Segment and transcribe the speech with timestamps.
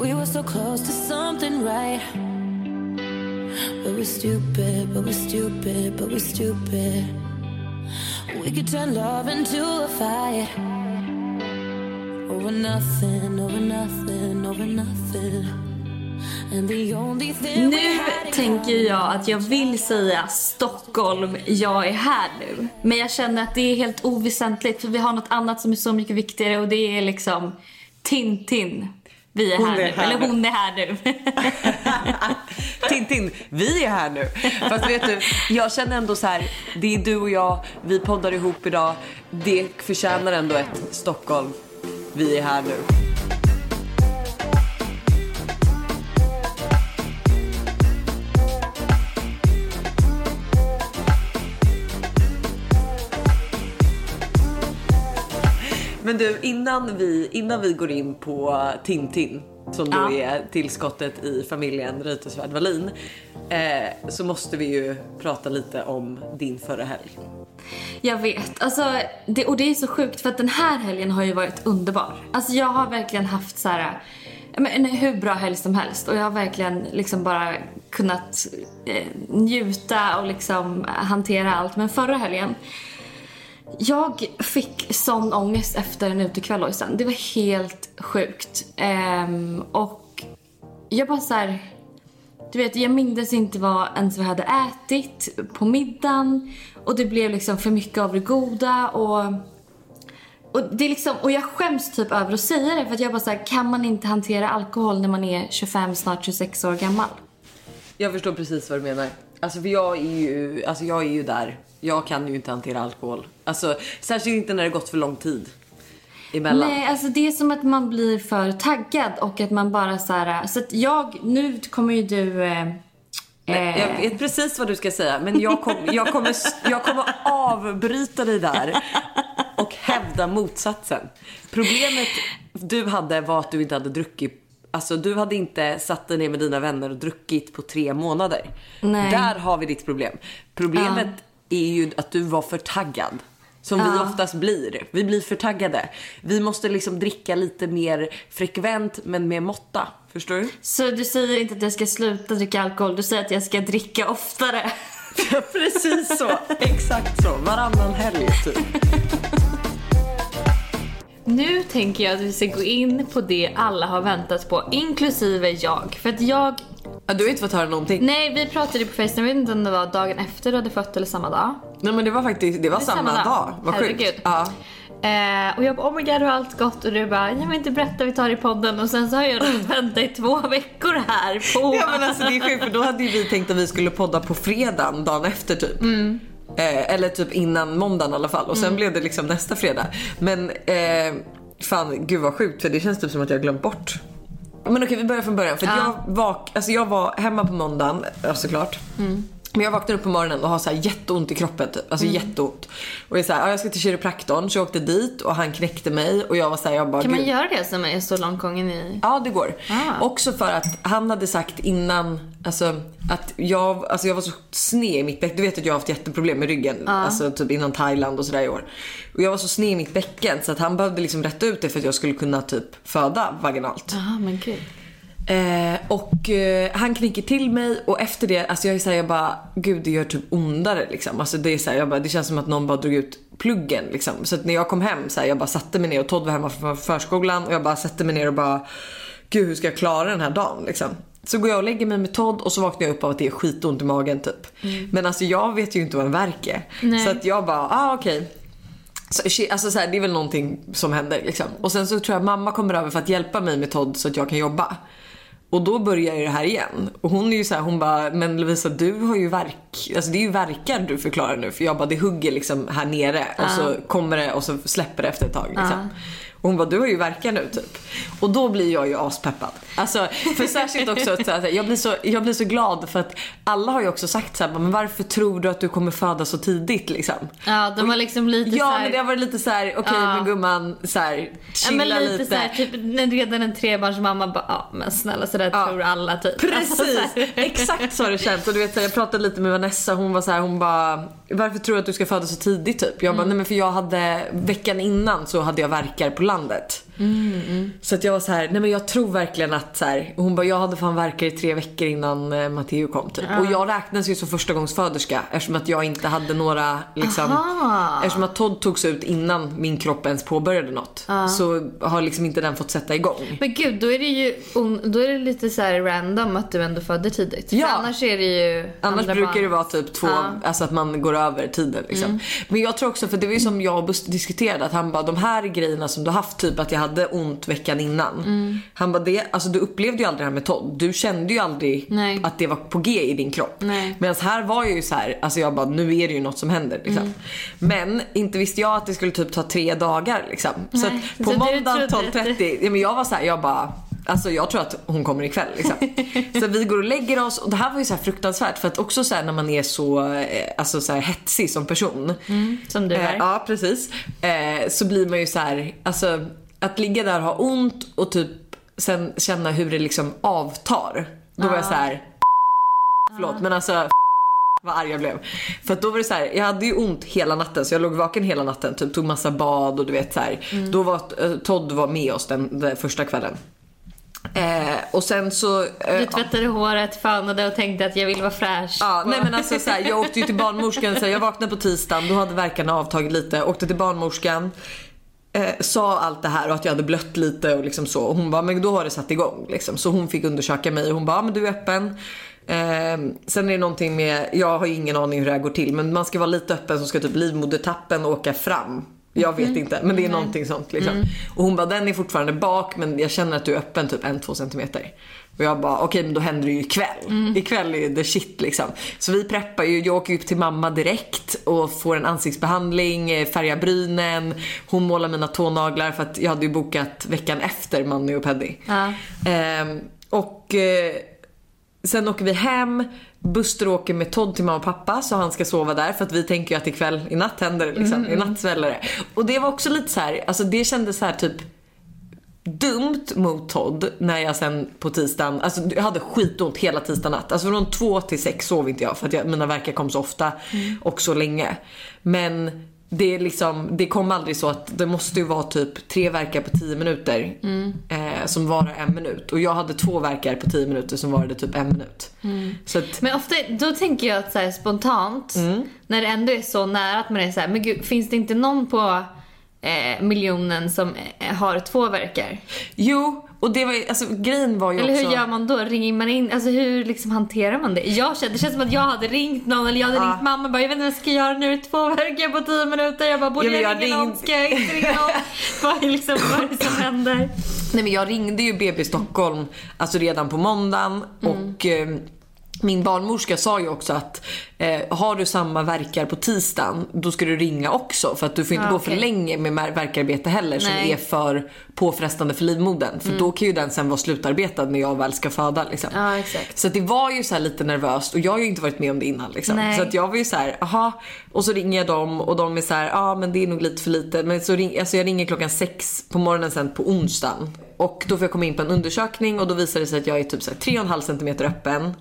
[0.00, 2.00] We were so close to something right.
[3.82, 7.04] But we're stupid, but we're stupid, but we're stupid.
[8.42, 10.48] We could turn love into a fight.
[12.30, 15.66] Over nothing, over nothing, over nothing.
[16.50, 17.98] Nu
[18.32, 22.68] tänker jag att jag vill säga Stockholm, jag är här nu.
[22.82, 25.76] Men jag känner att det är helt oväsentligt för vi har något annat som är
[25.76, 27.52] så mycket viktigare och det är liksom
[28.02, 28.88] Tintin.
[29.36, 29.92] Vi är Hon här är nu.
[29.96, 30.26] här Eller nu.
[30.26, 30.96] hon är här nu.
[32.88, 34.24] Tintin, vi är här nu.
[34.68, 35.18] Fast vet du,
[35.54, 36.42] jag känner ändå så här,
[36.80, 38.94] det är du och jag, vi poddar ihop idag.
[39.30, 41.52] Det förtjänar ändå ett Stockholm,
[42.12, 43.05] vi är här nu.
[56.06, 60.12] Men du, innan vi, innan vi går in på Tintin, som då Ja.
[60.12, 62.90] är tillskottet i familjen Reuterswärd Wallin,
[63.48, 67.18] eh, så måste vi ju prata lite om din förra helg.
[68.00, 68.62] Jag vet.
[68.62, 68.84] Alltså,
[69.26, 72.14] det, och det är så sjukt för att den här helgen har ju varit underbar.
[72.32, 74.02] Alltså jag har verkligen haft så här,
[74.52, 77.54] men, en hur bra helg som helst och jag har verkligen liksom bara
[77.90, 78.46] kunnat
[78.84, 81.76] eh, njuta och liksom hantera allt.
[81.76, 82.54] Men förra helgen,
[83.78, 86.96] jag fick sån ångest efter en utekväll Lojsan.
[86.96, 88.66] Det var helt sjukt.
[88.76, 90.24] Ehm, och
[90.88, 91.72] jag bara så här,
[92.52, 96.54] du vet, jag mindes inte vad ens vi hade ätit på middagen.
[96.84, 99.32] Och det blev liksom för mycket av det goda och...
[100.52, 103.12] Och, det är liksom, och jag skäms typ över att säga det för att jag
[103.12, 106.74] bara så här, kan man inte hantera alkohol när man är 25, snart 26 år
[106.74, 107.08] gammal?
[107.96, 109.08] Jag förstår precis vad du menar.
[109.40, 111.60] Alltså för jag är ju, alltså jag är ju där.
[111.80, 113.26] Jag kan ju inte hantera alkohol.
[113.44, 115.48] Alltså särskilt inte när det gått för lång tid
[116.32, 116.68] emellan.
[116.68, 120.12] Nej, alltså det är som att man blir för taggad och att man bara så
[120.12, 120.46] här...
[120.46, 122.44] Så att jag, nu kommer ju du...
[122.44, 122.66] Eh,
[123.48, 126.36] Nej, jag vet precis vad du ska säga men jag, kom, jag, kommer,
[126.70, 128.82] jag kommer avbryta dig där
[129.56, 131.08] och hävda motsatsen.
[131.50, 132.08] Problemet
[132.52, 136.28] du hade var att du inte hade druckit Alltså du hade inte satt dig ner
[136.28, 138.50] med dina vänner och druckit på tre månader.
[138.80, 139.10] Nej.
[139.10, 140.18] Där har vi ditt problem.
[140.54, 141.08] Problemet
[141.50, 143.18] är ju att du var för taggad.
[143.62, 144.86] Som vi oftast blir.
[144.90, 145.88] Vi blir för taggade.
[146.20, 149.88] Vi måste liksom dricka lite mer frekvent men med måtta.
[150.12, 150.48] Förstår du?
[150.62, 153.60] Så du säger inte att jag ska sluta dricka alkohol, du säger att jag ska
[153.60, 154.72] dricka oftare.
[155.52, 156.30] Precis så.
[156.60, 157.36] Exakt så.
[157.44, 158.58] Varannan helg typ.
[161.24, 165.50] Nu tänker jag att vi ska gå in på det alla har väntat på, inklusive
[165.50, 165.98] jag.
[166.02, 166.54] För att jag...
[167.08, 168.06] Ja, du har inte fått höra någonting.
[168.06, 170.70] Nej, vi pratade på festen, jag vet inte om det var dagen efter du hade
[170.70, 171.54] fött eller samma dag.
[171.80, 173.54] Nej men det var faktiskt, det var Det är samma, dag.
[173.62, 173.98] Vad Herregud.
[173.98, 174.20] sjukt.
[174.24, 174.46] Ja.
[175.02, 176.84] Eh, och jag bara oh my god har allt gått?
[176.84, 179.24] Och du bara jag vill inte berätta vi tar i podden och sen så har
[179.24, 181.76] jag fått vänta i två veckor här på...
[181.76, 183.90] ja men alltså det är sjukt för då hade ju vi tänkt att vi skulle
[183.90, 185.82] podda på fredagen dagen efter typ.
[186.58, 189.86] Eh, eller typ innan måndagen i alla fall och sen blev det liksom nästa fredag.
[190.18, 191.14] Men eh,
[191.60, 193.94] fan gud vad sjukt för det känns typ som att jag glömt bort.
[194.70, 195.72] Men okej vi börjar från början för att
[196.06, 198.78] jag, vak- alltså jag var hemma på måndagen ja, såklart.
[199.56, 201.92] Men jag vaknade upp på morgonen och har så här jätteont i kroppen typ.
[201.92, 202.68] Alltså jätteont.
[203.08, 205.34] Och jag är så här, ja, jag ska till kiropraktorn så jag åkte dit och
[205.34, 207.64] han knäckte mig och jag var så här, jag bara Kan man "Gud." göra det
[207.64, 209.00] som är så långt gången i...
[209.02, 209.56] Ja det går.
[209.70, 210.00] Ah.
[210.04, 212.80] Också för att han hade sagt innan alltså,
[213.10, 215.36] att jag, alltså, jag var så sned i mitt bäcken.
[215.36, 216.88] Du vet att jag har haft jätteproblem med ryggen.
[216.88, 218.64] Alltså typ innan Thailand och sådär i år.
[219.14, 221.60] Och jag var så sned i mitt bäcken så att han behövde liksom rätta ut
[221.60, 223.92] det för att jag skulle kunna typ föda vaginalt.
[223.92, 224.62] Ja men gud.
[225.26, 229.06] Eh, och eh, han knicker till mig och efter det, alltså jag är såhär, jag
[229.06, 231.20] bara, gud det gör typ ondare liksom.
[231.20, 233.84] Alltså det är såhär, jag bara, det känns som att någon bara drog ut pluggen
[233.92, 234.14] liksom.
[234.22, 236.24] Så att när jag kom hem så här, jag bara satte mig ner och Todd
[236.24, 238.66] var hemma från förskolan och jag bara satte mig ner och bara,
[239.30, 240.88] gud hur ska jag klara den här dagen liksom.
[241.24, 243.18] Så går jag och lägger mig med Todd och så vaknar jag upp av att
[243.18, 244.46] det är skitont i magen typ.
[244.92, 246.68] Men alltså jag vet ju inte vad en värk är.
[246.82, 247.04] Nej.
[247.04, 248.32] Så att jag bara, ah okej.
[249.10, 251.46] Så, shit, alltså så här, det är väl någonting som händer liksom.
[251.60, 254.08] Och sen så tror jag mamma kommer över för att hjälpa mig med Todd så
[254.08, 254.76] att jag kan jobba.
[255.56, 256.90] Och då börjar ju det här igen.
[257.00, 260.10] Och hon är ju så här, hon bara, men Lovisa du har ju verk, alltså
[260.10, 261.50] det är ju verkar du förklarar nu.
[261.50, 265.02] För jag bara, det hugger liksom här nere och så kommer det och så släpper
[265.02, 265.88] det efter ett tag liksom.
[265.88, 267.78] Och hon bara, du har ju verkar nu typ.
[268.20, 269.50] Och då blir jag ju aspeppad.
[269.74, 273.00] Alltså, för särskilt också att så här, jag, blir så, jag blir så glad för
[273.00, 273.14] att
[273.44, 276.24] alla har ju också sagt så här, men varför tror du att du kommer föda
[276.24, 277.14] så tidigt liksom?
[277.46, 278.82] Ja de var liksom lite Ja såhär...
[278.82, 280.14] men det har varit lite så här: okej Ja.
[280.16, 282.26] men gumman, så här, Ja, chilla men lite, lite.
[282.26, 285.66] såhär, typ när redan en trebarnsmamma bara, ja men snälla sådär Ja.
[285.66, 286.34] tror alla typ.
[286.56, 287.32] Alltså, Precis, såhär.
[287.34, 288.48] exakt så har det känts.
[288.48, 290.58] Och du vet, så här, jag pratade lite med Vanessa, hon var så här, hon
[290.58, 293.02] bara Varför tror du att du ska föda så tidigt typ?
[293.02, 296.35] Jag bara, nej men för jag hade veckan innan så hade jag verkar på landet.
[296.36, 296.85] That.
[297.80, 300.34] Så att jag var så här, nej men jag tror verkligen att så här, hon
[300.34, 303.24] bara, jag hade fan verkar i tre veckor innan eh, Matteo kom typ.
[303.40, 307.98] Och jag räknas ju som förstagångsföderska eftersom att jag inte hade några liksom, Aha.
[308.04, 311.06] eftersom att Todd togs ut innan min kropp ens påbörjade något.
[311.38, 313.36] Så har liksom inte den fått sätta igång.
[313.40, 314.34] Men gud, då är det ju
[314.84, 317.50] då är det lite så random att du ändå födde tidigt.
[317.50, 317.66] För Ja.
[317.68, 319.50] annars är det ju Annars brukar det barn.
[319.50, 320.26] vara typ två, Ja.
[320.28, 320.40] Mm.
[320.44, 322.18] alltså att man går över tiden liksom.
[322.48, 324.92] Men jag tror också, för det var ju som jag och Buster diskuterade, att han
[324.92, 328.18] bara de här grejerna som du haft, typ att jag hade ont veckan innan.
[328.18, 328.58] Mm.
[328.74, 330.74] Han bara det, alltså du upplevde ju aldrig det här med Todd.
[330.76, 332.20] Du kände ju aldrig Nej.
[332.22, 333.62] att det var på G i din kropp.
[333.98, 336.38] Medan här var jag ju så här, alltså jag bara nu är det ju något
[336.38, 337.02] som händer liksom.
[337.02, 337.14] Mm.
[337.58, 340.52] Men inte visste jag att det skulle typ ta tre dagar liksom.
[340.72, 343.72] Så att på Så att 12.30, ja, men jag var så här, jag bara
[344.08, 345.74] Alltså jag tror att hon kommer ikväll liksom.
[346.40, 348.68] Så vi går och lägger oss och det här var ju så här fruktansvärt för
[348.68, 352.12] att också så här när man är så, eh, alltså så här hetsig som person.
[352.68, 353.16] Som du Eh, är.
[353.16, 353.90] ja precis.
[354.20, 356.26] Eh, så blir man ju så här, alltså
[356.60, 358.28] att ligga där och ha ont och typ
[358.76, 361.08] sen känna hur det liksom avtar.
[361.36, 362.02] Då var jag så här.
[363.16, 363.88] förlåt men alltså
[364.62, 365.18] vad arg jag blev.
[365.64, 367.82] För att då var det så här, jag hade ju ont hela natten så jag
[367.82, 370.40] låg vaken hela natten, typ tog massa bad och du vet så här.
[370.72, 373.36] Då var eh, Todd var med oss den, den första kvällen.
[374.34, 375.62] Eh, och sen så...
[375.62, 378.76] eh, Du tvättade håret, fönade och tänkte att jag vill vara fräsch.
[378.80, 381.50] Ja, nej men alltså så här, jag åkte ju till barnmorskan, så här, jag vaknade
[381.56, 384.50] på tisdagen, då hade verkarna avtagit lite, åkte till barnmorskan.
[385.36, 388.04] Eh, sa allt det här och att jag hade blött lite och liksom så.
[388.04, 389.76] Och hon bara, men då har det satt igång liksom.
[389.76, 391.86] Så hon fick undersöka mig och hon bara, men du är öppen.
[392.46, 395.50] Eh, sen är det någonting med, jag har ju ingen aning hur det här går
[395.50, 398.84] till, men man ska vara lite öppen så ska typ livmodertappen åka fram.
[399.12, 401.02] Jag vet inte, men det är någonting sånt liksom.
[401.36, 404.04] Och hon bara, den är fortfarande bak men jag känner att du är öppen typ
[404.04, 404.92] en, två centimeter.
[405.38, 407.36] Och jag bara, okej men då händer det ju ikväll.
[407.36, 408.66] Ikväll är det shit liksom.
[408.98, 413.26] Så vi preppar ju, jag åker upp till mamma direkt och får en ansiktsbehandling, eh,
[413.26, 414.34] färgar brynen,
[414.66, 418.54] hon målar mina tånaglar för att jag hade ju bokat veckan efter Manny och Peddy.
[418.66, 418.92] Ja.
[419.26, 419.80] Ehm,
[420.10, 420.94] och eh,
[421.84, 422.84] sen åker vi hem,
[423.18, 426.12] Buster åker med Todd till mamma och pappa så han ska sova där för att
[426.12, 428.06] vi tänker ju att ikväll, i natt händer det liksom.
[428.06, 428.80] I natt sväller det.
[429.14, 431.55] Och det var också lite så här, alltså det kändes så här typ
[432.46, 437.32] dumt mot Todd när jag sen på tisdagen, alltså jag hade skitont hela tisdag natt.
[437.32, 440.00] Alltså från två till sex sov inte jag för att jag, mina verkar kom så
[440.00, 440.32] ofta
[440.82, 441.56] och så länge.
[442.02, 442.50] Men
[442.88, 446.40] det, är liksom, det kom aldrig så att det måste ju vara typ tre verkar
[446.40, 447.36] på tio minuter
[447.88, 449.32] eh, som varar en minut.
[449.32, 452.10] Och jag hade två verkar på tio minuter som varade typ en minut.
[452.64, 455.34] Så att, Men ofta, då tänker jag att så här, spontant,
[455.86, 458.16] när det ändå är så nära att man är så här, men gud, finns det
[458.16, 459.04] inte någon på
[459.60, 462.38] eh, miljonen som eh, har två verkar?
[462.74, 465.04] jo, och det var alltså grejen var ju Eller också...
[465.06, 465.56] hur gör man då?
[465.56, 466.32] Ringer man in?
[466.32, 467.80] Alltså hur liksom hanterar man det?
[467.80, 470.10] Jag kände, det känns som att jag hade ringt någon eller jag hade Ja.
[470.12, 472.40] ringt mamma och bara, jag vet inte vad jag ska göra nu, två verkar på
[472.40, 473.04] tio minuter.
[473.06, 474.06] Jag bara, borde Ja, jag, jag ringa någon?
[474.06, 475.10] ringde- Ska jag inte ringa någon?
[475.62, 477.16] vad, liksom, vad är det som händer?
[477.74, 481.88] Nej men jag ringde ju BB Stockholm alltså redan på måndagen och eh,
[482.62, 484.24] min barnmorska sa ju också att
[484.58, 488.44] eh, har du samma verkar på tisdagen då ska du ringa också för att du
[488.44, 489.00] får inte Ja, gå för okej.
[489.00, 490.92] länge med verkarbete heller som Nej.
[490.92, 494.98] är för påfrestande för livmodern för då kan ju den sen vara slutarbetad när jag
[494.98, 495.90] väl ska föda liksom.
[496.18, 496.58] Exakt.
[496.58, 498.90] Så det var ju så här lite nervöst och jag har ju inte varit med
[498.90, 499.74] om det innan liksom.
[499.76, 500.92] Så att jag var ju så här, aha.
[501.32, 503.46] Och så ringer jag dem och de är så här, ja ah, men det är
[503.46, 504.22] nog lite för lite.
[504.22, 507.50] Men så ring, alltså jag ringer klockan sex på morgonen sen på onsdagen.
[507.76, 510.06] Och då får jag komma in på en undersökning och då visar det sig att
[510.06, 511.94] jag är typ så här 3,5 cm öppen.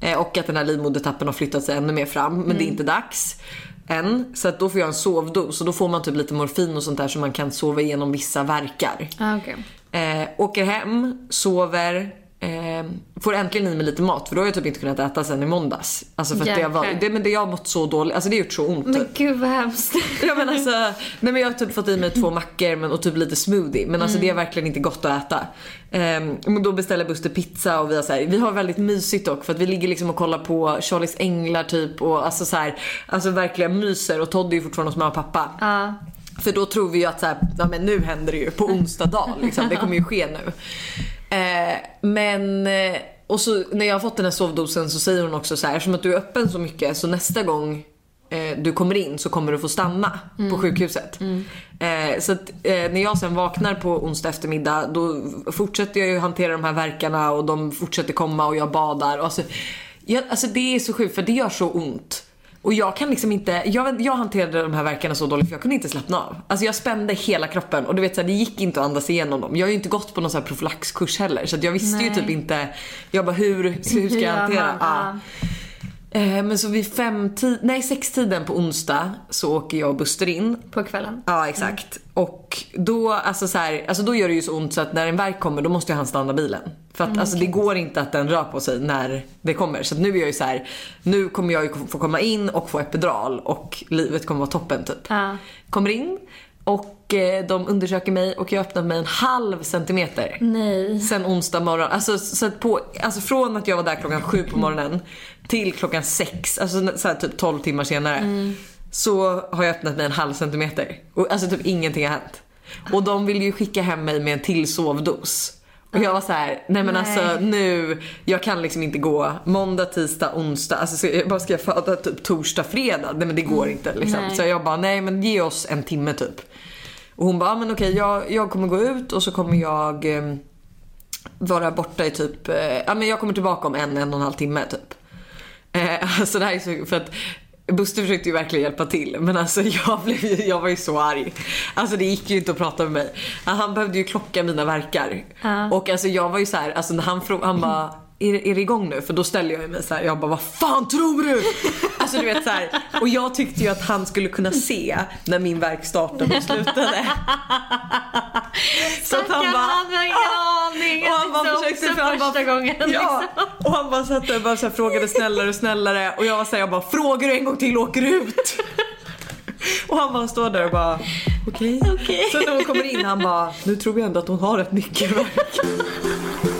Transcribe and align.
Eh, 0.00 0.18
och 0.18 0.38
att 0.38 0.46
den 0.46 0.56
här 0.56 0.64
livmodertappen 0.64 1.28
har 1.28 1.32
flyttat 1.32 1.64
sig 1.64 1.76
ännu 1.76 1.92
mer 1.92 2.06
fram. 2.06 2.40
Men 2.40 2.56
det 2.58 2.64
är 2.64 2.68
inte 2.68 2.82
dags 2.82 3.40
än. 3.88 4.32
Så 4.34 4.48
att 4.48 4.58
då 4.58 4.68
får 4.68 4.80
jag 4.80 4.86
en 4.86 4.94
sovdos 4.94 5.60
och 5.60 5.66
då 5.66 5.72
får 5.72 5.88
man 5.88 6.02
typ 6.02 6.16
lite 6.16 6.34
morfin 6.34 6.76
och 6.76 6.82
sånt 6.82 6.98
där 6.98 7.08
så 7.08 7.18
man 7.18 7.32
kan 7.32 7.52
sova 7.52 7.80
igenom 7.80 8.12
vissa 8.12 8.42
verkar. 8.42 9.08
Ah, 9.18 9.36
okay. 9.36 9.54
Eh, 9.92 10.28
åker 10.38 10.64
hem, 10.64 11.26
sover, 11.30 12.14
eh, 12.46 12.84
får 13.20 13.34
äntligen 13.34 13.72
i 13.72 13.76
mig 13.76 13.86
lite 13.86 14.02
mat 14.02 14.28
för 14.28 14.36
då 14.36 14.42
har 14.42 14.46
jag 14.46 14.54
typ 14.54 14.66
inte 14.66 14.80
kunnat 14.80 14.98
äta 14.98 15.24
sen 15.24 15.42
i 15.42 15.46
måndags. 15.46 16.04
Alltså 16.14 16.34
för 16.34 16.40
att 16.40 16.56
det 16.56 16.62
har, 16.62 16.70
varit, 16.70 16.86
Jäklar. 16.86 17.08
det, 17.08 17.12
men 17.12 17.22
det 17.22 17.34
har 17.34 17.46
mått 17.46 17.68
så 17.68 17.86
dåligt, 17.86 18.14
alltså 18.14 18.30
det 18.30 18.36
har 18.36 18.44
gjort 18.44 18.52
så 18.52 18.66
ont. 18.66 18.86
Men 18.86 18.94
Typ. 18.94 19.14
gud 19.14 19.40
vad 19.40 19.50
hemskt. 19.50 19.94
Ja 20.22 20.34
men 20.34 20.48
alltså, 20.48 20.70
nej 21.20 21.32
men 21.32 21.36
jag 21.36 21.50
har 21.50 21.54
typ 21.54 21.74
fått 21.74 21.88
i 21.88 21.96
mig 21.96 22.10
två 22.10 22.30
mackor 22.30 22.76
men, 22.76 22.92
och 22.92 23.02
typ 23.02 23.16
lite 23.16 23.36
smoothie 23.36 23.86
men 23.86 24.02
alltså 24.02 24.18
det 24.18 24.28
är 24.28 24.34
verkligen 24.34 24.66
inte 24.66 24.80
gott 24.80 25.04
att 25.04 25.26
äta. 25.26 25.46
Men 26.46 26.62
då 26.62 26.72
beställer 26.72 27.04
Buster 27.04 27.30
pizza 27.30 27.80
och 27.80 27.90
vi 27.90 27.96
har 27.96 28.02
så 28.02 28.12
här, 28.12 28.26
vi 28.26 28.38
har 28.38 28.52
väldigt 28.52 28.76
mysigt 28.76 29.26
dock 29.26 29.44
för 29.44 29.52
att 29.52 29.58
vi 29.58 29.66
ligger 29.66 29.88
liksom 29.88 30.10
och 30.10 30.16
kollar 30.16 30.38
på 30.38 30.78
Charlies 30.80 31.16
Änglar 31.18 31.64
typ 31.64 32.02
och 32.02 32.24
alltså 32.26 32.44
så 32.44 32.56
här, 32.56 32.78
alltså 33.06 33.30
verkligen 33.30 33.78
myser 33.78 34.20
och 34.20 34.30
Todd 34.30 34.52
är 34.52 34.56
ju 34.56 34.62
fortfarande 34.62 34.90
hos 34.90 34.96
mamma 34.96 35.08
och 35.08 35.14
pappa. 35.14 35.50
Ja. 35.60 35.94
För 36.42 36.52
då 36.52 36.66
tror 36.66 36.90
vi 36.90 36.98
ju 36.98 37.04
att 37.04 37.20
så 37.20 37.26
här, 37.26 37.36
ja, 37.58 37.68
men 37.68 37.82
nu 37.82 38.00
händer 38.04 38.32
det 38.32 38.38
ju 38.38 38.50
på 38.50 38.64
onsdag 38.64 39.06
dag. 39.06 39.30
Liksom. 39.42 39.68
Det 39.68 39.76
kommer 39.76 39.94
ju 39.94 40.04
ske 40.04 40.26
nu. 40.26 40.52
Eh, 41.30 41.78
men, 42.00 42.66
eh, 42.66 42.96
och 43.26 43.40
så 43.40 43.64
när 43.72 43.86
jag 43.86 43.94
har 43.94 44.00
fått 44.00 44.16
den 44.16 44.26
här 44.26 44.30
sovdosen 44.30 44.90
så 44.90 44.98
säger 44.98 45.22
hon 45.22 45.34
också 45.34 45.56
så 45.56 45.66
här, 45.66 45.76
eftersom 45.76 45.94
att 45.94 46.02
du 46.02 46.12
är 46.12 46.18
öppen 46.18 46.48
så 46.48 46.58
mycket 46.58 46.96
så 46.96 47.06
nästa 47.06 47.42
gång 47.42 47.84
eh, 48.30 48.58
du 48.58 48.72
kommer 48.72 48.94
in 48.94 49.18
så 49.18 49.28
kommer 49.28 49.52
du 49.52 49.58
få 49.58 49.68
stanna 49.68 50.18
på 50.50 50.58
sjukhuset. 50.58 51.20
Eh, 51.80 52.20
så 52.20 52.32
att, 52.32 52.50
eh, 52.62 52.72
när 52.72 53.02
jag 53.02 53.18
sen 53.18 53.34
vaknar 53.34 53.74
på 53.74 54.04
onsdag 54.04 54.28
eftermiddag 54.28 54.86
då 54.86 55.22
fortsätter 55.52 56.00
jag 56.00 56.08
ju 56.08 56.18
hantera 56.18 56.52
de 56.52 56.64
här 56.64 56.72
verkarna 56.72 57.32
och 57.32 57.44
de 57.44 57.72
fortsätter 57.72 58.12
komma 58.12 58.46
och 58.46 58.56
jag 58.56 58.70
badar. 58.70 59.18
Och 59.18 59.24
alltså, 59.24 59.42
jag, 60.06 60.24
alltså 60.30 60.46
det 60.46 60.74
är 60.74 60.78
så 60.78 60.92
sjukt 60.92 61.14
för 61.14 61.22
det 61.22 61.32
gör 61.32 61.48
så 61.48 61.70
ont. 61.70 62.25
Och 62.66 62.74
jag 62.74 62.96
kan 62.96 63.10
liksom 63.10 63.32
inte, 63.32 63.62
jag, 63.66 64.00
jag 64.00 64.12
hanterade 64.12 64.62
de 64.62 64.74
här 64.74 64.82
verkarna 64.82 65.14
så 65.14 65.26
dåligt 65.26 65.46
för 65.46 65.54
jag 65.54 65.62
kunde 65.62 65.74
inte 65.74 65.88
slappna 65.88 66.18
av. 66.18 66.36
Alltså 66.46 66.66
jag 66.66 66.74
spände 66.74 67.14
hela 67.14 67.46
kroppen 67.46 67.86
och 67.86 67.94
du 67.94 68.02
vet 68.02 68.14
så 68.14 68.20
här, 68.20 68.28
det 68.28 68.34
gick 68.34 68.60
inte 68.60 68.80
att 68.80 68.86
andas 68.86 69.10
igenom 69.10 69.40
dem. 69.40 69.56
Jag 69.56 69.66
har 69.66 69.68
ju 69.68 69.74
inte 69.74 69.88
gått 69.88 70.14
på 70.14 70.20
någon 70.20 70.30
sån 70.30 70.40
här 70.40 70.48
profylaxkurs 70.48 71.18
heller 71.18 71.46
så 71.46 71.56
jag 71.62 71.72
visste 71.72 72.04
ju 72.04 72.10
Nej. 72.10 72.18
typ 72.18 72.30
inte, 72.30 72.68
jag 73.10 73.24
bara 73.24 73.36
hur, 73.36 73.62
hur 73.64 74.08
ska 74.08 74.18
jag 74.18 74.32
hantera? 74.36 74.74
Ja. 74.80 75.18
Eh, 76.10 76.42
men 76.42 76.58
så 76.58 76.68
vid 76.68 76.94
femtid, 76.94 77.58
nej 77.62 77.82
sextiden 77.82 78.44
på 78.44 78.56
onsdag 78.56 79.10
så 79.30 79.56
åker 79.56 79.78
jag 79.78 79.88
och 79.88 79.96
Buster 79.96 80.28
in. 80.28 80.56
På 80.70 80.84
kvällen. 80.84 81.22
Ja 81.26 81.48
exakt. 81.48 81.98
Och 82.14 82.64
då, 82.74 83.12
alltså 83.12 83.48
så 83.48 83.58
här, 83.58 83.84
alltså 83.88 84.02
då 84.02 84.14
gör 84.14 84.28
det 84.28 84.34
ju 84.34 84.42
så 84.42 84.56
ont 84.56 84.74
så 84.74 84.80
att 84.80 84.92
när 84.92 85.06
en 85.06 85.16
verk 85.16 85.40
kommer 85.40 85.62
då 85.62 85.70
måste 85.70 85.92
ju 85.92 85.96
han 85.96 86.06
stanna 86.06 86.32
bilen. 86.32 86.62
För 86.96 87.04
att 87.04 87.18
alltså, 87.18 87.36
det 87.36 87.46
går 87.46 87.76
inte 87.76 88.00
att 88.00 88.12
den 88.12 88.28
rör 88.28 88.44
på 88.44 88.60
sig 88.60 88.80
när 88.80 89.26
det 89.40 89.54
kommer. 89.54 89.82
Så 89.82 89.94
nu 89.94 90.08
är 90.08 90.16
jag 90.16 90.26
ju 90.26 90.32
så 90.32 90.44
här, 90.44 90.68
nu 91.02 91.28
kommer 91.28 91.54
jag 91.54 91.64
ju 91.64 91.74
få 91.88 91.98
komma 91.98 92.20
in 92.20 92.48
och 92.48 92.70
få 92.70 92.78
epidural 92.78 93.40
och 93.40 93.84
livet 93.88 94.26
kommer 94.26 94.38
vara 94.38 94.50
toppen 94.50 94.84
typ. 94.84 94.98
Ja. 95.08 95.36
Kommer 95.70 95.90
in 95.90 96.18
och 96.64 97.14
eh, 97.14 97.46
de 97.46 97.68
undersöker 97.68 98.12
mig 98.12 98.36
och 98.36 98.52
jag 98.52 98.60
öppnar 98.60 98.82
mig 98.82 98.98
en 98.98 99.04
halv 99.04 99.62
centimeter. 99.62 100.36
Nej. 100.40 101.00
Sen 101.00 101.26
onsdag 101.26 101.60
morgon. 101.60 101.90
Alltså, 101.90 102.18
så 102.18 102.50
på, 102.50 102.80
alltså 103.02 103.20
från 103.20 103.56
att 103.56 103.68
jag 103.68 103.76
var 103.76 103.84
där 103.84 103.94
klockan 103.94 104.22
sju 104.22 104.42
på 104.42 104.58
morgonen 104.58 105.00
till 105.48 105.72
klockan 105.72 106.02
sex, 106.02 106.58
alltså 106.58 106.92
så 106.96 107.08
här, 107.08 107.14
typ 107.14 107.36
12 107.36 107.58
timmar 107.58 107.84
senare. 107.84 108.52
Så 108.90 109.40
har 109.52 109.64
jag 109.64 109.76
öppnat 109.76 109.96
mig 109.96 110.06
en 110.06 110.12
halv 110.12 110.32
centimeter. 110.32 110.98
Och 111.14 111.32
alltså 111.32 111.48
typ 111.48 111.66
ingenting 111.66 112.06
har 112.06 112.12
hänt. 112.12 112.42
Och 112.92 113.02
de 113.02 113.26
vill 113.26 113.42
ju 113.42 113.52
skicka 113.52 113.82
hem 113.82 114.04
mig 114.04 114.20
med 114.20 114.32
en 114.32 114.40
till 114.40 114.74
sovdos. 114.74 115.55
Och 115.92 115.98
jag 115.98 116.12
var 116.12 116.20
så 116.20 116.32
här, 116.32 116.62
nej 116.68 116.82
men 116.82 116.94
Nej. 116.94 116.96
alltså 116.96 117.40
nu, 117.40 117.98
jag 118.24 118.42
kan 118.42 118.62
liksom 118.62 118.82
inte 118.82 118.98
gå 118.98 119.32
måndag, 119.44 119.84
tisdag, 119.84 120.32
onsdag. 120.34 120.76
Alltså 120.76 120.96
så 120.96 121.06
jag 121.06 121.28
bara 121.28 121.40
ska 121.40 121.52
jag 121.52 121.60
föda 121.60 121.96
typ 121.96 122.22
torsdag, 122.22 122.64
fredag? 122.64 123.12
Nej 123.12 123.26
men 123.26 123.36
det 123.36 123.42
går 123.42 123.68
inte 123.68 123.94
liksom. 123.94 124.20
Nej. 124.20 124.36
Så 124.36 124.42
jag 124.42 124.64
bara, 124.64 124.76
nej 124.76 125.00
men 125.00 125.22
ge 125.22 125.40
oss 125.40 125.66
en 125.70 125.82
timme 125.82 126.12
typ. 126.12 126.40
Och 127.16 127.26
hon 127.26 127.38
bara, 127.38 127.54
men 127.54 127.70
okej 127.70 127.96
jag, 127.96 128.32
jag 128.32 128.50
kommer 128.50 128.68
gå 128.68 128.82
ut 128.82 129.12
och 129.12 129.22
så 129.22 129.32
kommer 129.32 129.54
jag 129.54 130.16
eh, 130.16 130.34
vara 131.38 131.70
borta 131.70 132.06
i 132.06 132.10
typ, 132.10 132.48
eh, 132.48 132.78
ja 132.86 132.94
men 132.94 133.08
jag 133.08 133.20
kommer 133.20 133.32
tillbaka 133.32 133.68
om 133.68 133.74
en, 133.74 133.96
en 133.96 134.08
och 134.08 134.18
en 134.18 134.22
halv 134.24 134.32
timme 134.32 134.64
typ. 134.70 134.94
Eh, 135.72 136.18
alltså 136.20 136.38
det 136.38 136.44
här 136.44 136.52
är 136.52 136.58
så, 136.58 136.86
för 136.86 136.96
att 136.96 137.10
Buster 137.72 138.02
försökte 138.02 138.28
ju 138.28 138.32
verkligen 138.32 138.62
hjälpa 138.62 138.86
till 138.86 139.16
men 139.20 139.36
alltså 139.36 139.62
jag, 139.62 140.00
blev, 140.04 140.40
jag 140.40 140.60
var 140.60 140.68
ju 140.68 140.76
så 140.76 141.00
arg. 141.00 141.32
Alltså 141.74 141.96
det 141.96 142.04
gick 142.04 142.30
ju 142.30 142.36
inte 142.36 142.50
att 142.50 142.58
prata 142.58 142.82
med 142.82 142.92
mig. 142.92 143.14
Han 143.44 143.74
behövde 143.74 143.98
ju 143.98 144.04
klocka 144.04 144.42
mina 144.42 144.64
verkar. 144.64 145.24
Ja. 145.42 145.70
Och 145.70 145.88
alltså 145.88 146.08
jag 146.08 146.28
var 146.28 146.38
ju 146.38 146.46
så 146.46 146.56
här, 146.56 146.70
alltså 146.70 146.94
när 146.94 147.02
han 147.02 147.20
han 147.42 147.60
bara 147.60 148.05
är, 148.18 148.34
är 148.46 148.54
det 148.54 148.60
igång 148.60 148.88
nu? 148.88 149.02
För 149.02 149.12
då 149.14 149.24
ställde 149.24 149.54
jag 149.54 149.70
mig 149.70 149.82
så 149.82 149.94
här, 149.94 150.02
jag 150.02 150.18
bara 150.18 150.30
vad 150.30 150.40
fan 150.40 150.88
tror 150.88 151.22
du? 151.22 151.42
Alltså 151.98 152.18
du 152.18 152.24
vet 152.24 152.44
så 152.44 152.50
här, 152.50 152.70
och 153.00 153.08
jag 153.08 153.34
tyckte 153.34 153.60
ju 153.62 153.68
att 153.68 153.82
han 153.88 154.06
skulle 154.06 154.28
kunna 154.28 154.52
se 154.52 154.98
när 155.24 155.38
min 155.38 155.60
verk 155.60 155.84
startade 155.84 156.36
och 156.36 156.42
slutade. 156.42 157.06
Så 159.04 159.16
att 159.16 159.28
han 159.28 159.52
bara, 159.52 159.62
han 159.62 159.86
har 159.94 160.04
ingen 160.04 160.16
"Ah!" 160.16 160.66
aning. 160.70 161.02
Och 161.02 161.08
han 161.18 161.32
bara 161.32 161.60
försökte 161.60 161.94
för 161.94 162.02
han 162.02 162.18
bara, 162.18 162.42
gången. 162.44 162.76
Ja, 162.78 162.86
Liksom. 162.86 163.46
och 163.64 163.72
han 163.72 163.90
bara 163.90 164.04
satt 164.04 164.30
och 164.30 164.40
bara 164.42 164.56
så 164.56 164.66
här, 164.66 164.72
frågade 164.74 165.08
snällare 165.08 165.48
och 165.48 165.54
snällare 165.54 166.14
och 166.16 166.26
jag 166.26 166.36
var 166.36 166.44
såhär, 166.44 166.58
jag 166.58 166.70
bara 166.70 166.80
frågar 166.90 167.28
du 167.28 167.34
en 167.34 167.44
gång 167.44 167.56
till 167.56 167.78
åker 167.78 168.00
du 168.00 168.08
ut. 168.08 168.56
Och 169.88 169.98
han 169.98 170.12
bara 170.12 170.28
står 170.28 170.50
där 170.50 170.64
och 170.64 170.70
bara 170.70 170.98
okej. 171.48 171.80
Okej. 171.94 172.28
Så 172.32 172.38
när 172.40 172.54
hon 172.54 172.64
kommer 172.64 172.84
in 172.84 173.04
han 173.04 173.18
bara 173.22 173.52
nu 173.64 173.76
tror 173.76 173.92
vi 173.92 174.02
ändå 174.02 174.20
att 174.20 174.28
hon 174.28 174.38
har 174.40 174.58
ett 174.58 174.72
nyckelverk. 174.72 175.60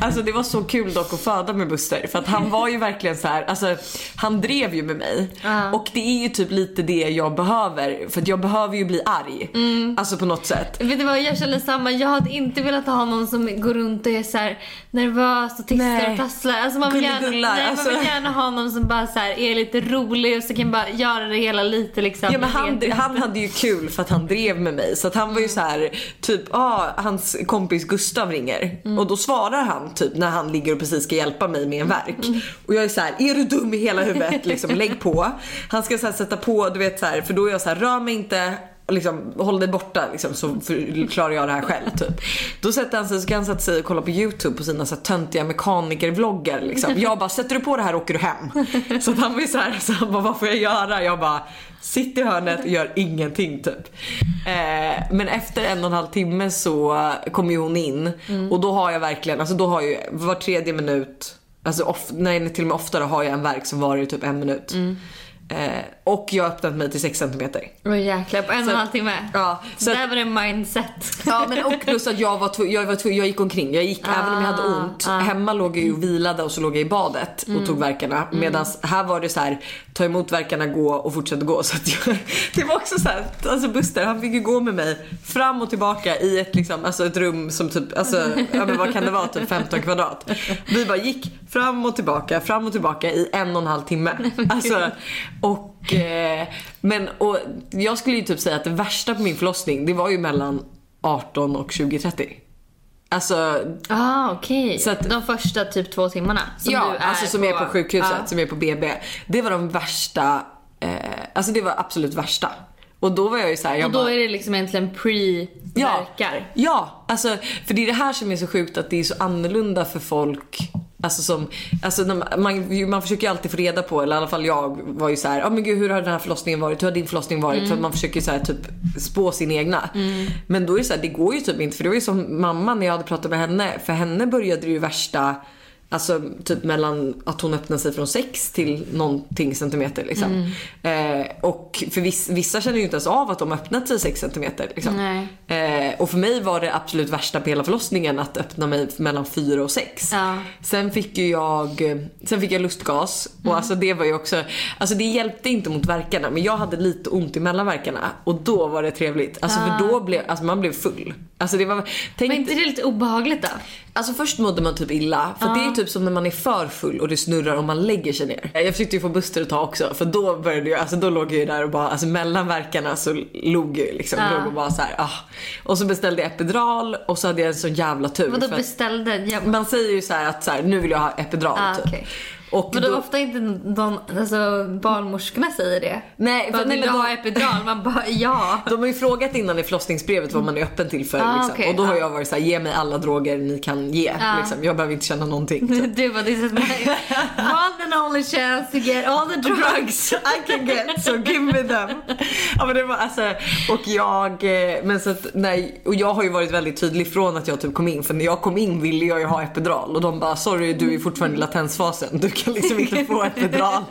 Alltså 0.00 0.22
det 0.22 0.32
var 0.32 0.42
så 0.42 0.64
kul 0.64 0.92
dock 0.92 1.12
att 1.12 1.20
föda 1.20 1.52
med 1.52 1.68
Buster 1.68 2.06
för 2.12 2.18
att 2.18 2.26
han 2.26 2.50
var 2.50 2.68
ju 2.68 2.78
verkligen 2.78 3.16
så 3.16 3.28
här, 3.28 3.44
alltså 3.44 3.76
han 4.16 4.40
drev 4.40 4.74
ju 4.74 4.82
med 4.82 4.96
mig. 4.96 5.28
Ja. 5.42 5.72
Och 5.72 5.90
det 5.92 6.00
är 6.00 6.22
ju 6.22 6.28
typ 6.28 6.50
lite 6.50 6.82
det 6.82 7.08
jag 7.08 7.34
behöver 7.34 8.08
för 8.08 8.20
att 8.20 8.28
jag 8.28 8.40
behöver 8.40 8.76
ju 8.76 8.84
bli 8.84 9.02
arg. 9.04 9.50
Alltså 9.96 10.16
på 10.16 10.24
något 10.24 10.46
sätt. 10.46 10.80
Vet 10.80 10.98
du 10.98 11.04
vad, 11.04 11.22
jag 11.22 11.38
känner 11.38 11.58
samma. 11.58 11.90
Jag 11.90 12.08
hade 12.08 12.30
inte 12.30 12.62
velat 12.62 12.86
ha 12.86 13.04
någon 13.04 13.26
som 13.26 13.60
går 13.60 13.74
runt 13.74 14.06
och 14.06 14.12
är 14.12 14.22
så 14.22 14.38
här 14.38 14.58
nervös 14.90 15.60
och 15.60 15.66
tisslar 15.66 16.10
och 16.10 16.16
tasslar. 16.16 16.60
Alltså 16.60 16.78
man 16.78 16.92
vill, 16.92 17.02
gärna, 17.02 17.30
nej, 17.30 17.66
alltså. 17.70 17.90
man 17.90 17.98
vill 17.98 18.08
gärna 18.08 18.30
ha 18.30 18.50
någon 18.50 18.70
som 18.70 18.86
bara 18.86 19.06
så 19.06 19.18
här 19.18 19.38
är 19.38 19.54
lite 19.54 19.80
rolig 19.80 20.36
och 20.36 20.44
så 20.44 20.54
kan 20.54 20.70
bara 20.70 20.90
göra 20.90 21.24
det 21.24 21.36
hela 21.36 21.62
lite 21.62 22.02
liksom. 22.02 22.28
Ja 22.32 22.38
men 22.38 22.48
han, 22.48 22.82
han 22.92 23.16
hade 23.16 23.40
ju 23.40 23.48
kul 23.48 23.90
för 23.90 24.02
att 24.02 24.10
han 24.10 24.26
drev 24.26 24.60
med 24.60 24.74
mig. 24.74 24.96
Så 24.96 25.06
att 25.06 25.14
han 25.14 25.34
var 25.34 25.40
ju 25.40 25.48
så 25.48 25.60
här, 25.60 25.90
typ, 26.20 26.42
ah, 26.50 26.86
hans 26.96 27.36
kompis 27.46 27.84
Gustav 27.84 28.30
ringer. 28.30 28.76
Och 28.98 29.06
då 29.06 29.16
svarar 29.16 29.62
han 29.62 29.87
typ 29.94 30.16
när 30.16 30.30
han 30.30 30.52
ligger 30.52 30.72
och 30.72 30.78
precis 30.78 31.04
ska 31.04 31.14
hjälpa 31.14 31.48
mig 31.48 31.66
med 31.66 31.80
en 31.80 31.88
verk. 31.88 32.42
Och 32.66 32.74
jag 32.74 32.84
är 32.84 32.88
så 32.88 33.00
här, 33.00 33.14
är 33.18 33.34
du 33.34 33.44
dum 33.44 33.74
i 33.74 33.76
hela 33.76 34.02
huvudet? 34.02 34.46
Liksom, 34.46 34.70
lägg 34.70 35.00
på. 35.00 35.32
Han 35.68 35.82
ska 35.82 35.98
så 35.98 36.12
sätta 36.12 36.36
på, 36.36 36.68
du 36.68 36.78
vet 36.78 36.98
så 36.98 37.06
här, 37.06 37.22
för 37.22 37.34
då 37.34 37.46
är 37.46 37.50
jag 37.50 37.60
så 37.60 37.68
här, 37.68 37.76
rör 37.76 38.00
mig 38.00 38.14
inte. 38.14 38.54
Liksom, 38.90 39.32
håll 39.36 39.60
dig 39.60 39.68
borta 39.68 40.04
liksom, 40.12 40.34
så 40.34 40.56
klarar 41.10 41.30
jag 41.30 41.48
det 41.48 41.52
här 41.52 41.62
själv 41.62 41.90
typ. 41.98 42.20
Då 42.60 42.72
sätter 42.72 42.98
han 42.98 43.08
sig, 43.08 43.20
så 43.20 43.26
kan 43.26 43.44
han 43.44 43.58
sig 43.58 43.78
och 43.78 43.84
kolla 43.84 44.02
på 44.02 44.10
YouTube 44.10 44.56
på 44.56 44.64
sina 44.64 44.86
så 44.86 44.94
här, 44.94 45.02
töntiga 45.02 45.44
mekanikervloggar 45.44 46.60
liksom. 46.60 46.94
Jag 46.96 47.18
bara, 47.18 47.28
sätter 47.28 47.54
du 47.54 47.60
på 47.60 47.76
det 47.76 47.82
här 47.82 47.94
åker 47.94 48.14
du 48.14 48.20
hem. 48.20 49.00
Så 49.00 49.12
han 49.12 49.34
var 49.34 49.40
ju 49.40 49.46
så 49.46 49.58
här, 49.58 49.78
så 49.80 49.92
han 49.92 50.12
bara, 50.12 50.22
vad 50.22 50.38
får 50.38 50.48
jag 50.48 50.56
göra? 50.56 51.02
Jag 51.04 51.18
bara, 51.20 51.42
sitt 51.80 52.18
i 52.18 52.22
hörnet 52.22 52.60
och 52.60 52.68
gör 52.68 52.92
ingenting 52.96 53.62
typ. 53.62 53.94
Eh, 54.46 55.02
men 55.12 55.28
efter 55.28 55.64
en 55.64 55.78
och 55.78 55.86
en 55.86 55.92
halv 55.92 56.06
timme 56.06 56.50
så 56.50 57.12
kommer 57.32 57.50
ju 57.50 57.58
hon 57.58 57.76
in 57.76 58.12
och 58.50 58.60
då 58.60 58.72
har 58.72 58.90
jag 58.90 59.00
verkligen, 59.00 59.40
alltså 59.40 59.54
då 59.54 59.66
har 59.66 59.80
jag 59.80 59.98
var 60.10 60.34
tredje 60.34 60.72
minut, 60.72 61.34
alltså 61.62 61.84
of, 61.84 62.10
nej 62.12 62.48
till 62.52 62.64
och 62.64 62.68
med 62.68 62.74
oftare 62.74 63.04
har 63.04 63.22
jag 63.22 63.32
en 63.32 63.42
verk 63.42 63.66
som 63.66 63.80
varar 63.80 64.02
i 64.02 64.06
typ 64.06 64.24
en 64.24 64.38
minut. 64.38 64.72
Eh, 65.50 65.84
och 66.04 66.28
jag 66.30 66.44
har 66.44 66.50
öppnat 66.50 66.74
mig 66.74 66.90
till 66.90 67.00
6 67.00 67.18
centimeter. 67.18 67.62
Åh 67.84 68.00
jäklar, 68.00 68.42
på 68.42 68.52
en 68.52 68.64
och 68.64 68.70
en 68.70 68.76
halv 68.76 68.88
timme. 68.88 69.12
Ja, 69.32 69.62
så 69.76 69.90
där 69.90 70.08
var 70.08 70.16
det 70.16 70.24
mindset. 70.24 70.84
Ja 71.26 71.46
men 71.48 71.64
och 71.64 71.80
plus 71.80 72.06
att 72.06 72.18
jag 72.18 72.38
var, 72.38 72.50
jag 72.66 72.86
var 72.86 72.98
jag 73.04 73.26
gick 73.26 73.40
omkring. 73.40 73.74
Jag 73.74 73.84
gick 73.84 74.08
även 74.08 74.34
om 74.34 74.42
jag 74.42 74.50
hade 74.52 74.62
Ah, 74.62 74.84
ont. 74.84 75.06
ah. 75.08 75.12
Mm. 75.14 75.26
Hemma 75.26 75.52
låg 75.52 75.76
jag 75.76 75.84
ju 75.84 75.92
och 75.92 76.02
vilade 76.02 76.42
och 76.42 76.52
så 76.52 76.60
låg 76.60 76.76
jag 76.76 76.80
i 76.80 76.84
badet 76.84 77.44
och 77.60 77.66
tog 77.66 77.78
verkarna. 77.78 78.28
Medan 78.32 78.66
här 78.82 79.04
var 79.04 79.20
det 79.20 79.28
så 79.28 79.40
här 79.40 79.58
ta 79.92 80.04
emot 80.04 80.32
verkarna, 80.32 80.66
gå 80.66 80.94
och 80.94 81.14
fortsätta 81.14 81.44
gå. 81.44 81.62
Så 81.62 81.76
att 81.76 82.06
jag, 82.06 82.16
det 82.54 82.64
var 82.64 82.74
också 82.74 82.98
så 82.98 83.08
här, 83.08 83.24
alltså 83.48 83.68
Buster 83.68 84.04
han 84.04 84.20
fick 84.20 84.32
ju 84.32 84.40
gå 84.40 84.60
med 84.60 84.74
mig 84.74 84.98
fram 85.24 85.62
och 85.62 85.70
tillbaka 85.70 86.16
i 86.20 86.38
ett, 86.40 86.54
liksom, 86.54 86.84
alltså 86.84 87.06
ett 87.06 87.16
rum 87.16 87.50
som 87.50 87.70
typ, 87.70 87.98
alltså 87.98 88.16
ja, 88.52 88.66
men 88.66 88.76
vad 88.76 88.92
kan 88.92 89.04
det 89.04 89.10
vara, 89.10 89.28
typ 89.28 89.48
15 89.48 89.82
kvadrat. 89.82 90.30
Vi 90.66 90.86
bara 90.86 90.96
gick 90.96 91.32
fram 91.50 91.86
och 91.86 91.96
tillbaka, 91.96 92.40
fram 92.40 92.66
och 92.66 92.72
tillbaka 92.72 93.10
i 93.10 93.28
en 93.32 93.56
och 93.56 93.62
en 93.62 93.68
halv 93.68 93.82
timme. 93.82 94.10
Alltså, 94.50 94.90
och, 95.40 95.94
eh, 95.94 96.48
men, 96.80 97.08
och 97.18 97.38
jag 97.70 97.98
skulle 97.98 98.16
ju 98.16 98.22
typ 98.22 98.40
säga 98.40 98.56
att 98.56 98.64
det 98.64 98.70
värsta 98.70 99.14
på 99.14 99.22
min 99.22 99.36
förlossning 99.36 99.86
det 99.86 99.92
var 99.92 100.08
ju 100.10 100.18
mellan 100.18 100.64
18 101.00 101.56
och 101.56 101.70
20-30. 101.72 102.32
Alltså, 103.10 103.62
Ah, 103.88 104.30
okej. 104.32 104.78
Så 104.78 104.90
att- 104.90 105.10
De 105.10 105.22
första 105.22 105.64
typ 105.64 105.92
två 105.92 106.08
timmarna 106.08 106.40
som 106.58 106.72
ja, 106.72 106.84
du 106.90 106.96
är 106.96 107.00
alltså 107.08 107.26
som 107.26 107.44
är 107.44 107.52
på 107.52 107.64
sjukhuset, 107.64 108.14
Ja. 108.20 108.26
som 108.26 108.38
är 108.38 108.46
på 108.46 108.54
BB. 108.54 108.92
Det 109.26 109.42
var 109.42 109.50
de 109.50 109.68
värsta, 109.68 110.42
eh, 110.80 110.90
alltså 111.34 111.52
det 111.52 111.60
var 111.60 111.74
absolut 111.76 112.14
värsta. 112.14 112.48
Och 113.00 113.12
då 113.12 113.28
var 113.28 113.38
jag 113.38 113.50
ju 113.50 113.56
såhär, 113.56 113.76
jag 113.76 113.86
Och 113.86 113.92
då 113.92 113.98
bara, 113.98 114.12
är 114.12 114.18
det 114.18 114.28
liksom 114.28 114.54
egentligen 114.54 114.90
pre-verkar. 114.90 116.50
Ja, 116.54 117.04
alltså, 117.08 117.36
för 117.66 117.74
det 117.74 117.82
är 117.82 117.86
det 117.86 117.92
här 117.92 118.12
som 118.12 118.32
är 118.32 118.36
så 118.36 118.46
sjukt 118.46 118.78
att 118.78 118.90
det 118.90 119.00
är 119.00 119.04
så 119.04 119.14
annorlunda 119.18 119.84
för 119.84 119.98
folk. 119.98 120.58
Alltså 121.02 121.22
som, 121.22 121.46
alltså 121.82 122.04
man, 122.04 122.24
man, 122.38 122.90
man 122.90 123.02
försöker 123.02 123.22
ju 123.22 123.30
alltid 123.30 123.50
få 123.50 123.56
reda 123.56 123.82
på, 123.82 124.02
eller 124.02 124.14
i 124.14 124.18
alla 124.18 124.28
fall 124.28 124.46
jag 124.46 124.78
var 124.82 125.08
ju 125.08 125.16
så 125.16 125.28
här, 125.28 125.40
ja 125.40 125.50
men 125.50 125.62
gud 125.62 125.78
hur 125.78 125.90
har 125.90 126.02
den 126.02 126.12
här 126.12 126.18
förlossningen 126.18 126.60
varit? 126.60 126.82
Hur 126.82 126.86
har 126.86 126.94
din 126.94 127.06
förlossning 127.06 127.40
varit? 127.40 127.58
Mm. 127.58 127.70
För 127.70 127.76
man 127.76 127.92
försöker 127.92 128.20
så 128.20 128.30
här, 128.30 128.38
typ 128.38 128.66
spå 128.98 129.32
sin 129.32 129.50
egna. 129.50 129.90
Men 130.46 130.66
då 130.66 130.74
är 130.74 130.78
det 130.78 130.84
så 130.84 130.94
här, 130.94 131.02
det 131.02 131.08
går 131.08 131.34
ju 131.34 131.40
typ 131.40 131.60
inte. 131.60 131.76
För 131.76 131.84
det 131.84 131.90
var 131.90 131.94
ju 131.94 132.00
som 132.00 132.40
mamman 132.40 132.78
när 132.78 132.86
jag 132.86 132.92
hade 132.92 133.04
pratat 133.04 133.30
med 133.30 133.40
henne. 133.40 133.78
För 133.84 133.92
henne 133.92 134.26
började 134.26 134.60
det 134.60 134.68
ju 134.68 134.78
värsta 134.78 135.34
Alltså 135.90 136.22
typ 136.44 136.64
mellan 136.64 137.22
att 137.26 137.40
hon 137.40 137.54
öppnade 137.54 137.82
sig 137.82 137.92
från 137.92 138.06
6 138.06 138.50
till 138.50 138.86
någonting 138.92 139.54
centimeter 139.54 140.04
liksom. 140.04 140.50
Mm. 140.82 141.20
Eh, 141.20 141.26
och 141.40 141.84
för 141.90 142.00
viss, 142.00 142.28
vissa 142.28 142.60
känner 142.60 142.78
ju 142.78 142.84
inte 142.84 142.94
ens 142.94 143.06
av 143.06 143.30
att 143.30 143.38
de 143.38 143.52
öppnat 143.52 143.88
sig 143.88 143.98
6 143.98 144.20
centimeter 144.20 144.72
liksom. 144.74 145.26
Eh, 145.46 146.00
och 146.00 146.10
för 146.10 146.18
mig 146.18 146.40
var 146.40 146.60
det 146.60 146.74
absolut 146.74 147.08
värsta 147.08 147.40
på 147.40 147.48
hela 147.48 147.64
förlossningen 147.64 148.18
att 148.18 148.36
öppna 148.36 148.66
mig 148.66 148.88
mellan 148.96 149.24
4 149.24 149.62
och 149.62 149.70
6. 149.70 150.12
Ja. 150.12 150.38
Sen 150.62 150.90
fick 150.90 151.18
ju 151.18 151.28
jag, 151.28 151.82
sen 152.24 152.40
fick 152.40 152.52
jag 152.52 152.62
lustgas 152.62 153.28
och 153.44 153.56
alltså 153.56 153.74
det 153.74 153.94
var 153.94 154.04
ju 154.04 154.14
också, 154.14 154.42
alltså 154.78 154.94
det 154.94 155.04
hjälpte 155.04 155.48
inte 155.48 155.70
mot 155.70 155.86
verkarna 155.86 156.30
men 156.30 156.42
jag 156.42 156.56
hade 156.56 156.76
lite 156.76 157.10
ont 157.10 157.36
i 157.36 157.40
mellanverkarna 157.40 158.10
och 158.24 158.34
då 158.34 158.66
var 158.66 158.82
det 158.82 158.90
trevligt. 158.90 159.38
Alltså 159.40 159.58
för 159.58 159.88
då 159.88 160.00
blev, 160.00 160.22
alltså 160.28 160.44
man 160.44 160.60
blev 160.60 160.72
full. 160.72 161.14
Alltså 161.38 161.56
det 161.56 161.64
var, 161.64 161.88
tänk, 162.16 162.28
Men 162.28 162.38
inte 162.40 162.54
det 162.54 162.64
lite 162.64 162.82
obehagligt 162.82 163.42
då? 163.42 163.48
Alltså 163.92 164.12
först 164.12 164.38
mådde 164.38 164.62
man 164.62 164.74
typ 164.74 164.90
illa. 164.90 165.34
För 165.38 165.54
det 165.54 165.60
är 165.60 165.77
typ 165.78 165.88
som 165.88 166.04
när 166.04 166.12
man 166.12 166.26
är 166.26 166.30
för 166.30 166.66
full 166.66 167.00
och 167.00 167.08
det 167.08 167.16
snurrar 167.16 167.56
och 167.56 167.64
man 167.64 167.82
lägger 167.82 168.12
sig 168.12 168.26
ner. 168.26 168.50
Jag 168.54 168.72
försökte 168.72 168.96
ju 168.96 169.00
få 169.00 169.08
Buster 169.08 169.42
att 169.42 169.48
ta 169.48 169.60
också 169.60 169.94
för 169.94 170.04
då 170.04 170.36
började 170.36 170.70
jag, 170.70 170.80
alltså 170.80 170.96
då 170.96 171.10
låg 171.10 171.32
jag 171.32 171.38
ju 171.38 171.44
där 171.46 171.64
och 171.64 171.70
bara, 171.70 171.88
alltså 171.88 172.06
mellan 172.06 172.48
verkarna 172.48 172.96
så 172.96 173.24
log 173.32 173.78
jag 173.78 173.86
ju 173.86 173.92
liksom. 173.92 174.18
Ja. 174.18 174.30
Låg 174.38 174.46
och 174.46 174.52
bara 174.52 174.70
så 174.70 174.82
här, 174.82 174.94
ah. 174.98 175.10
Och 175.62 175.78
så 175.78 175.84
beställde 175.84 176.22
jag 176.22 176.32
epidural 176.32 176.96
och 177.06 177.18
så 177.18 177.26
hade 177.26 177.40
jag 177.40 177.48
en 177.48 177.54
sån 177.54 177.74
jävla 177.74 178.08
tur. 178.08 178.28
Vadå 178.28 178.48
beställde? 178.48 179.16
Jag... 179.16 179.46
man 179.46 179.64
säger 179.66 179.90
ju 179.90 180.02
så 180.02 180.14
här 180.14 180.28
att 180.28 180.44
så 180.44 180.50
här, 180.50 180.62
nu 180.62 180.80
vill 180.80 180.90
jag 180.90 180.98
ha 180.98 181.10
epidural 181.10 181.58
Ah, 181.58 181.74
typ. 181.74 181.86
okej. 181.86 182.06
Och 182.50 182.70
Men 182.74 182.82
då 182.82 182.88
då- 182.88 182.96
ofta 182.96 183.18
inte 183.18 183.38
någon, 183.40 183.98
alltså 184.18 184.64
barnmorskorna 184.82 185.50
säger 185.50 185.80
det. 185.80 186.02
Nej, 186.16 186.52
för, 186.52 186.64
nej, 186.64 186.76
vill 186.76 186.80
du 186.80 186.88
ha 186.88 187.08
epidural? 187.08 187.64
Man 187.64 187.82
bara 187.82 188.08
ja. 188.08 188.60
De 188.70 188.78
har 188.78 188.86
ju 188.86 188.94
frågat 188.94 189.34
innan 189.36 189.58
i 189.58 189.62
förlossningsbrevet 189.62 190.32
vad 190.32 190.44
man 190.44 190.56
är 190.56 190.62
öppen 190.62 190.88
till 190.88 191.06
för. 191.06 191.18
Ah, 191.18 191.34
liksom. 191.34 191.50
okej, 191.52 191.68
och 191.68 191.74
då 191.74 191.84
har 191.84 191.94
ja. 191.94 192.00
jag 192.00 192.10
varit 192.10 192.28
såhär, 192.28 192.42
ge 192.42 192.58
mig 192.58 192.72
alla 192.72 192.98
droger 192.98 193.38
ni 193.38 193.58
kan 193.58 193.90
ge. 193.90 194.14
Ja. 194.20 194.36
Liksom. 194.38 194.64
Jag 194.64 194.76
behöver 194.76 194.94
inte 194.94 195.06
känna 195.06 195.26
någonting. 195.26 195.68
typ. 195.82 195.96
Du 195.96 196.12
bara, 196.12 196.22
this 196.22 196.38
is 196.38 196.52
my 196.52 196.60
one 197.36 197.84
and 197.84 197.94
only 198.06 198.24
chance 198.24 198.72
to 198.72 198.78
get 198.78 199.06
all 199.06 199.28
the 199.28 199.40
drugs. 199.40 199.74
drugs 199.74 200.12
I 200.12 200.52
can 200.52 200.66
get 200.66 201.04
so 201.04 201.16
give 201.16 201.40
me 201.40 201.52
them. 201.52 201.88
Ja 202.58 202.66
men 202.66 202.76
det 202.76 202.84
var 202.84 202.96
alltså, 202.96 203.22
och 203.72 203.80
jag, 203.86 204.30
eh, 204.44 204.84
men 204.84 205.00
så 205.00 205.10
att, 205.10 205.26
nej, 205.34 205.80
och 205.84 205.94
jag 205.94 206.14
har 206.14 206.22
ju 206.22 206.28
varit 206.28 206.50
väldigt 206.50 206.80
tydlig 206.80 207.12
från 207.12 207.36
att 207.36 207.48
jag 207.48 207.60
typ 207.60 207.74
kom 207.74 207.88
in 207.88 208.02
för 208.02 208.14
när 208.14 208.24
jag 208.24 208.40
kom 208.40 208.58
in 208.58 208.80
ville 208.80 209.04
jag 209.04 209.20
ju 209.20 209.26
ha 209.26 209.42
epidural 209.42 209.94
och 209.94 210.00
de 210.00 210.20
bara 210.20 210.36
sorry 210.36 210.72
du 210.72 210.94
är 210.94 210.98
fortfarande 210.98 211.36
i 211.36 211.40
latensfasen 211.40 212.08
du 212.12 212.30
kan 212.44 212.54
liksom 212.54 212.78
inte 212.78 213.04
få 213.04 213.22
epidural. 213.22 213.84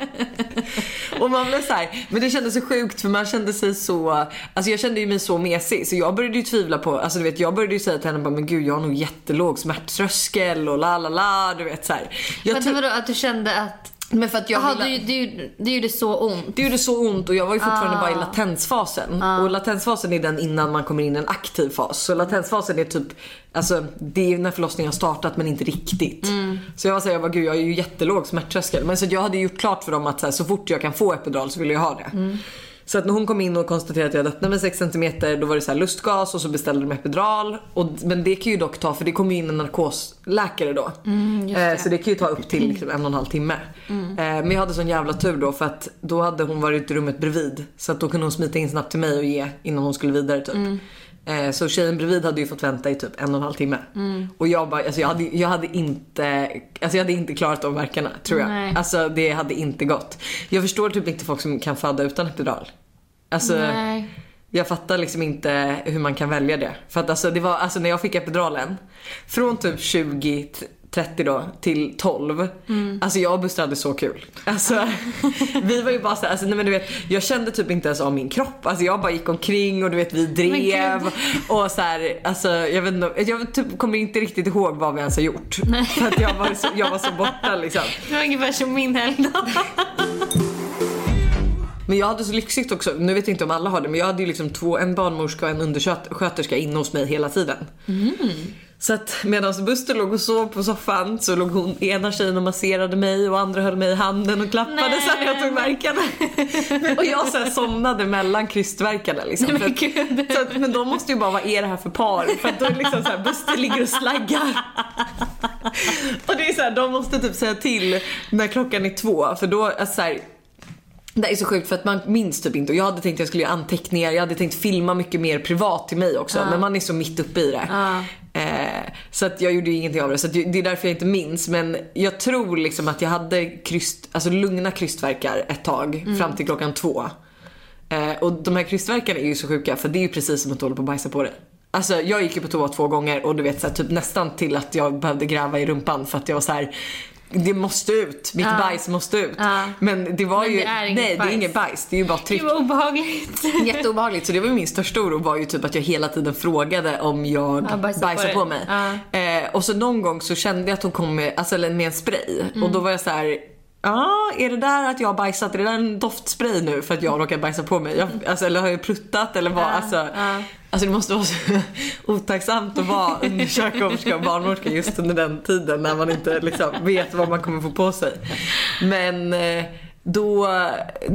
och 1.19 1.31
man 1.31 1.47
blev 1.47 1.61
så 1.61 1.73
här, 1.73 2.05
men 2.09 2.21
det 2.21 2.29
kändes 2.29 2.53
så 2.53 2.61
sjukt 2.61 3.01
för 3.01 3.09
man 3.09 3.25
kände 3.25 3.53
sig 3.53 3.75
så, 3.75 4.27
alltså 4.53 4.71
jag 4.71 4.79
kände 4.79 4.99
ju 4.99 5.07
mig 5.07 5.19
så 5.19 5.37
mesig 5.37 5.87
så 5.87 5.95
jag 5.95 6.15
började 6.15 6.37
ju 6.37 6.43
tvivla 6.43 6.77
på, 6.77 6.99
alltså 6.99 7.19
du 7.19 7.23
vet 7.23 7.39
jag 7.39 7.55
började 7.55 7.73
ju 7.73 7.79
säga 7.79 7.97
till 7.97 8.07
henne 8.07 8.23
bara 8.23 8.29
men 8.29 8.45
gud 8.45 8.67
jag 8.67 8.73
har 8.73 8.81
nog 8.81 8.93
jättelåg 8.93 9.59
smärttröskel 9.59 10.69
och 10.69 10.77
la 10.77 10.97
la 10.97 11.09
la 11.09 11.55
du 11.57 11.63
vet 11.63 11.85
så 11.85 11.93
här. 11.93 12.09
Jag 12.43 12.61
vadå, 12.73 12.87
att 12.87 13.07
du 13.07 13.13
kände 13.13 13.61
att... 13.61 13.96
men 14.09 14.29
för 14.29 14.37
att 14.37 14.49
jag 14.49 14.61
Jaha, 14.61 14.75
ville- 14.83 14.97
du, 15.05 15.25
du, 15.27 15.53
det 15.57 15.71
gjorde 15.71 15.89
så 15.89 16.15
ont. 16.17 16.55
det 16.55 16.61
gjorde 16.61 16.77
så 16.77 17.07
ont 17.09 17.29
och 17.29 17.35
jag 17.35 17.45
var 17.45 17.53
ju 17.53 17.59
fortfarande 17.59 17.97
Ah. 17.97 18.01
bara 18.01 18.11
i 18.11 18.15
latensfasen. 18.15 19.23
Och 19.23 19.49
latensfasen 19.49 20.13
är 20.13 20.19
den 20.19 20.39
innan 20.39 20.71
man 20.71 20.83
kommer 20.83 21.03
in 21.03 21.15
i 21.15 21.19
en 21.19 21.27
aktiv 21.27 21.69
fas. 21.69 21.99
Så 21.99 22.15
latensfasen 22.15 22.79
är 22.79 22.83
typ, 22.83 23.07
alltså 23.53 23.85
det 23.99 24.33
är 24.33 24.37
när 24.37 24.51
förlossningen 24.51 24.87
har 24.87 24.95
startat 24.95 25.37
men 25.37 25.47
inte 25.47 25.63
riktigt. 25.63 26.27
Så 26.75 26.87
jag 26.87 26.93
var 26.93 26.99
såhär, 27.01 27.13
jag 27.13 27.21
bara 27.21 27.31
gud 27.31 27.45
jag 27.45 27.55
är 27.55 27.59
ju 27.61 27.75
jättelåg 27.75 28.27
smärttröskel. 28.27 28.83
Men 28.85 28.97
så 28.97 29.05
jag 29.09 29.21
hade 29.21 29.37
gjort 29.37 29.57
klart 29.57 29.83
för 29.83 29.91
dem 29.91 30.07
att 30.07 30.19
så, 30.19 30.25
här, 30.25 30.31
så 30.31 30.45
fort 30.45 30.69
jag 30.69 30.81
kan 30.81 30.93
få 30.93 31.13
epidural 31.13 31.51
så 31.51 31.59
vill 31.59 31.69
jag 31.69 31.79
ha 31.79 31.95
det. 31.95 32.37
Så 32.89 32.97
att 32.97 33.05
när 33.05 33.13
hon 33.13 33.25
kom 33.25 33.41
in 33.41 33.57
och 33.57 33.67
konstaterade 33.67 34.07
att 34.07 34.13
jag 34.13 34.19
hade 34.23 34.35
öppnat 34.35 34.51
med 34.51 34.61
6 34.61 34.77
cm 34.77 35.13
då 35.39 35.45
var 35.47 35.55
det 35.55 35.61
så 35.61 35.73
lustgas 35.73 36.33
och 36.35 36.41
så 36.41 36.49
beställde 36.49 36.81
de 36.85 36.91
epidural. 36.91 37.57
Och, 37.73 37.89
men 38.03 38.23
det 38.23 38.35
kan 38.35 38.51
ju 38.51 38.57
dock 38.57 38.77
ta, 38.77 38.93
för 38.93 39.05
det 39.05 39.11
kommer 39.11 39.35
in 39.35 39.49
en 39.49 39.57
narkosläkare 39.57 40.73
då. 40.73 40.91
eh, 41.49 41.77
så 41.77 41.89
det 41.89 41.97
kan 41.97 42.13
ju 42.13 42.19
ta 42.19 42.27
upp 42.27 42.47
till 42.49 42.67
liksom 42.67 42.89
en 42.89 43.01
och 43.01 43.07
en 43.07 43.13
halv 43.13 43.25
timme. 43.25 43.53
Eh, 43.89 44.15
men 44.17 44.51
jag 44.51 44.59
hade 44.59 44.73
sån 44.73 44.87
jävla 44.87 45.13
tur 45.13 45.37
då 45.37 45.51
för 45.51 45.65
att 45.65 45.87
då 46.01 46.21
hade 46.21 46.43
hon 46.43 46.61
varit 46.61 46.91
i 46.91 46.93
rummet 46.93 47.19
bredvid. 47.19 47.65
Så 47.77 47.91
att 47.91 47.99
då 47.99 48.09
kunde 48.09 48.25
hon 48.25 48.31
smita 48.31 48.59
in 48.59 48.69
snabbt 48.69 48.91
till 48.91 48.99
mig 48.99 49.17
och 49.17 49.23
ge 49.25 49.47
innan 49.63 49.83
hon 49.83 49.93
skulle 49.93 50.13
vidare 50.13 50.41
typ. 50.41 50.55
Eh, 50.55 50.61
Så 51.51 51.67
tjejen 51.67 51.97
bredvid 51.97 52.25
hade 52.25 52.41
ju 52.41 52.47
fått 52.47 52.63
vänta 52.63 52.89
i 52.89 52.95
typ 52.95 53.21
en 53.21 53.29
och 53.29 53.35
en 53.35 53.41
halv 53.41 53.53
timme. 53.53 53.77
Och 54.37 54.47
jag 54.47 54.69
bara, 54.69 54.85
alltså 54.85 55.01
jag 55.01 55.07
hade, 55.07 55.23
jag 55.23 55.47
hade 55.47 55.67
inte, 55.77 56.49
alltså 56.81 56.97
jag 56.97 57.03
hade 57.03 57.13
inte 57.13 57.33
klarat 57.33 57.61
de 57.61 57.73
verkarna 57.75 58.09
tror 58.23 58.39
jag. 58.39 58.49
Nej. 58.49 58.73
Alltså 58.75 59.09
det 59.09 59.31
hade 59.31 59.53
inte 59.53 59.85
gått. 59.85 60.17
Jag 60.49 60.63
förstår 60.63 60.89
typ 60.89 61.07
inte 61.07 61.25
folk 61.25 61.41
som 61.41 61.59
kan 61.59 61.75
föda 61.75 62.03
utan 62.03 62.27
epidural. 62.27 62.71
Alltså 63.29 63.57
Nej. 63.57 64.09
jag 64.49 64.67
fattar 64.67 64.97
liksom 64.97 65.21
inte 65.21 65.75
hur 65.85 65.99
man 65.99 66.15
kan 66.15 66.29
välja 66.29 66.57
det. 66.57 66.75
För 66.89 66.99
att 66.99 67.09
alltså 67.09 67.31
det 67.31 67.39
var, 67.39 67.57
alltså 67.57 67.79
när 67.79 67.89
jag 67.89 68.01
fick 68.01 68.15
epiduralen, 68.15 68.77
från 69.27 69.57
typ 69.57 69.79
20 69.79 70.49
30 70.91 71.23
då 71.23 71.43
till 71.61 71.97
12. 71.97 72.47
Alltså 73.01 73.19
jag 73.19 73.33
och 73.33 73.39
Buster 73.39 73.61
hade 73.63 73.75
så 73.75 73.93
kul. 73.93 74.25
Alltså 74.45 74.87
vi 75.63 75.81
var 75.81 75.91
ju 75.91 75.99
bara 75.99 76.15
såhär, 76.15 76.31
alltså, 76.31 76.45
nej 76.45 76.55
men 76.55 76.65
du 76.65 76.71
vet 76.71 76.89
jag 77.09 77.23
kände 77.23 77.51
typ 77.51 77.71
inte 77.71 77.87
ens 77.87 78.01
av 78.01 78.13
min 78.13 78.29
kropp. 78.29 78.65
Alltså 78.65 78.85
jag 78.85 79.01
bara 79.01 79.11
gick 79.11 79.29
omkring 79.29 79.83
och 79.83 79.91
du 79.91 79.97
vet 79.97 80.13
vi 80.13 80.25
drev 80.25 81.07
och 81.47 81.71
så 81.71 81.81
här, 81.81 82.19
alltså 82.23 82.49
jag 82.49 82.81
vet 82.81 82.93
inte, 82.93 83.13
jag 83.27 83.53
typ 83.53 83.77
kommer 83.77 83.97
inte 83.97 84.19
riktigt 84.19 84.47
ihåg 84.47 84.75
vad 84.75 84.93
vi 84.93 84.99
ens 84.99 85.15
har 85.15 85.23
gjort. 85.23 85.55
För 85.87 86.07
att 86.07 86.19
jag 86.19 86.33
var 86.33 86.53
så, 86.53 86.67
jag 86.75 86.89
var 86.89 86.97
så 86.97 87.11
borta 87.17 87.55
liksom. 87.55 87.81
Det 88.09 88.15
var 88.15 88.23
ungefär 88.23 88.51
som 88.51 88.73
min 88.73 88.95
helg 88.95 89.15
då. 89.17 89.29
Men 91.87 91.97
jag 91.97 92.07
hade 92.07 92.23
så 92.23 92.33
lyxigt 92.33 92.71
också, 92.71 92.93
nu 92.99 93.13
vet 93.13 93.27
jag 93.27 93.33
inte 93.33 93.43
om 93.43 93.51
alla 93.51 93.69
har 93.69 93.81
det, 93.81 93.89
men 93.89 93.99
jag 93.99 94.05
hade 94.05 94.21
ju 94.21 94.27
liksom 94.27 94.49
två, 94.49 94.77
en 94.77 94.95
barnmorska 94.95 95.45
och 95.45 95.51
en 95.51 95.61
undersköterska 95.61 96.57
inne 96.57 96.75
hos 96.75 96.93
mig 96.93 97.05
hela 97.05 97.29
tiden. 97.29 97.57
Så 98.79 98.93
att 98.93 99.15
medan 99.23 99.65
Buster 99.65 99.95
låg 99.95 100.13
och 100.13 100.21
sov 100.21 100.47
på 100.47 100.63
soffan 100.63 101.19
så 101.19 101.35
låg 101.35 101.51
hon, 101.51 101.83
ena 101.83 102.11
tjejen 102.11 102.37
och 102.37 102.43
masserade 102.43 102.95
mig 102.95 103.29
och 103.29 103.39
andra 103.39 103.61
höll 103.61 103.75
mig 103.75 103.91
i 103.91 103.95
handen 103.95 104.41
och 104.41 104.51
klappade 104.51 104.75
Nej. 104.75 105.01
när 105.19 105.25
jag 105.25 105.41
tog 105.41 105.53
verkarna. 105.53 106.01
och 106.97 107.05
jag 107.05 107.27
så 107.27 107.37
här 107.37 107.49
somnade 107.49 108.05
mellan 108.05 108.47
krystverkarna 108.47 109.23
liksom. 109.25 109.47
Nej, 109.47 109.59
men 109.59 109.71
att- 110.27 110.33
så 110.35 110.41
att, 110.41 110.57
men 110.57 110.71
de 110.71 110.87
måste 110.87 111.11
ju 111.11 111.17
bara, 111.17 111.31
vad 111.31 111.45
är 111.45 111.61
det 111.61 111.67
här 111.67 111.77
för 111.77 111.89
par? 111.89 112.25
För 112.41 112.49
att 112.49 112.59
då 112.59 112.65
är 112.65 112.75
liksom 112.75 113.03
så 113.03 113.09
här, 113.09 113.17
Buster 113.23 113.57
ligger 113.57 113.81
och 113.81 113.89
slaggar. 113.89 114.63
och 116.25 116.35
det 116.37 116.49
är 116.49 116.53
så 116.53 116.61
här, 116.61 116.71
de 116.71 116.91
måste 116.91 117.19
typ 117.19 117.35
säga 117.35 117.55
till 117.55 117.99
när 118.31 118.47
klockan 118.47 118.85
är 118.85 118.89
två 118.89 119.35
för 119.35 119.47
då, 119.47 119.65
alltså 119.65 119.95
så 119.95 120.01
här, 120.01 120.19
det 121.13 121.31
är 121.31 121.35
så 121.35 121.45
sjukt 121.45 121.67
för 121.67 121.75
att 121.75 121.85
man 121.85 121.99
minns 122.05 122.41
typ 122.41 122.55
inte 122.55 122.71
och 122.71 122.77
jag 122.77 122.85
hade 122.85 123.01
tänkt 123.01 123.15
att 123.15 123.19
jag 123.19 123.27
skulle 123.27 123.43
göra 123.43 123.53
anteckningar, 123.53 124.11
jag 124.11 124.19
hade 124.19 124.35
tänkt 124.35 124.55
filma 124.55 124.93
mycket 124.93 125.21
mer 125.21 125.39
privat 125.39 125.87
till 125.87 125.97
mig 125.97 126.17
också 126.17 126.47
men 126.49 126.59
man 126.59 126.75
är 126.75 126.79
så 126.79 126.93
mitt 126.93 127.19
uppe 127.19 127.39
i 127.39 127.51
det. 127.51 127.67
Ja. 127.69 128.03
Eh, 128.37 128.93
så 129.11 129.25
att 129.25 129.41
jag 129.41 129.53
gjorde 129.53 129.71
ju 129.71 129.77
ingenting 129.77 130.01
av 130.01 130.09
det 130.09 130.17
så 130.17 130.27
det 130.27 130.59
är 130.59 130.63
därför 130.63 130.87
jag 130.87 130.95
inte 130.95 131.05
minns 131.05 131.47
men 131.47 131.77
jag 131.93 132.19
tror 132.19 132.57
liksom 132.57 132.87
att 132.87 133.01
jag 133.01 133.09
hade 133.09 133.45
kryst, 133.45 134.09
alltså 134.11 134.29
lugna 134.29 134.71
krystverkar 134.71 135.45
ett 135.49 135.63
tag 135.63 136.05
fram 136.19 136.35
till 136.35 136.45
klockan 136.45 136.73
två. 136.73 137.05
Eh, 137.89 138.11
och 138.21 138.31
de 138.31 138.55
här 138.55 138.63
krystverkarna 138.63 139.19
är 139.19 139.25
ju 139.25 139.35
så 139.35 139.47
sjuka 139.47 139.75
för 139.75 139.89
det 139.89 139.99
är 139.99 140.01
ju 140.01 140.07
precis 140.07 140.43
som 140.43 140.51
att 140.51 140.59
du 140.59 140.65
håller 140.65 140.75
på 140.75 140.81
att 140.81 140.85
bajsa 140.85 141.09
på 141.09 141.23
dig. 141.23 141.31
Alltså 141.71 142.01
jag 142.01 142.23
gick 142.23 142.35
ju 142.35 142.41
på 142.41 142.47
toa 142.47 142.67
två 142.67 142.87
gånger 142.87 143.25
och 143.25 143.35
du 143.35 143.43
vet 143.43 143.61
så 143.61 143.67
här, 143.67 143.73
typ 143.73 143.89
nästan 143.89 144.35
till 144.35 144.55
att 144.55 144.75
jag 144.75 144.99
behövde 144.99 145.25
gräva 145.25 145.59
i 145.59 145.65
rumpan 145.65 146.05
för 146.05 146.17
att 146.17 146.29
jag 146.29 146.35
var 146.35 146.41
så 146.41 146.51
här. 146.51 146.75
Det 147.29 147.53
måste 147.53 147.91
ut, 147.91 148.31
mitt 148.35 148.45
Ja. 148.45 148.57
bajs 148.59 148.87
måste 148.87 149.17
ut. 149.17 149.31
Ja. 149.37 149.63
Men 149.79 150.15
det 150.15 150.25
var 150.25 150.41
Men 150.41 150.51
ju, 150.51 150.57
det 150.57 150.63
är 150.65 150.81
nej 150.81 150.95
det 150.95 151.13
är 151.13 151.17
bajs. 151.17 151.33
inget 151.33 151.53
bajs, 151.53 151.85
det 151.89 151.95
är 151.95 151.97
ju 151.97 152.05
bara 152.05 152.17
tryck. 152.17 152.41
Det 152.41 152.47
var 152.47 152.55
obehagligt. 152.55 153.43
Jätteobehagligt. 153.65 154.25
Så 154.25 154.31
det 154.33 154.39
var 154.39 154.47
ju 154.47 154.53
min 154.53 154.67
största 154.67 154.99
oro 155.01 155.17
var 155.19 155.35
ju 155.37 155.45
typ 155.45 155.65
att 155.65 155.75
jag 155.75 155.81
hela 155.81 156.07
tiden 156.07 156.33
frågade 156.35 156.99
om 157.01 157.25
jag 157.25 157.67
Ja, 157.71 157.77
bajsar 157.77 158.01
bajsar 158.01 158.27
på 158.33 158.39
på, 158.39 158.45
mig. 158.45 158.61
Ja. 158.67 159.19
Eh, 159.19 159.49
och 159.55 159.63
så 159.65 159.73
någon 159.73 160.01
gång 160.01 160.21
så 160.21 160.35
kände 160.35 160.61
jag 160.61 160.73
att 160.73 160.83
hon 160.83 160.91
kom 160.91 161.15
med, 161.15 161.33
alltså, 161.37 161.57
med 161.57 161.81
en 161.81 161.91
spray. 161.91 162.39
Mm. 162.53 162.63
Och 162.63 162.71
då 162.71 162.79
var 162.79 162.91
jag 162.91 163.01
så 163.01 163.09
här. 163.09 163.37
Ja, 163.81 164.31
är 164.37 164.49
det 164.49 164.57
där 164.57 164.89
att 164.89 164.99
jag 164.99 165.07
har 165.07 165.13
bajsat? 165.13 165.53
Är 165.53 165.57
det 165.57 165.63
där 165.63 165.73
en 165.73 165.99
doftspray 165.99 166.61
nu 166.61 166.81
för 166.81 166.93
att 166.93 167.03
jag 167.03 167.19
råkar 167.19 167.37
bajsa 167.37 167.63
på 167.63 167.79
mig? 167.79 167.97
Jag, 167.97 168.09
alltså, 168.27 168.45
eller 168.45 168.61
har 168.61 168.67
jag 168.67 168.83
pruttat 168.83 169.35
eller 169.35 169.49
vad? 169.49 169.63
Ja, 169.63 169.67
Alltså, 169.67 169.95
ja. 169.95 170.43
alltså 170.69 170.87
det 170.87 170.93
måste 170.93 171.13
vara 171.13 171.23
så 171.23 171.33
otacksamt 172.11 172.77
att 172.77 172.87
vara 172.87 173.17
undersköterska 173.21 174.15
och 174.15 174.21
barnmorska 174.21 174.69
just 174.69 174.99
under 174.99 175.15
den 175.15 175.41
tiden 175.43 175.81
när 175.83 175.95
man 175.95 176.11
inte 176.11 176.39
liksom 176.39 176.69
vet 176.81 177.13
vad 177.13 177.29
man 177.29 177.41
kommer 177.41 177.61
få 177.61 177.71
på 177.71 177.91
sig. 177.91 178.13
Men 178.81 179.33
eh, 179.33 179.65
då, 180.03 180.47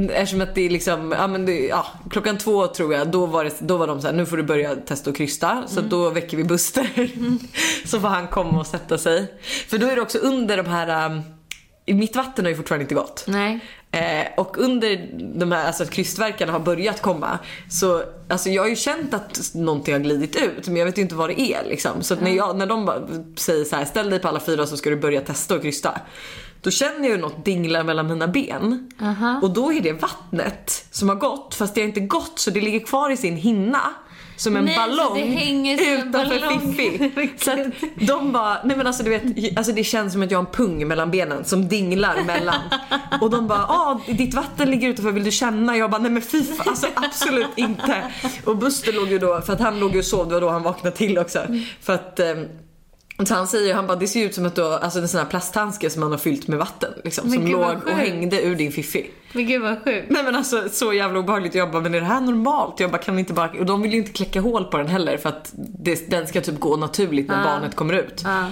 eftersom 0.09 0.41
att 0.41 0.55
det 0.55 0.61
är 0.61 0.69
liksom, 0.69 1.15
ja 1.17 1.27
men 1.27 1.45
det, 1.45 1.67
ja, 1.67 1.85
klockan 2.09 2.37
två 2.37 2.67
tror 2.67 2.93
jag, 2.93 3.07
då 3.07 3.25
var, 3.25 3.43
det, 3.43 3.55
då 3.59 3.77
var 3.77 3.87
de 3.87 4.01
så 4.01 4.07
här, 4.07 4.13
nu 4.13 4.25
får 4.25 4.37
du 4.37 4.43
börja 4.43 4.75
testa 4.75 5.09
att 5.09 5.17
krysta. 5.17 5.63
Så 5.67 5.81
då 5.81 6.09
väcker 6.09 6.37
vi 6.37 6.43
Buster. 6.43 6.89
så 7.87 7.99
får 7.99 8.07
han 8.07 8.27
komma 8.27 8.59
och 8.59 8.67
sätta 8.67 8.97
sig. 8.97 9.33
För 9.67 9.77
då 9.77 9.87
är 9.87 9.95
det 9.95 10.01
också 10.01 10.17
under 10.17 10.57
de 10.57 10.65
här, 10.65 11.05
um, 11.11 11.21
mitt 11.85 12.15
vatten 12.15 12.45
har 12.45 12.49
ju 12.49 12.57
fortfarande 12.57 12.83
inte 12.83 12.95
gått. 12.95 13.25
Nej. 13.27 13.59
Eh, 13.91 14.27
och 14.37 14.57
under 14.57 15.09
de 15.39 15.51
här, 15.51 15.67
alltså 15.67 15.83
att 15.83 15.91
krystverkarna 15.91 16.51
har 16.51 16.59
börjat 16.59 17.01
komma 17.01 17.39
så, 17.69 18.03
alltså 18.29 18.49
jag 18.49 18.63
har 18.63 18.69
ju 18.69 18.75
känt 18.75 19.13
att 19.13 19.51
någonting 19.53 19.93
har 19.93 20.01
glidit 20.01 20.35
ut 20.35 20.67
men 20.67 20.75
jag 20.75 20.85
vet 20.85 20.97
ju 20.97 21.01
inte 21.01 21.15
vad 21.15 21.29
det 21.29 21.41
är 21.41 21.63
liksom. 21.69 22.03
Så 22.03 22.15
när, 22.15 22.31
jag, 22.31 22.57
när 22.57 22.65
de 22.65 22.91
säger 23.37 23.65
så 23.65 23.75
här, 23.75 23.85
ställ 23.85 24.09
dig 24.09 24.19
på 24.19 24.27
alla 24.27 24.39
fyra 24.39 24.67
så 24.67 24.77
ska 24.77 24.89
du 24.89 24.95
börja 24.95 25.21
testa 25.21 25.55
och 25.55 25.61
krysta. 25.61 26.01
Då 26.61 26.71
känner 26.71 26.99
jag 26.99 27.09
ju 27.09 27.17
något 27.17 27.45
dingla 27.45 27.83
mellan 27.83 28.07
mina 28.07 28.27
ben. 28.27 28.91
Och 29.41 29.49
då 29.49 29.73
är 29.73 29.81
det 29.81 29.91
vattnet 29.91 30.85
som 30.91 31.09
har 31.09 31.15
gått 31.15 31.55
fast 31.55 31.75
det 31.75 31.81
har 31.81 31.87
inte 31.87 31.99
gått 31.99 32.39
så 32.39 32.51
det 32.51 32.61
ligger 32.61 32.79
kvar 32.79 33.09
i 33.09 33.17
sin 33.17 33.35
hinna. 33.37 33.93
Som 34.43 34.55
en 34.55 34.65
Nej, 34.65 34.75
ballong 34.75 35.15
det 35.15 35.25
hänger 35.25 35.77
som 35.77 35.87
en 35.87 36.07
utanför 36.07 36.39
ballong. 36.39 36.73
Fiffi. 36.73 37.29
Så 37.37 37.51
att 37.51 37.59
de 37.95 38.31
bara, 38.31 38.63
nej 38.63 38.77
men 38.77 38.87
alltså 38.87 39.03
du 39.03 39.09
vet, 39.09 39.57
alltså 39.57 39.73
det 39.73 39.83
känns 39.83 40.13
som 40.13 40.23
att 40.23 40.31
jag 40.31 40.39
har 40.39 40.45
en 40.45 40.51
pung 40.51 40.87
mellan 40.87 41.11
benen 41.11 41.45
som 41.45 41.67
dinglar 41.67 42.23
mellan. 42.23 42.61
Och 43.21 43.29
de 43.29 43.47
bara, 43.47 43.65
ah 43.65 43.99
ditt 44.07 44.33
vatten 44.33 44.71
ligger 44.71 44.89
utanför, 44.89 45.11
vill 45.11 45.23
du 45.23 45.31
känna? 45.31 45.77
Jag 45.77 45.91
bara, 45.91 46.01
nej 46.01 46.11
men 46.11 46.21
fy 46.21 46.43
alltså 46.65 46.87
absolut 46.95 47.47
inte. 47.55 48.03
Och 48.45 48.57
Buster 48.57 48.93
låg 48.93 49.07
ju 49.07 49.19
då, 49.19 49.41
för 49.41 49.53
att 49.53 49.59
han 49.59 49.79
låg 49.79 49.91
ju 49.93 49.99
och 49.99 50.05
sov, 50.05 50.27
det 50.27 50.33
var 50.33 50.41
då 50.41 50.49
han 50.49 50.63
vaknade 50.63 50.95
till 50.95 51.17
också. 51.17 51.39
För 51.81 51.93
att 51.93 52.19
ehm, 52.19 52.47
så 53.25 53.33
han 53.33 53.47
säger, 53.47 53.73
han 53.73 53.87
bara 53.87 53.97
det 53.97 54.07
ser 54.07 54.25
ut 54.25 54.35
som 54.35 54.45
att 54.45 54.55
du 54.55 54.61
har, 54.61 54.79
alltså 54.79 54.99
en 54.99 55.07
sån 55.07 55.19
här 55.19 55.27
plasthandske 55.27 55.89
som 55.89 55.99
man 55.99 56.11
har 56.11 56.17
fyllt 56.17 56.47
med 56.47 56.59
vatten 56.59 56.93
liksom. 57.03 57.29
Men 57.29 57.39
Som 57.39 57.51
låg 57.51 57.77
och 57.85 57.91
hängde 57.91 58.41
ur 58.41 58.55
din 58.55 58.71
fiffi. 58.71 59.11
Men 59.33 59.47
gud 59.47 59.61
vad 59.61 59.83
sjukt. 59.83 60.05
Nej 60.09 60.23
men 60.23 60.35
alltså 60.35 60.69
så 60.71 60.93
jävla 60.93 61.19
obehagligt. 61.19 61.55
Jag 61.55 61.71
bara, 61.71 61.81
men 61.81 61.95
är 61.95 61.99
det 61.99 62.05
här 62.05 62.21
normalt? 62.21 62.79
Jag 62.79 62.91
bara, 62.91 62.97
kan 62.97 63.15
vi 63.15 63.19
inte 63.19 63.33
bara... 63.33 63.49
Och 63.59 63.65
de 63.65 63.81
vill 63.81 63.91
ju 63.91 63.97
inte 63.97 64.11
kläcka 64.11 64.41
hål 64.41 64.63
på 64.65 64.77
den 64.77 64.87
heller 64.87 65.17
för 65.17 65.29
att 65.29 65.51
det, 65.55 66.09
den 66.09 66.27
ska 66.27 66.41
typ 66.41 66.59
gå 66.59 66.77
naturligt 66.77 67.27
när 67.27 67.37
Ja. 67.37 67.43
barnet 67.43 67.75
kommer 67.75 67.93
ut. 67.93 68.21
Ja. 68.23 68.45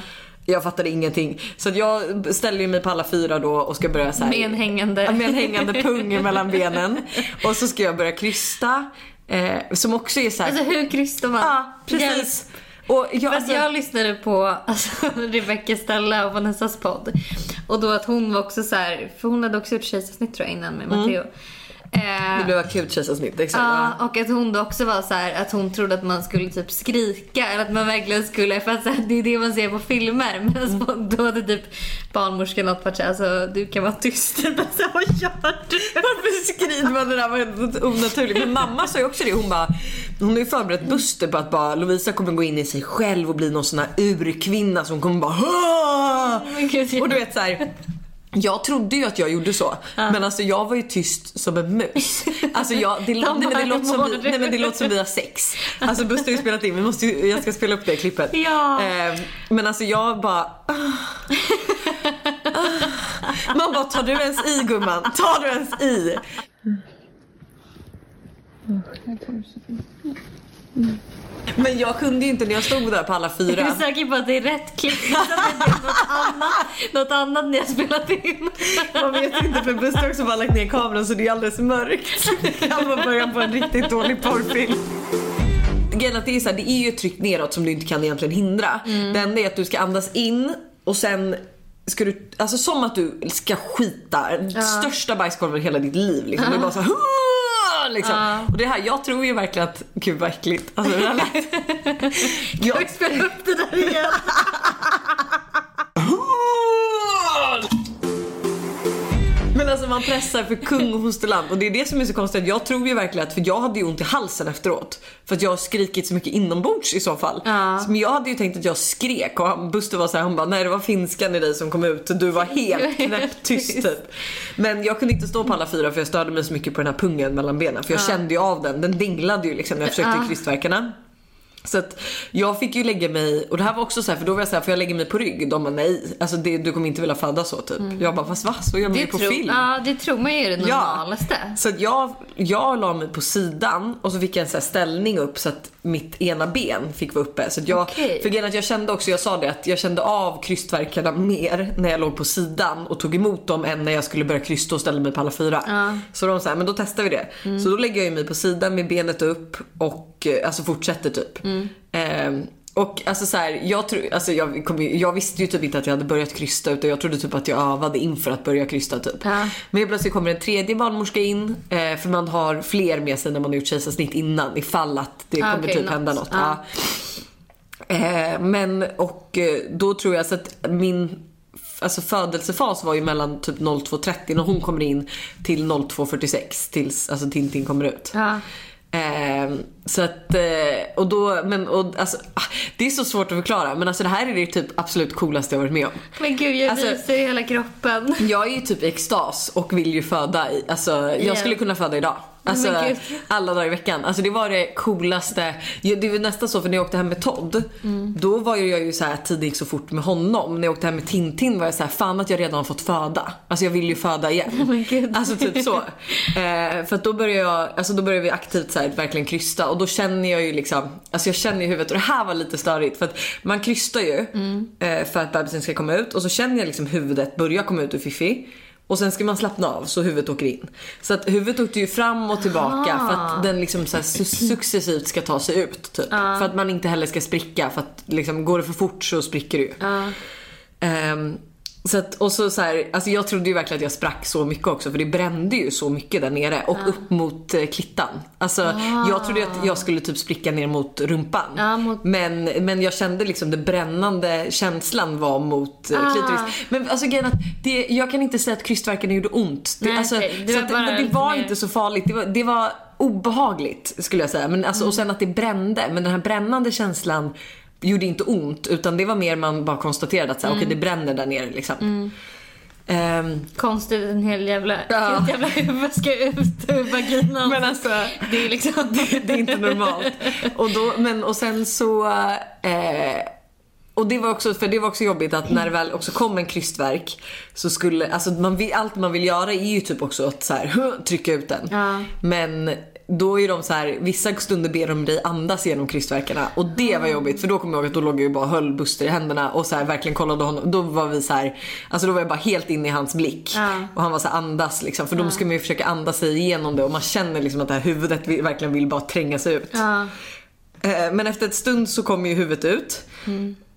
Jag 0.45 0.63
fattade 0.63 0.89
ingenting. 0.89 1.39
Så 1.57 1.69
jag 1.69 2.01
ställer 2.35 2.67
mig 2.67 2.81
på 2.81 2.89
alla 2.89 3.03
fyra 3.03 3.39
då 3.39 3.53
och 3.55 3.75
ska 3.75 3.89
börja 3.89 4.13
så 4.13 4.23
här, 4.23 4.29
Med 4.31 4.45
en 4.45 4.53
hängande. 4.53 5.11
Med 5.11 5.29
en 5.29 5.33
hängande 5.35 5.73
pung 5.83 6.23
mellan 6.23 6.51
benen. 6.51 6.97
Och 7.45 7.55
så 7.55 7.67
ska 7.67 7.83
jag 7.83 7.97
börja 7.97 8.11
krysta. 8.11 8.89
Eh, 9.27 9.51
som 9.71 9.93
också 9.93 10.19
är 10.19 10.29
så 10.29 10.43
här, 10.43 10.49
Alltså 10.49 10.63
hur 10.65 10.89
krystar 10.89 11.27
man? 11.27 11.41
Ja, 11.41 11.73
precis. 11.85 12.45
Hjälp. 12.47 12.50
Och 12.91 13.07
jag, 13.11 13.33
alltså, 13.33 13.53
jag 13.53 13.73
lyssnade 13.73 14.13
på 14.13 14.55
alltså, 14.65 15.05
Rebecca 15.15 15.75
Stella 15.75 16.25
och 16.25 16.33
Vanessas 16.33 16.77
podd. 16.77 17.11
Och 17.67 17.79
då 17.79 17.89
att 17.89 18.05
hon 18.05 18.33
var 18.33 18.39
också 18.39 18.63
så 18.63 18.75
här, 18.75 19.11
för 19.17 19.27
hon 19.29 19.43
hade 19.43 19.57
också 19.57 19.75
gjort 19.75 19.83
kejsarsnitt 19.83 20.33
tror 20.33 20.47
jag 20.47 20.57
innan 20.57 20.73
med 20.73 20.87
Matteo. 20.87 21.23
Eh, 21.93 22.37
det 22.37 22.45
blev 22.45 22.57
akut 22.57 22.91
kejsarsnitt, 22.91 23.39
exakt. 23.39 23.63
Ja, 23.63 24.05
och 24.05 24.17
att 24.17 24.27
hon 24.27 24.53
då 24.53 24.59
också 24.59 24.85
var 24.85 25.01
så 25.01 25.13
här, 25.13 25.41
att 25.41 25.51
hon 25.51 25.73
trodde 25.73 25.95
att 25.95 26.03
man 26.03 26.23
skulle 26.23 26.49
typ 26.49 26.71
skrika 26.71 27.47
eller 27.47 27.61
att 27.65 27.71
man 27.71 27.87
verkligen 27.87 28.23
skulle, 28.23 28.59
för 28.59 28.71
att 28.71 28.83
så 28.83 28.89
här, 28.89 29.05
det 29.07 29.19
är 29.19 29.23
det 29.23 29.37
man 29.37 29.53
ser 29.53 29.69
på 29.69 29.79
filmer. 29.79 30.39
Men 30.53 30.63
mm. 30.63 31.09
då 31.09 31.25
hade 31.25 31.41
typ 31.41 31.63
barnmorskan 32.13 32.65
något 32.65 32.85
varit 32.85 32.97
såhär, 32.97 33.09
alltså 33.09 33.47
du 33.53 33.65
kan 33.65 33.83
vara 33.83 33.93
tyst. 33.93 34.43
Men 34.43 34.55
så, 34.55 34.83
vad 34.93 35.03
gör 35.03 35.55
du? 35.69 35.79
Varför 35.95 36.53
skriver 36.53 36.89
man 36.89 37.09
det 37.09 37.15
där 37.15 37.29
var 37.29 37.37
helt 37.37 37.83
onaturligt? 37.83 38.39
Men 38.39 38.53
mamma 38.53 38.87
sa 38.87 38.99
ju 38.99 39.05
också 39.05 39.23
det, 39.23 39.33
hon 39.33 39.49
bara, 39.49 39.67
hon 40.21 40.29
har 40.31 40.39
ju 40.39 40.45
förberett 40.45 40.89
Buster 40.89 41.27
på 41.27 41.37
att 41.37 41.51
bara 41.51 41.75
Lovisa 41.75 42.11
kommer 42.11 42.31
gå 42.31 42.43
in 42.43 42.57
i 42.57 42.65
sig 42.65 42.81
själv 42.81 43.29
och 43.29 43.35
bli 43.35 43.49
någon 43.49 43.63
sån 43.63 43.79
här 43.79 43.89
urkvinna 43.97 44.85
som 44.85 45.01
kommer 45.01 45.19
bara 45.21 46.41
Och 47.01 47.09
du 47.09 47.15
vet 47.15 47.33
så 47.33 47.39
här. 47.39 47.73
Jag 48.33 48.63
trodde 48.63 48.95
ju 48.95 49.05
att 49.05 49.19
jag 49.19 49.31
gjorde 49.31 49.53
så, 49.53 49.77
men 49.95 50.23
alltså 50.23 50.43
jag 50.43 50.65
var 50.65 50.75
ju 50.75 50.81
tyst 50.81 51.39
som 51.39 51.57
en 51.57 51.77
mus. 51.77 52.23
Alltså 52.53 52.73
jag, 52.73 53.03
det, 53.05 53.13
nej, 53.13 53.23
men 53.39 53.49
det, 53.49 53.65
låter 53.65 53.85
som 53.85 54.11
vi, 54.11 54.29
nej 54.29 54.39
men 54.39 54.51
det 54.51 54.57
låter 54.57 54.77
som 54.77 54.89
vi 54.89 54.97
har 54.97 55.05
sex. 55.05 55.53
Alltså 55.79 56.05
Buster 56.05 56.25
har 56.25 56.31
ju 56.31 56.37
spelat 56.37 56.63
in, 56.63 56.75
vi 56.75 56.81
måste 56.81 57.05
ju, 57.05 57.27
jag 57.27 57.41
ska 57.41 57.53
spela 57.53 57.75
upp 57.75 57.85
det 57.85 57.95
klippet. 57.95 58.29
Ja. 58.33 58.81
Eh, 58.81 59.19
men 59.49 59.67
alltså 59.67 59.83
jag 59.83 60.21
bara... 60.21 60.41
ah. 60.65 60.73
Ah. 62.43 63.53
Man 63.55 63.73
bara, 63.73 63.83
tar 63.83 64.03
du 64.03 64.11
ens 64.11 64.45
i 64.45 64.63
gumman? 64.63 65.03
Tar 65.03 65.41
du 65.41 65.47
ens 65.47 65.81
i? 65.81 66.17
Men 71.55 71.77
jag 71.77 71.99
kunde 71.99 72.25
ju 72.25 72.31
inte 72.31 72.45
när 72.45 72.53
jag 72.53 72.63
stod 72.63 72.91
där 72.91 73.03
på 73.03 73.13
alla 73.13 73.27
Jag 73.27 73.37
fyra. 73.37 73.61
är 73.61 73.75
säker 73.75 74.05
på 74.05 74.15
att 74.15 74.27
det 74.27 74.37
är 74.37 74.41
rätt 74.41 74.75
klipp. 74.79 74.93
Något 75.11 75.27
annat, 76.07 76.93
något 76.93 77.11
annat 77.11 77.45
ni 77.45 77.57
har 77.59 77.65
spelat 77.65 78.09
in. 78.09 78.49
Man 78.93 79.11
vet 79.11 79.43
inte 79.45 79.63
för 79.63 79.73
Buster 79.73 80.09
också 80.09 80.23
bara 80.23 80.35
lagt 80.35 80.53
ner 80.53 80.67
kameran 80.67 81.05
så 81.05 81.13
det 81.13 81.27
är 81.27 81.31
alldeles 81.31 81.59
mörkt. 81.59 82.29
Det 82.41 82.67
kan 82.67 82.89
vara 82.89 83.03
början 83.03 83.33
på 83.33 83.39
en 83.41 83.53
riktigt 83.53 83.89
dålig 83.89 84.21
porrfilm. 84.21 84.73
Grejen 85.93 86.15
att 86.15 86.25
det 86.25 86.35
är, 86.35 86.39
så 86.39 86.49
här, 86.49 86.55
det 86.55 86.69
är 86.69 86.77
ju 86.77 86.89
ett 86.89 86.97
tryck 86.97 87.19
neråt 87.19 87.53
som 87.53 87.63
du 87.63 87.71
inte 87.71 87.85
kan 87.85 88.03
egentligen 88.03 88.33
hindra. 88.35 88.79
Det 88.85 89.19
enda 89.19 89.41
är 89.41 89.47
att 89.47 89.55
du 89.55 89.65
ska 89.65 89.79
andas 89.79 90.15
in 90.15 90.53
och 90.83 90.95
sen 90.95 91.35
ska 91.87 92.05
du, 92.05 92.29
alltså 92.37 92.57
som 92.57 92.83
att 92.83 92.95
du 92.95 93.19
ska 93.29 93.55
skita 93.55 94.27
största 94.61 95.15
bajskorven 95.15 95.57
i 95.57 95.63
hela 95.63 95.79
ditt 95.79 95.95
liv. 95.95 96.27
Liksom. 96.27 96.49
Det 96.49 96.55
är 96.55 96.59
bara 96.59 96.71
så 96.71 96.79
här, 96.81 96.91
"Huah!" 97.91 97.97
liksom. 97.97 98.45
Och 98.51 98.57
det 98.57 98.65
här, 98.65 98.81
jag 98.85 99.03
tror 99.03 99.25
ju 99.25 99.33
verkligen 99.33 99.67
att, 99.67 99.83
gud 99.93 100.19
vad 100.19 100.29
äckligt. 100.29 100.71
Alltså, 100.75 100.97
det 100.97 101.07
här 101.07 101.13
lät- 101.13 102.13
jag, 102.65 102.81
Jag 102.81 102.89
spelar 102.89 103.25
upp 103.25 103.45
det 103.45 103.55
där 103.55 103.77
igen. 103.89 104.05
man 109.91 110.01
pressar 110.01 110.43
för 110.43 110.55
kung 110.55 110.93
och 110.93 111.01
fosterland 111.01 111.51
och 111.51 111.57
det 111.57 111.67
är 111.67 111.71
det 111.71 111.87
som 111.87 112.01
är 112.01 112.05
så 112.05 112.13
konstigt. 112.13 112.47
Jag 112.47 112.65
tror 112.65 112.87
ju 112.87 112.93
verkligen 112.93 113.27
att, 113.27 113.33
för 113.33 113.43
jag 113.45 113.59
hade 113.61 113.79
ju 113.79 113.85
ont 113.85 114.01
i 114.01 114.03
halsen 114.03 114.47
efteråt. 114.47 114.99
För 115.25 115.35
att 115.35 115.41
jag 115.41 115.49
har 115.49 115.57
skrikit 115.57 116.07
så 116.07 116.13
mycket 116.13 116.33
inombords 116.33 116.93
i 116.93 116.99
så 116.99 117.15
fall. 117.15 117.41
Ja. 117.45 117.85
Men 117.87 117.95
jag 117.95 118.09
hade 118.09 118.29
ju 118.29 118.35
tänkt 118.35 118.57
att 118.57 118.65
jag 118.65 118.77
skrek 118.77 119.39
och 119.39 119.47
han, 119.47 119.71
Buster 119.71 119.97
var 119.97 120.07
så 120.07 120.17
här, 120.17 120.23
han 120.23 120.35
bara 120.35 120.45
nej 120.47 120.63
det 120.63 120.69
var 120.69 120.79
finskan 120.79 121.35
i 121.35 121.39
dig 121.39 121.53
som 121.53 121.71
kom 121.71 121.83
ut. 121.83 122.19
Du 122.19 122.29
var 122.31 122.45
helt 122.45 122.97
knäpptyst 123.07 123.75
typ. 123.83 124.11
Men 124.55 124.83
jag 124.83 124.99
kunde 124.99 125.13
inte 125.13 125.27
stå 125.27 125.43
på 125.43 125.53
alla 125.53 125.67
fyra 125.67 125.91
för 125.91 125.99
jag 125.99 126.07
störde 126.07 126.31
mig 126.31 126.43
så 126.43 126.53
mycket 126.53 126.73
på 126.73 126.81
den 126.81 126.93
här 126.93 126.99
pungen 126.99 127.35
mellan 127.35 127.59
benen. 127.59 127.83
För 127.83 127.93
jag 127.93 128.01
kände 128.01 128.33
ju 128.33 128.39
av 128.39 128.61
den, 128.61 128.81
den 128.81 128.97
dinglade 128.97 129.47
ju 129.47 129.53
liksom 129.55 129.77
när 129.77 129.83
jag 129.85 129.89
försökte 129.89 130.17
Ja. 130.21 130.27
krystverkarna. 130.27 130.91
Så 131.63 131.77
att 131.77 131.99
jag 132.31 132.59
fick 132.59 132.75
ju 132.75 132.83
lägga 132.83 133.09
mig, 133.09 133.47
och 133.49 133.57
det 133.57 133.63
här 133.63 133.73
var 133.73 133.81
också 133.81 134.03
så 134.03 134.11
här, 134.11 134.19
för 134.19 134.25
då 134.25 134.33
var 134.33 134.41
jag 134.41 134.47
så 134.47 134.55
här, 134.55 134.61
får 134.63 134.71
jag 134.71 134.77
lägga 134.79 134.95
mig 134.95 135.05
på 135.05 135.17
rygg? 135.17 135.49
De 135.49 135.63
bara 135.63 135.73
nej, 135.73 136.15
alltså 136.19 136.37
det, 136.37 136.57
du 136.57 136.71
kommer 136.71 136.87
inte 136.87 137.01
vilja 137.01 137.15
föda 137.15 137.43
så 137.43 137.57
typ. 137.61 137.81
Jag 137.99 138.15
bara 138.15 138.25
fast 138.25 138.45
va? 138.45 138.55
Så 138.61 138.79
gör 138.79 138.89
man 138.89 138.97
ju 138.97 139.07
på 139.07 139.17
film. 139.17 139.47
ja, 139.47 139.79
det 139.85 139.95
tror 139.95 140.17
man 140.17 140.33
ju 140.33 140.39
är 140.39 140.49
det 140.49 140.57
normalaste. 140.57 141.35
Så 141.57 141.69
att 141.69 141.79
jag, 141.79 142.15
jag 142.35 142.79
la 142.79 142.93
mig 142.93 143.07
på 143.07 143.21
sidan 143.21 143.95
och 144.01 144.11
så 144.11 144.19
fick 144.19 144.35
jag 144.35 144.43
en 144.43 144.49
så 144.49 144.61
ställning 144.61 145.19
upp 145.19 145.39
så 145.39 145.49
att 145.49 145.71
mitt 145.81 146.21
ena 146.21 146.47
ben 146.47 146.93
fick 146.93 147.15
vara 147.15 147.25
uppe. 147.25 147.49
Så 147.49 147.61
jag, 147.65 147.81
Okej. 147.81 148.21
För 148.21 148.45
att 148.45 148.53
jag 148.53 148.63
kände 148.63 148.91
också, 148.93 149.11
jag 149.11 149.19
sa 149.19 149.37
det, 149.37 149.49
att 149.49 149.67
jag 149.67 149.79
kände 149.79 150.01
av 150.01 150.43
krystverkarna 150.43 151.11
mer 151.11 151.73
när 151.77 151.89
jag 151.89 151.99
låg 151.99 152.15
på 152.15 152.23
sidan 152.25 152.87
och 152.87 152.99
tog 152.99 153.15
emot 153.15 153.47
dem 153.47 153.65
än 153.65 153.83
när 153.83 153.91
jag 153.91 154.03
skulle 154.03 154.25
börja 154.25 154.39
krysta 154.41 154.75
och 154.75 154.81
ställa 154.81 154.99
mig 154.99 155.11
på 155.11 155.21
alla 155.21 155.31
fyra. 155.31 155.63
Så 156.13 156.27
de 156.27 156.39
sa 156.39 156.55
men 156.55 156.65
då 156.65 156.73
testar 156.73 157.03
vi 157.03 157.09
det. 157.09 157.27
Så 157.59 157.69
då 157.69 157.77
lägger 157.77 158.03
jag 158.03 158.13
mig 158.13 158.23
på 158.25 158.33
sidan 158.33 158.75
med 158.75 158.87
benet 158.87 159.21
upp 159.21 159.57
och 159.77 160.27
eh, 160.27 160.47
alltså 160.47 160.63
fortsätter 160.63 161.09
typ. 161.09 161.39
Ehm, 161.91 162.47
och 162.73 163.01
alltså 163.05 163.25
så 163.25 163.37
här, 163.37 163.61
jag, 163.63 163.87
tror, 163.89 164.13
alltså 164.13 164.31
jag, 164.31 164.65
kom, 164.65 164.81
jag 164.97 165.13
visste 165.13 165.41
ju 165.41 165.47
typ 165.47 165.63
inte 165.63 165.77
att 165.77 165.85
jag 165.87 165.93
hade 165.93 166.05
börjat 166.05 166.33
krysta 166.33 166.71
utan 166.71 166.89
jag 166.89 167.01
trodde 167.01 167.17
typ 167.17 167.33
att 167.33 167.47
jag 167.47 167.59
övade 167.73 167.99
inför 167.99 168.31
att 168.31 168.43
börja 168.43 168.65
krysta 168.65 168.99
typ. 168.99 169.15
Ja. 169.23 169.49
Men 169.71 169.87
plötsligt 169.87 170.13
kommer 170.13 170.31
en 170.31 170.39
tredje 170.39 170.75
barnmorska 170.75 171.19
in 171.19 171.55
eh, 171.69 171.97
för 171.97 172.09
man 172.09 172.27
har 172.27 172.61
fler 172.61 172.99
med 172.99 173.19
sig 173.19 173.31
när 173.31 173.39
man 173.39 173.51
har 173.51 173.55
gjort 173.55 173.67
kejsarsnitt 173.67 174.13
innan 174.13 174.57
ifall 174.57 174.97
att 174.97 175.25
det 175.29 175.41
Ah, 175.43 175.51
kommer 175.51 175.63
okej, 175.63 175.75
typ 175.75 175.83
något. 175.85 175.93
hända 175.93 176.13
något. 176.13 176.29
Ja. 176.31 176.65
Ja. 177.87 177.95
Eh, 177.95 178.39
men 178.39 178.83
och 178.97 179.37
eh, 179.37 179.59
då 179.71 179.93
tror 179.93 180.15
jag 180.15 180.25
så 180.25 180.35
att 180.35 180.55
min 180.69 181.19
alltså 181.79 182.01
födelsefas 182.01 182.83
var 182.83 182.93
ju 182.93 183.01
mellan 183.01 183.41
typ 183.41 183.59
02.30 183.59 184.13
när 184.35 184.43
hon 184.43 184.61
kommer 184.61 184.81
in 184.81 185.07
till 185.43 185.63
02.46 185.71 186.71
tills 186.73 187.09
alltså 187.09 187.29
Tintin 187.29 187.65
kommer 187.65 187.85
ut. 187.85 188.11
Eh, 188.93 189.55
så 189.85 190.01
att, 190.01 190.35
eh, 190.35 190.41
och 190.95 191.07
då, 191.07 191.41
men 191.45 191.67
och, 191.67 191.99
alltså, 191.99 192.17
ah, 192.33 192.41
det 192.77 192.85
är 192.85 192.89
så 192.89 193.05
svårt 193.05 193.31
att 193.31 193.37
förklara 193.37 193.75
men 193.75 193.87
alltså 193.87 194.03
det 194.03 194.09
här 194.09 194.27
är 194.27 194.35
det 194.35 194.45
typ 194.45 194.65
absolut 194.79 195.13
coolaste 195.15 195.55
jag 195.55 195.59
varit 195.59 195.73
med 195.73 195.85
om. 195.85 195.91
Men 196.19 196.35
gud, 196.37 196.55
jag 196.55 196.69
Alltså- 196.69 196.87
ryser 196.87 197.13
i 197.13 197.17
hela 197.27 197.43
kroppen. 197.43 198.15
Jag 198.19 198.47
är 198.47 198.55
ju 198.55 198.61
typ 198.61 198.83
i 198.83 198.87
extas 198.87 199.51
och 199.53 199.77
vill 199.77 199.93
ju 199.93 200.03
föda. 200.03 200.51
I, 200.51 200.63
alltså, 200.67 200.91
jag 200.91 201.21
Ja. 201.23 201.35
skulle 201.35 201.55
kunna 201.55 201.75
föda 201.75 201.97
idag. 201.97 202.15
Alltså, 202.43 202.75
gud. 202.87 202.97
alla 203.27 203.53
dagar 203.53 203.67
i 203.67 203.69
veckan. 203.69 204.05
Alltså, 204.05 204.21
det 204.21 204.29
var 204.29 204.49
det 204.49 204.73
coolaste. 204.75 205.55
Det 205.81 206.09
var 206.09 206.19
nästan 206.19 206.49
så 206.49 206.61
för 206.61 206.69
när 206.69 206.77
jag 206.77 206.85
åkte 206.85 206.97
hem 206.97 207.07
med 207.07 207.21
Todd. 207.21 207.63
Mm. 207.83 208.15
Då 208.19 208.37
var 208.37 208.55
jag 208.55 208.79
ju 208.79 208.93
så 208.93 209.05
här 209.05 209.17
tiden 209.17 209.43
gick 209.43 209.55
så 209.55 209.65
fort 209.65 209.91
med 209.91 210.03
honom. 210.03 210.55
När 210.61 210.67
jag 210.67 210.71
åkte 210.73 210.87
hem 210.87 210.95
med 210.95 211.07
Tintin 211.07 211.59
var 211.59 211.65
jag 211.65 211.73
så 211.73 211.83
här 211.83 211.89
fan 211.89 212.19
att 212.19 212.29
jag 212.29 212.39
redan 212.39 212.53
har 212.53 212.63
fått 212.63 212.81
föda. 212.81 213.33
Alltså 213.47 213.65
jag 213.65 213.71
vill 213.71 213.83
ju 213.89 213.95
föda 213.95 214.31
igen. 214.31 214.85
gud. 214.89 215.17
Alltså 215.17 215.35
typ 215.35 215.63
så. 215.63 215.75
Eh, 215.77 216.85
för 216.85 216.93
att 216.93 217.03
då 217.03 217.13
började 217.13 217.39
jag, 217.49 217.69
alltså 217.77 217.93
då 217.93 218.01
började 218.03 218.23
vi 218.23 218.29
aktivt 218.29 218.71
så 218.71 218.79
här, 218.79 218.91
verkligen 218.95 219.25
krysta 219.25 219.69
och 219.69 219.77
då 219.77 219.87
känner 219.87 220.31
jag 220.31 220.41
ju 220.41 220.53
liksom, 220.53 220.89
alltså 221.11 221.29
jag 221.29 221.35
känner 221.35 221.61
i 221.61 221.65
huvudet 221.65 221.91
och 221.91 221.97
det 221.97 222.03
här 222.03 222.25
var 222.25 222.33
lite 222.33 222.57
störigt 222.57 222.97
för 222.97 223.05
att 223.05 223.17
man 223.43 223.59
krystar 223.59 223.99
ju 224.01 224.25
Mm. 224.33 224.67
eh, 224.79 225.05
för 225.05 225.19
att 225.19 225.31
bebisen 225.33 225.61
ska 225.61 225.73
komma 225.73 225.93
ut 225.95 226.13
och 226.13 226.21
så 226.21 226.29
känner 226.29 226.57
jag 226.57 226.65
liksom 226.65 226.85
huvudet 226.85 227.35
börja 227.35 227.63
komma 227.63 227.81
ut 227.81 227.93
ur 227.93 227.99
Fifi. 227.99 228.47
Och 228.91 228.99
sen 228.99 229.11
ska 229.11 229.23
man 229.23 229.37
slappna 229.37 229.67
av 229.67 229.85
så 229.85 230.01
huvudet 230.01 230.29
åker 230.29 230.45
in. 230.45 230.67
Så 231.01 231.13
att 231.13 231.29
huvudet 231.29 231.59
åkte 231.59 231.79
ju 231.79 231.87
fram 231.87 232.31
och 232.31 232.41
tillbaka 232.41 232.99
för 232.99 233.13
att 233.13 233.43
den 233.43 233.59
liksom 233.59 233.85
så 233.85 234.03
successivt 234.25 235.07
ska 235.07 235.21
ta 235.21 235.39
sig 235.39 235.59
ut. 235.59 235.93
Typ. 235.93 236.09
För 236.09 236.41
att 236.41 236.55
man 236.55 236.69
inte 236.69 236.87
heller 236.87 237.05
ska 237.05 237.21
spricka 237.21 237.69
för 237.69 237.81
att 237.81 238.03
liksom, 238.05 238.45
går 238.45 238.57
det 238.57 238.63
för 238.63 238.73
fort 238.73 239.03
så 239.03 239.21
spricker 239.21 239.57
det 239.57 239.63
ju. 239.63 239.73
Ehm, 240.79 241.37
så 241.83 241.97
att, 241.97 242.15
och 242.15 242.31
så, 242.31 242.49
så 242.49 242.61
här, 242.61 242.87
alltså 242.93 243.09
jag 243.09 243.27
trodde 243.27 243.45
ju 243.49 243.53
verkligen 243.53 243.77
att 243.77 243.81
jag 243.81 243.91
sprack 243.91 244.25
så 244.25 244.45
mycket 244.45 244.67
också 244.67 244.91
för 244.91 244.97
det 244.97 245.05
brände 245.05 245.55
ju 245.55 245.71
så 245.71 245.89
mycket 245.89 246.21
där 246.21 246.29
nere 246.29 246.63
och 246.67 246.77
upp 246.87 247.09
mot 247.09 247.53
eh, 247.53 247.65
klittan. 247.65 248.07
Alltså 248.37 248.61
jag 249.09 249.25
trodde 249.25 249.43
att 249.43 249.65
jag 249.65 249.77
skulle 249.77 249.99
typ 250.01 250.17
spricka 250.17 250.51
ner 250.51 250.67
mot 250.67 251.01
rumpan. 251.01 251.41
Ja, 251.57 251.77
mot- 251.77 252.03
Men, 252.03 252.43
men 252.43 252.81
jag 252.81 252.93
kände 252.93 253.25
liksom 253.25 253.51
det 253.51 253.57
brännande 253.57 254.45
känslan 254.49 255.19
var 255.19 255.39
mot 255.39 255.91
eh, 255.91 255.97
Ah. 256.07 256.11
klitoris. 256.13 256.65
Men 256.69 256.89
alltså 256.89 257.05
grejen 257.07 257.25
att 257.25 257.33
det, 257.63 257.87
jag 257.89 258.11
kan 258.11 258.21
inte 258.21 258.39
säga 258.39 258.57
att 258.57 258.63
krystvärkarna 258.63 259.13
gjorde 259.13 259.29
ont. 259.29 259.77
Det, 259.79 259.89
Nej, 259.89 259.97
alltså, 259.97 260.15
okej. 260.17 260.43
Det 260.47 260.53
var 260.53 260.61
att, 260.63 260.69
bara 260.69 260.91
det 260.97 261.09
var 261.11 261.35
inte 261.35 261.55
så 261.55 261.67
farligt. 261.67 262.03
Det 262.07 262.13
var, 262.13 262.25
det 262.25 262.43
var 262.43 262.71
obehagligt 262.97 263.93
skulle 263.97 264.23
jag 264.23 264.29
säga. 264.29 264.47
Men 264.47 264.65
alltså, 264.65 264.85
Och 264.87 264.93
sen 264.93 265.11
att 265.11 265.19
det 265.19 265.25
brände. 265.25 265.81
Men 265.93 266.03
den 266.03 266.11
här 266.11 266.19
brännande 266.19 266.71
känslan 266.71 267.33
gjorde 267.81 268.05
inte 268.05 268.23
ont 268.23 268.67
utan 268.67 268.97
det 268.97 269.05
var 269.05 269.15
mer 269.15 269.35
man 269.35 269.65
bara 269.65 269.77
konstaterade 269.77 270.31
att 270.31 270.41
så 270.41 270.47
här, 270.47 270.53
Mm. 270.53 270.63
okej 270.63 270.75
det 270.75 270.81
bränner 270.81 271.13
där 271.13 271.25
nere 271.25 271.45
liksom. 271.49 272.11
Ehm, 272.87 273.39
Konstigt, 273.55 274.09
en 274.09 274.23
hel 274.23 274.47
jävla, 274.47 274.75
Ja. 274.89 275.17
ett 275.23 275.29
jävla 275.29 275.47
huvud 275.47 275.93
ska 275.93 276.15
ut 276.15 276.35
ur 276.67 276.91
vaginan. 276.91 277.49
men 277.49 277.63
alltså 277.63 277.89
det 278.31 278.45
är 278.45 278.49
liksom... 278.49 278.73
det 279.23 279.33
är 279.33 279.37
inte 279.37 279.57
normalt. 279.57 280.13
Och, 280.55 280.69
då, 280.71 280.93
men, 280.97 281.23
och 281.23 281.35
sen 281.35 281.65
så... 281.65 282.07
Eh, 282.61 283.21
och 283.93 284.07
det 284.07 284.19
var 284.19 284.29
också, 284.29 284.53
för 284.53 284.67
det 284.67 284.79
var 284.79 284.87
också 284.87 285.03
jobbigt 285.03 285.33
att 285.33 285.49
när 285.51 285.65
det 285.65 285.71
väl 285.71 285.93
också 285.93 286.11
kom 286.11 286.37
en 286.37 286.45
krystverk 286.45 287.21
så 287.53 287.69
skulle, 287.69 288.13
alltså 288.13 288.31
man 288.31 288.59
allt 288.73 288.95
man 288.95 289.11
vill 289.11 289.25
göra 289.25 289.53
är 289.53 289.65
ju 289.65 289.81
typ 289.81 290.01
också 290.01 290.27
att 290.27 290.43
så 290.43 290.53
här, 290.53 290.93
trycka 291.05 291.33
ut 291.33 291.49
den. 291.49 291.67
Ja. 291.71 292.03
Men 292.21 292.71
då 293.13 293.39
är 293.39 293.47
de 293.47 293.63
så 293.63 293.73
här, 293.73 293.97
vissa 294.01 294.35
stunder 294.35 294.69
ber 294.69 294.87
de 294.87 295.05
dig 295.05 295.21
andas 295.23 295.65
genom 295.65 295.87
krystverkarna 295.87 296.47
och 296.55 296.65
det 296.65 296.97
var 296.97 297.07
jobbigt 297.07 297.41
för 297.41 297.47
då 297.47 297.59
kommer 297.59 297.73
jag 297.73 297.83
ihåg 297.83 297.87
att 297.87 297.93
då 297.93 298.01
låg 298.01 298.13
jag 298.13 298.21
ju 298.21 298.29
bara 298.29 298.45
höll 298.45 298.73
Buster 298.73 299.05
i 299.05 299.07
händerna 299.09 299.51
och 299.51 299.65
så 299.65 299.75
här, 299.75 299.85
verkligen 299.85 300.15
kollade 300.15 300.43
honom. 300.43 300.71
Då 300.71 300.81
var 300.81 301.07
vi 301.07 301.21
så 301.21 301.33
här, 301.33 301.59
alltså 301.89 302.07
då 302.07 302.13
var 302.13 302.19
jag 302.19 302.27
bara 302.29 302.39
helt 302.39 302.69
inne 302.69 302.87
i 302.87 302.91
hans 302.91 303.15
blick 303.15 303.51
Ja. 303.55 303.87
och 303.95 304.01
han 304.01 304.11
var 304.11 304.19
så 304.19 304.27
här, 304.27 304.35
andas 304.37 304.81
liksom 304.81 305.07
för 305.07 305.15
då 305.15 305.29
ska 305.29 305.45
man 305.45 305.53
ju 305.53 305.59
försöka 305.59 305.85
andas 305.85 306.17
sig 306.17 306.37
igenom 306.37 306.75
det 306.75 306.83
och 306.83 306.91
man 306.91 307.01
känner 307.01 307.41
liksom 307.41 307.61
att 307.61 307.67
det 307.67 307.73
här 307.73 307.81
huvudet 307.81 308.27
verkligen 308.27 308.73
vill 308.73 308.87
bara 308.87 309.01
tränga 309.01 309.39
sig 309.39 309.53
ut. 309.53 309.69
Ja. 309.71 310.07
Eh, 310.81 311.11
men 311.13 311.27
efter 311.27 311.45
ett 311.45 311.55
stund 311.55 311.89
så 311.89 312.03
kommer 312.03 312.29
ju 312.29 312.35
huvudet 312.35 312.65
ut. 312.65 313.03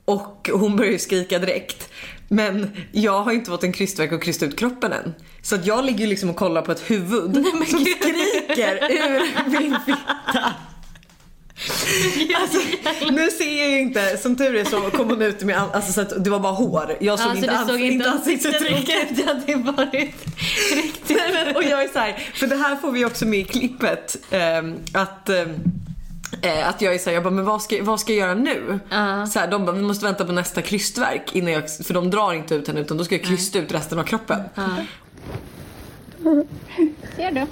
Och 0.04 0.50
hon 0.52 0.76
börjar 0.76 0.92
ju 0.92 0.98
skrika 0.98 1.38
direkt. 1.38 1.88
Men 2.28 2.70
jag 2.92 3.22
har 3.22 3.32
inte 3.32 3.50
fått 3.50 3.64
en 3.64 3.72
krystverk 3.72 4.12
och 4.12 4.22
krysta 4.22 4.46
ut 4.46 4.58
kroppen 4.58 4.92
än. 4.92 5.14
Så 5.42 5.54
att 5.54 5.66
jag 5.66 5.84
ligger 5.84 6.06
liksom 6.06 6.30
och 6.30 6.36
kollar 6.36 6.62
på 6.62 6.72
ett 6.72 6.90
huvud 6.90 7.34
som 7.46 7.64
skriker 7.66 8.90
ur 8.90 9.50
min 9.60 9.76
fitta. 9.86 10.54
Alltså, 12.40 12.58
nu 13.10 13.30
ser 13.30 13.58
jag 13.60 13.70
ju 13.70 13.80
inte, 13.80 14.16
som 14.16 14.36
tur 14.36 14.56
är 14.56 14.64
så 14.64 14.80
kom 14.90 15.08
hon 15.10 15.22
ut 15.22 15.42
med, 15.42 15.58
alltså 15.72 15.92
så 15.92 16.00
att 16.00 16.24
det 16.24 16.30
var 16.30 16.40
bara 16.40 16.52
hår. 16.52 16.96
Jag 17.00 17.18
såg 17.18 17.28
Alltså 17.30 17.44
inte, 17.44 17.56
ans- 17.56 17.66
såg 17.68 17.80
inte 17.80 18.10
ansiktsuttrycket. 18.10 19.08
Det 19.16 19.22
hade 19.26 19.54
varit 19.72 19.92
riktigt... 20.74 21.16
Nej, 21.16 21.44
men, 21.44 21.56
och 21.56 21.62
jag 21.64 21.82
är 21.82 21.88
så 21.92 21.98
här, 21.98 22.30
för 22.34 22.46
det 22.46 22.56
här 22.56 22.76
får 22.76 22.92
vi 22.92 23.04
också 23.04 23.26
med 23.26 23.38
i 23.40 23.44
klippet. 23.44 24.16
ehm, 24.30 24.74
att 24.92 25.28
eh, 25.28 25.44
att 26.64 26.82
jag 26.82 26.94
är 26.94 26.98
såhär, 26.98 27.14
jag 27.14 27.22
bara, 27.22 27.34
men 27.34 27.44
vad 27.44 27.62
ska, 27.62 27.76
vad 27.82 28.00
ska 28.00 28.12
jag 28.12 28.28
göra 28.28 28.34
nu? 28.34 28.78
Ja. 28.88 29.26
Så 29.26 29.38
här, 29.38 29.50
de 29.50 29.64
bara, 29.64 29.76
vi 29.76 29.82
måste 29.82 30.04
vänta 30.04 30.24
på 30.24 30.32
nästa 30.32 30.62
krystverk 30.62 31.36
innan 31.36 31.52
jag, 31.52 31.70
för 31.70 31.94
de 31.94 32.10
drar 32.10 32.32
inte 32.32 32.54
ut 32.54 32.68
henne 32.68 32.80
utan 32.80 32.96
då 32.96 33.04
ska 33.04 33.14
jag 33.14 33.24
krysta 33.24 33.58
ut 33.58 33.72
resten 33.74 33.98
av 33.98 34.04
kroppen. 34.04 34.40
Ser 37.16 37.30
du? 37.30 37.46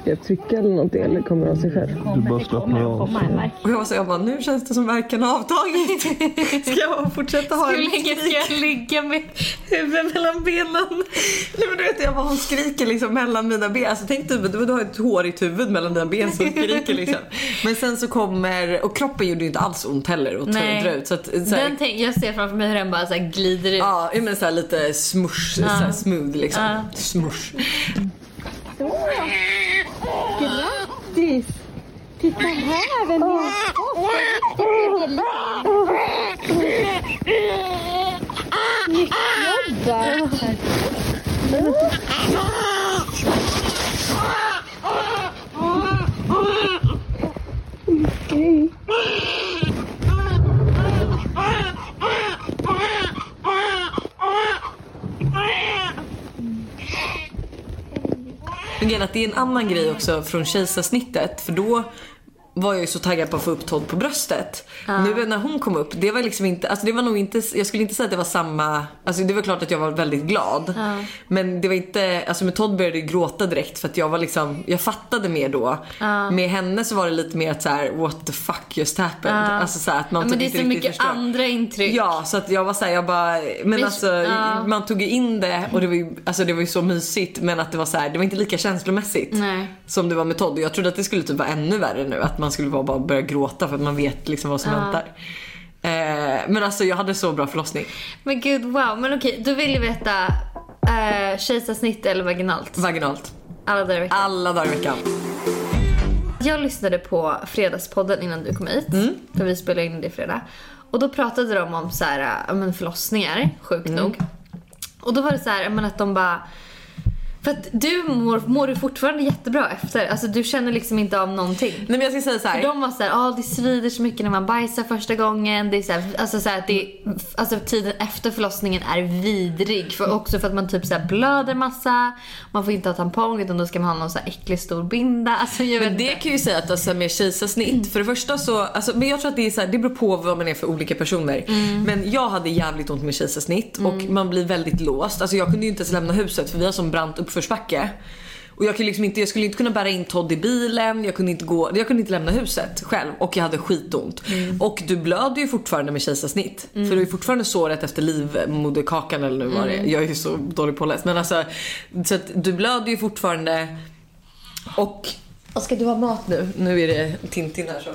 Ska 0.00 0.10
jag 0.10 0.22
trycka 0.22 0.58
eller 0.58 0.68
någonting 0.68 1.02
eller 1.02 1.22
kommer 1.22 1.46
det 1.46 1.52
av 1.52 1.56
sig 1.56 1.70
själv? 1.70 1.88
Du 2.14 2.20
bara 2.20 2.44
slappnar 2.44 2.80
av. 2.80 3.00
Och 3.62 3.70
jag 3.70 3.76
var 3.76 3.84
så, 3.84 3.94
jag 3.94 4.06
bara, 4.06 4.18
nu 4.18 4.42
känns 4.42 4.64
det 4.64 4.74
som 4.74 4.86
verken 4.86 5.22
har 5.22 5.34
avtagit. 5.38 6.00
Ska 6.66 6.80
jag 6.80 7.14
fortsätta 7.14 7.54
ha 7.54 7.70
Hur 7.70 7.78
en 7.78 7.90
länge 7.90 8.16
ska 8.16 8.28
jag 8.28 8.60
ligga 8.60 9.02
med 9.02 9.22
huvud 9.70 10.14
mellan 10.14 10.44
benen? 10.44 11.04
Nej 11.58 11.68
men 11.68 11.76
du 11.78 11.84
vet 11.84 12.02
jag 12.04 12.14
bara, 12.14 12.24
hon 12.24 12.36
skriker 12.36 12.86
liksom 12.86 13.14
mellan 13.14 13.48
mina 13.48 13.68
ben. 13.68 13.90
Alltså 13.90 14.04
tänk 14.08 14.28
dig, 14.28 14.38
du, 14.38 14.66
du 14.66 14.72
har 14.72 14.80
ett 14.80 14.96
hårigt 14.96 15.42
huvud 15.42 15.70
mellan 15.70 15.94
dina 15.94 16.06
ben 16.06 16.32
som 16.32 16.50
skriker 16.50 16.94
liksom. 16.94 17.20
Men 17.64 17.74
sen 17.74 17.96
så 17.96 18.08
kommer, 18.08 18.84
och 18.84 18.96
kroppen 18.96 19.28
gjorde 19.28 19.40
ju 19.40 19.46
inte 19.46 19.58
alls 19.58 19.84
ont 19.84 20.06
heller 20.06 20.42
att 20.42 20.48
Nej. 20.48 20.82
dra 20.82 20.90
ut. 20.90 21.06
Så 21.06 21.14
att, 21.14 21.26
så 21.26 21.32
här, 21.32 21.68
Den 21.68 21.76
tänk, 21.78 22.00
jag 22.00 22.14
ser 22.14 22.32
framför 22.32 22.56
mig 22.56 22.68
hur 22.68 22.74
den 22.74 22.90
bara 22.90 23.06
så 23.06 23.14
här 23.14 23.30
glider 23.30 23.72
ut. 23.72 23.78
Ja, 23.78 24.10
men 24.22 24.36
så 24.36 24.44
här 24.44 24.52
lite 24.52 24.94
smush, 24.94 25.54
så 25.54 25.64
här 25.64 25.92
smooth 25.92 26.36
liksom. 26.36 26.62
Ja. 26.62 26.84
Smush. 26.94 27.54
Grattis! 30.38 31.46
Titta 32.20 32.40
här, 32.40 33.06
vem 33.06 33.20
jag 33.20 33.28
har 33.28 33.50
Snyggt 38.84 39.12
jobbat! 39.86 40.18
Men 41.50 41.74
grejen 58.88 59.02
att 59.02 59.12
det 59.12 59.24
är 59.24 59.28
en 59.28 59.34
annan 59.34 59.68
grej 59.68 59.90
också 59.90 60.22
från 60.22 60.44
kejsarsnittet 60.44 61.40
för 61.40 61.52
då 61.52 61.84
var 62.60 62.72
jag 62.72 62.80
ju 62.80 62.86
så 62.86 62.98
taggad 62.98 63.30
på 63.30 63.36
att 63.36 63.42
få 63.42 63.50
upp 63.50 63.66
Todd 63.66 63.86
på 63.86 63.96
bröstet. 63.96 64.68
Nu 64.88 65.26
när 65.26 65.36
hon 65.36 65.58
kom 65.58 65.76
upp, 65.76 65.90
det 66.00 66.10
var 66.10 66.22
liksom 66.22 66.46
inte, 66.46 66.68
alltså 66.68 66.86
det 66.86 66.92
var 66.92 67.02
nog 67.02 67.18
inte, 67.18 67.42
jag 67.54 67.66
skulle 67.66 67.82
inte 67.82 67.94
säga 67.94 68.04
att 68.04 68.10
det 68.10 68.16
var 68.16 68.24
samma, 68.24 68.86
alltså 69.04 69.22
det 69.22 69.34
var 69.34 69.42
klart 69.42 69.62
att 69.62 69.70
jag 69.70 69.78
var 69.78 69.90
väldigt 69.90 70.22
glad. 70.24 70.74
Men 71.28 71.60
det 71.60 71.68
var 71.68 71.74
inte, 71.74 72.24
alltså 72.28 72.44
med 72.44 72.54
Todd 72.54 72.76
började 72.76 72.98
jag 72.98 73.08
gråta 73.08 73.46
direkt 73.46 73.78
för 73.78 73.88
att 73.88 73.96
jag 73.96 74.08
var 74.08 74.18
liksom, 74.18 74.64
jag 74.66 74.80
fattade 74.80 75.28
mer 75.28 75.48
då. 75.48 75.78
Med 76.32 76.50
henne 76.50 76.84
så 76.84 76.94
var 76.94 77.04
det 77.06 77.12
lite 77.12 77.36
mer 77.36 77.50
att 77.50 77.62
så 77.62 77.68
här: 77.68 77.90
what 77.92 78.26
the 78.26 78.32
fuck 78.32 78.76
just 78.76 78.98
happened? 78.98 79.36
Alltså 79.60 79.78
så 79.78 79.90
här, 79.90 80.00
att 80.00 80.10
man 80.10 80.22
Ja, 80.22 80.28
men 80.28 80.38
typ 80.38 80.52
det 80.52 80.58
är 80.58 80.62
så 80.62 80.68
mycket 80.68 80.86
förstår. 80.96 81.04
andra 81.08 81.44
intryck. 81.46 81.94
Ja, 81.94 82.22
så 82.26 82.36
att 82.36 82.50
jag 82.50 82.64
var 82.64 82.72
såhär, 82.74 82.92
jag 82.92 83.06
bara, 83.06 83.32
men 83.64 83.78
Men- 83.78 83.84
alltså 83.84 84.06
man 84.66 84.86
tog 84.86 85.02
ju 85.02 85.08
in 85.08 85.40
det 85.40 85.64
och 85.72 85.80
det 85.80 85.86
var 85.86 85.94
ju, 85.94 86.16
alltså 86.24 86.44
det 86.44 86.52
var 86.52 86.60
ju 86.60 86.66
så 86.66 86.82
mysigt 86.82 87.40
men 87.40 87.60
att 87.60 87.72
det 87.72 87.78
var 87.78 87.84
så 87.86 87.98
här, 87.98 88.10
det 88.10 88.18
var 88.18 88.24
inte 88.24 88.36
lika 88.36 88.58
känslomässigt 88.58 89.30
Nej. 89.32 89.66
som 89.86 90.08
det 90.08 90.14
var 90.14 90.24
med 90.24 90.36
Todd. 90.38 90.52
Och 90.52 90.60
Jag 90.60 90.74
trodde 90.74 90.88
att 90.88 90.96
det 90.96 91.04
skulle 91.04 91.22
typ 91.22 91.36
vara 91.36 91.48
ännu 91.48 91.78
värre 91.78 92.08
nu, 92.08 92.22
att 92.22 92.38
man 92.38 92.47
skulle 92.52 92.68
bara 92.70 92.82
bara 92.82 92.98
börja 92.98 93.20
gråta 93.20 93.68
för 93.68 93.74
att 93.74 93.80
man 93.80 93.96
vet 93.96 94.28
liksom 94.28 94.50
vad 94.50 94.60
som 94.60 94.72
väntar. 94.72 95.04
Eh, 95.82 96.40
men 96.48 96.62
alltså 96.62 96.84
jag 96.84 96.96
hade 96.96 97.14
så 97.14 97.32
bra 97.32 97.46
förlossning. 97.46 97.84
Men 98.22 98.40
gud 98.40 98.62
wow, 98.64 98.98
men 98.98 99.14
okej, 99.14 99.42
då 99.44 99.54
vill 99.54 99.74
jag 99.74 99.80
veta 99.80 100.26
eh, 100.88 101.38
kejsarsnitt 101.38 102.06
eller 102.06 102.24
vaginalt? 102.24 102.78
Vaginalt. 102.78 103.32
Alla 103.64 103.84
dagar 103.84 103.96
i 103.96 104.00
veckan. 104.00 104.18
Alla 104.18 104.52
dagar 104.52 104.72
i 104.72 104.76
veckan. 104.76 104.96
Jag 106.40 106.60
lyssnade 106.60 106.98
på 106.98 107.36
Fredagspodden 107.46 108.22
innan 108.22 108.44
du 108.44 108.54
kom 108.54 108.66
hit. 108.66 108.88
Mm. 108.92 109.14
För 109.34 109.44
vi 109.44 109.56
spelade 109.56 109.86
in 109.86 110.00
det 110.00 110.06
i 110.06 110.10
fredag. 110.10 110.40
Och 110.90 110.98
då 110.98 111.08
pratade 111.08 111.54
de 111.54 111.74
om 111.74 111.90
så 111.90 112.04
här, 112.04 112.44
ja, 112.48 112.54
men 112.54 112.74
förlossningar, 112.74 113.50
sjukt 113.62 113.88
Mm. 113.88 114.02
nog. 114.02 114.18
Och 115.00 115.14
då 115.14 115.20
var 115.22 115.30
det 115.30 115.38
så 115.38 115.50
här, 115.50 115.62
ja, 115.62 115.70
men 115.70 115.84
att 115.84 115.98
de 115.98 116.14
bara... 116.14 116.42
För 117.48 117.52
att 117.54 117.68
du 117.72 118.04
mår, 118.08 118.42
mår 118.46 118.66
du 118.66 118.76
fortfarande 118.76 119.22
jättebra 119.22 119.68
efter. 119.70 120.06
Alltså 120.06 120.26
du 120.26 120.42
känner 120.42 120.72
liksom 120.72 120.98
inte 120.98 121.20
av 121.20 121.28
någonting. 121.28 121.74
Nej 121.78 121.98
men 121.98 122.00
jag 122.00 122.12
ska 122.12 122.22
säga 122.22 122.38
så 122.38 122.48
här. 122.48 122.60
För 122.60 122.68
de 122.68 122.80
var 122.80 122.90
såhär, 122.90 123.10
ah, 123.14 123.30
det 123.36 123.42
svider 123.42 123.90
så 123.90 124.02
mycket 124.02 124.20
när 124.20 124.30
man 124.30 124.46
bajsar 124.46 124.82
första 124.82 125.14
gången. 125.14 125.70
Det 125.70 125.76
är 125.76 125.82
så 125.82 125.92
här, 125.92 126.02
alltså 126.18 126.40
så 126.40 126.48
här, 126.48 126.58
att 126.58 126.66
det, 126.66 126.88
alltså 127.34 127.58
tiden 127.66 127.92
efter 127.98 128.30
förlossningen 128.30 128.82
är 128.82 129.02
vidrig. 129.22 129.92
För, 129.92 130.12
också 130.12 130.38
för 130.38 130.48
att 130.48 130.54
man 130.54 130.68
typ 130.68 130.86
så 130.86 130.94
blöder 131.08 131.54
massa. 131.54 132.12
Man 132.52 132.64
får 132.64 132.72
inte 132.72 132.88
ha 132.88 132.96
tampong 132.96 133.40
utan 133.40 133.58
då 133.58 133.66
ska 133.66 133.80
man 133.80 133.88
ha 133.88 133.98
någon 133.98 134.10
så 134.10 134.18
här 134.18 134.28
äcklig 134.28 134.60
stor 134.60 134.82
binda. 134.82 135.36
Alltså 135.36 135.64
jag 135.64 135.82
Men 135.84 135.96
det 135.96 136.02
inte. 136.02 136.14
kan 136.14 136.32
ju 136.32 136.38
säga 136.38 136.58
att 136.58 136.70
alltså 136.70 136.94
med 136.94 137.10
kejsarsnitt, 137.10 137.92
för 137.92 137.98
det 137.98 138.04
första 138.04 138.38
så, 138.38 138.58
alltså, 138.60 138.92
men 138.96 139.08
jag 139.08 139.20
tror 139.20 139.30
att 139.30 139.36
det 139.36 139.46
är 139.46 139.50
så 139.50 139.60
här, 139.60 139.68
det 139.68 139.78
beror 139.78 139.94
på 139.94 140.16
vad 140.16 140.38
man 140.38 140.48
är 140.48 140.54
för 140.54 140.66
olika 140.66 140.94
personer. 140.94 141.44
Men 141.86 142.10
jag 142.10 142.28
hade 142.28 142.48
jävligt 142.48 142.90
ont 142.90 143.02
med 143.02 143.14
kejsarsnitt 143.14 143.78
och 143.78 144.10
man 144.10 144.30
blir 144.30 144.44
väldigt 144.44 144.80
låst. 144.80 145.22
Alltså 145.22 145.36
jag 145.36 145.46
kunde 145.46 145.66
ju 145.66 145.68
inte 145.68 145.80
ens 145.80 145.92
lämna 145.92 146.12
huset 146.12 146.50
för 146.50 146.58
vi 146.58 146.64
har 146.64 146.72
sån 146.72 146.90
brant 146.90 147.18
uppförsbacke. 147.38 147.90
Och 148.56 148.64
jag, 148.64 148.76
kunde 148.76 148.86
liksom 148.86 149.04
inte, 149.04 149.20
jag 149.20 149.28
skulle 149.28 149.44
inte 149.44 149.56
kunna 149.56 149.70
bära 149.70 149.88
in 149.88 150.04
Todd 150.04 150.32
i 150.32 150.36
bilen, 150.36 151.04
jag 151.04 151.14
kunde 151.14 151.32
inte, 151.32 151.44
gå, 151.44 151.70
jag 151.74 151.86
kunde 151.86 152.00
inte 152.00 152.12
lämna 152.12 152.30
huset 152.30 152.82
själv 152.82 153.12
och 153.18 153.36
jag 153.36 153.42
hade 153.42 153.58
skitont. 153.58 154.22
Och 154.60 154.82
du 154.86 154.96
blöder 154.96 155.40
ju 155.42 155.48
fortfarande 155.48 155.92
med 155.92 156.02
kejsarsnitt. 156.02 156.68
För 156.72 156.96
du 156.96 157.02
är 157.02 157.06
fortfarande 157.06 157.44
såret 157.44 157.82
efter 157.82 158.02
livmoderkakan 158.02 159.24
eller 159.24 159.44
nu 159.44 159.46
var 159.46 159.66
det. 159.66 159.76
Jag 159.76 160.02
är 160.02 160.08
ju 160.08 160.14
så 160.14 160.36
dålig 160.36 160.76
påläst. 160.76 161.04
Men 161.04 161.16
alltså, 161.16 161.44
så 162.04 162.18
du 162.34 162.52
blöder 162.52 162.88
ju 162.88 162.96
fortfarande. 162.96 163.76
Och 164.76 165.08
och 165.52 165.62
ska 165.62 165.76
du 165.76 165.84
ha 165.84 165.96
mat 165.96 166.28
nu? 166.28 166.48
Nu 166.58 166.80
är 166.80 166.88
det 166.88 167.16
Tintin 167.30 167.68
här 167.68 167.80
som... 167.80 167.94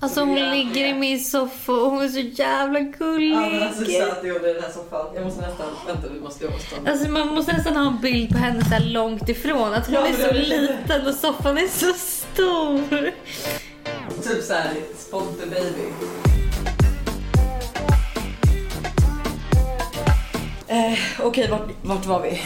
Alltså 0.00 0.20
hon 0.20 0.34
ligger 0.34 0.86
i 0.88 0.94
min 0.94 1.20
soffa 1.24 1.72
och 1.72 1.90
hon 1.90 2.02
är 2.02 2.08
så 2.08 2.18
jävla 2.18 2.80
gullig. 2.80 3.36
söt 3.86 4.22
du 4.22 4.28
gjorde 4.28 4.52
den 4.54 4.62
här 4.62 4.70
soffan. 4.70 5.06
Jag 5.14 5.24
måste 5.24 5.40
nästan... 5.40 5.66
Vänta, 5.86 6.08
vi 6.14 6.20
måste... 6.20 6.44
Jag 6.44 6.52
måste 6.52 6.90
Alltså 6.90 7.08
man 7.10 7.28
måste 7.34 7.52
nästan 7.52 7.76
ha 7.76 7.86
en 7.86 8.00
bild 8.00 8.30
på 8.30 8.38
henne 8.38 8.64
så 8.64 8.78
långt 8.84 9.28
ifrån. 9.28 9.72
Att 9.74 9.86
hon 9.86 9.94
Ja, 9.94 10.06
är 10.06 10.12
men 10.12 10.20
så 10.20 10.32
det- 10.32 10.38
liten 10.46 11.06
och 11.06 11.14
soffan 11.14 11.58
är 11.58 11.68
så 11.68 11.92
stor. 11.92 13.10
Typ 14.22 14.44
såhär, 14.44 14.70
Sponte 14.98 15.46
baby. 15.46 15.88
Eh, 20.68 20.98
Okej, 21.22 21.48
vart, 21.50 21.68
vart 21.82 22.06
var 22.06 22.22
vi? 22.22 22.40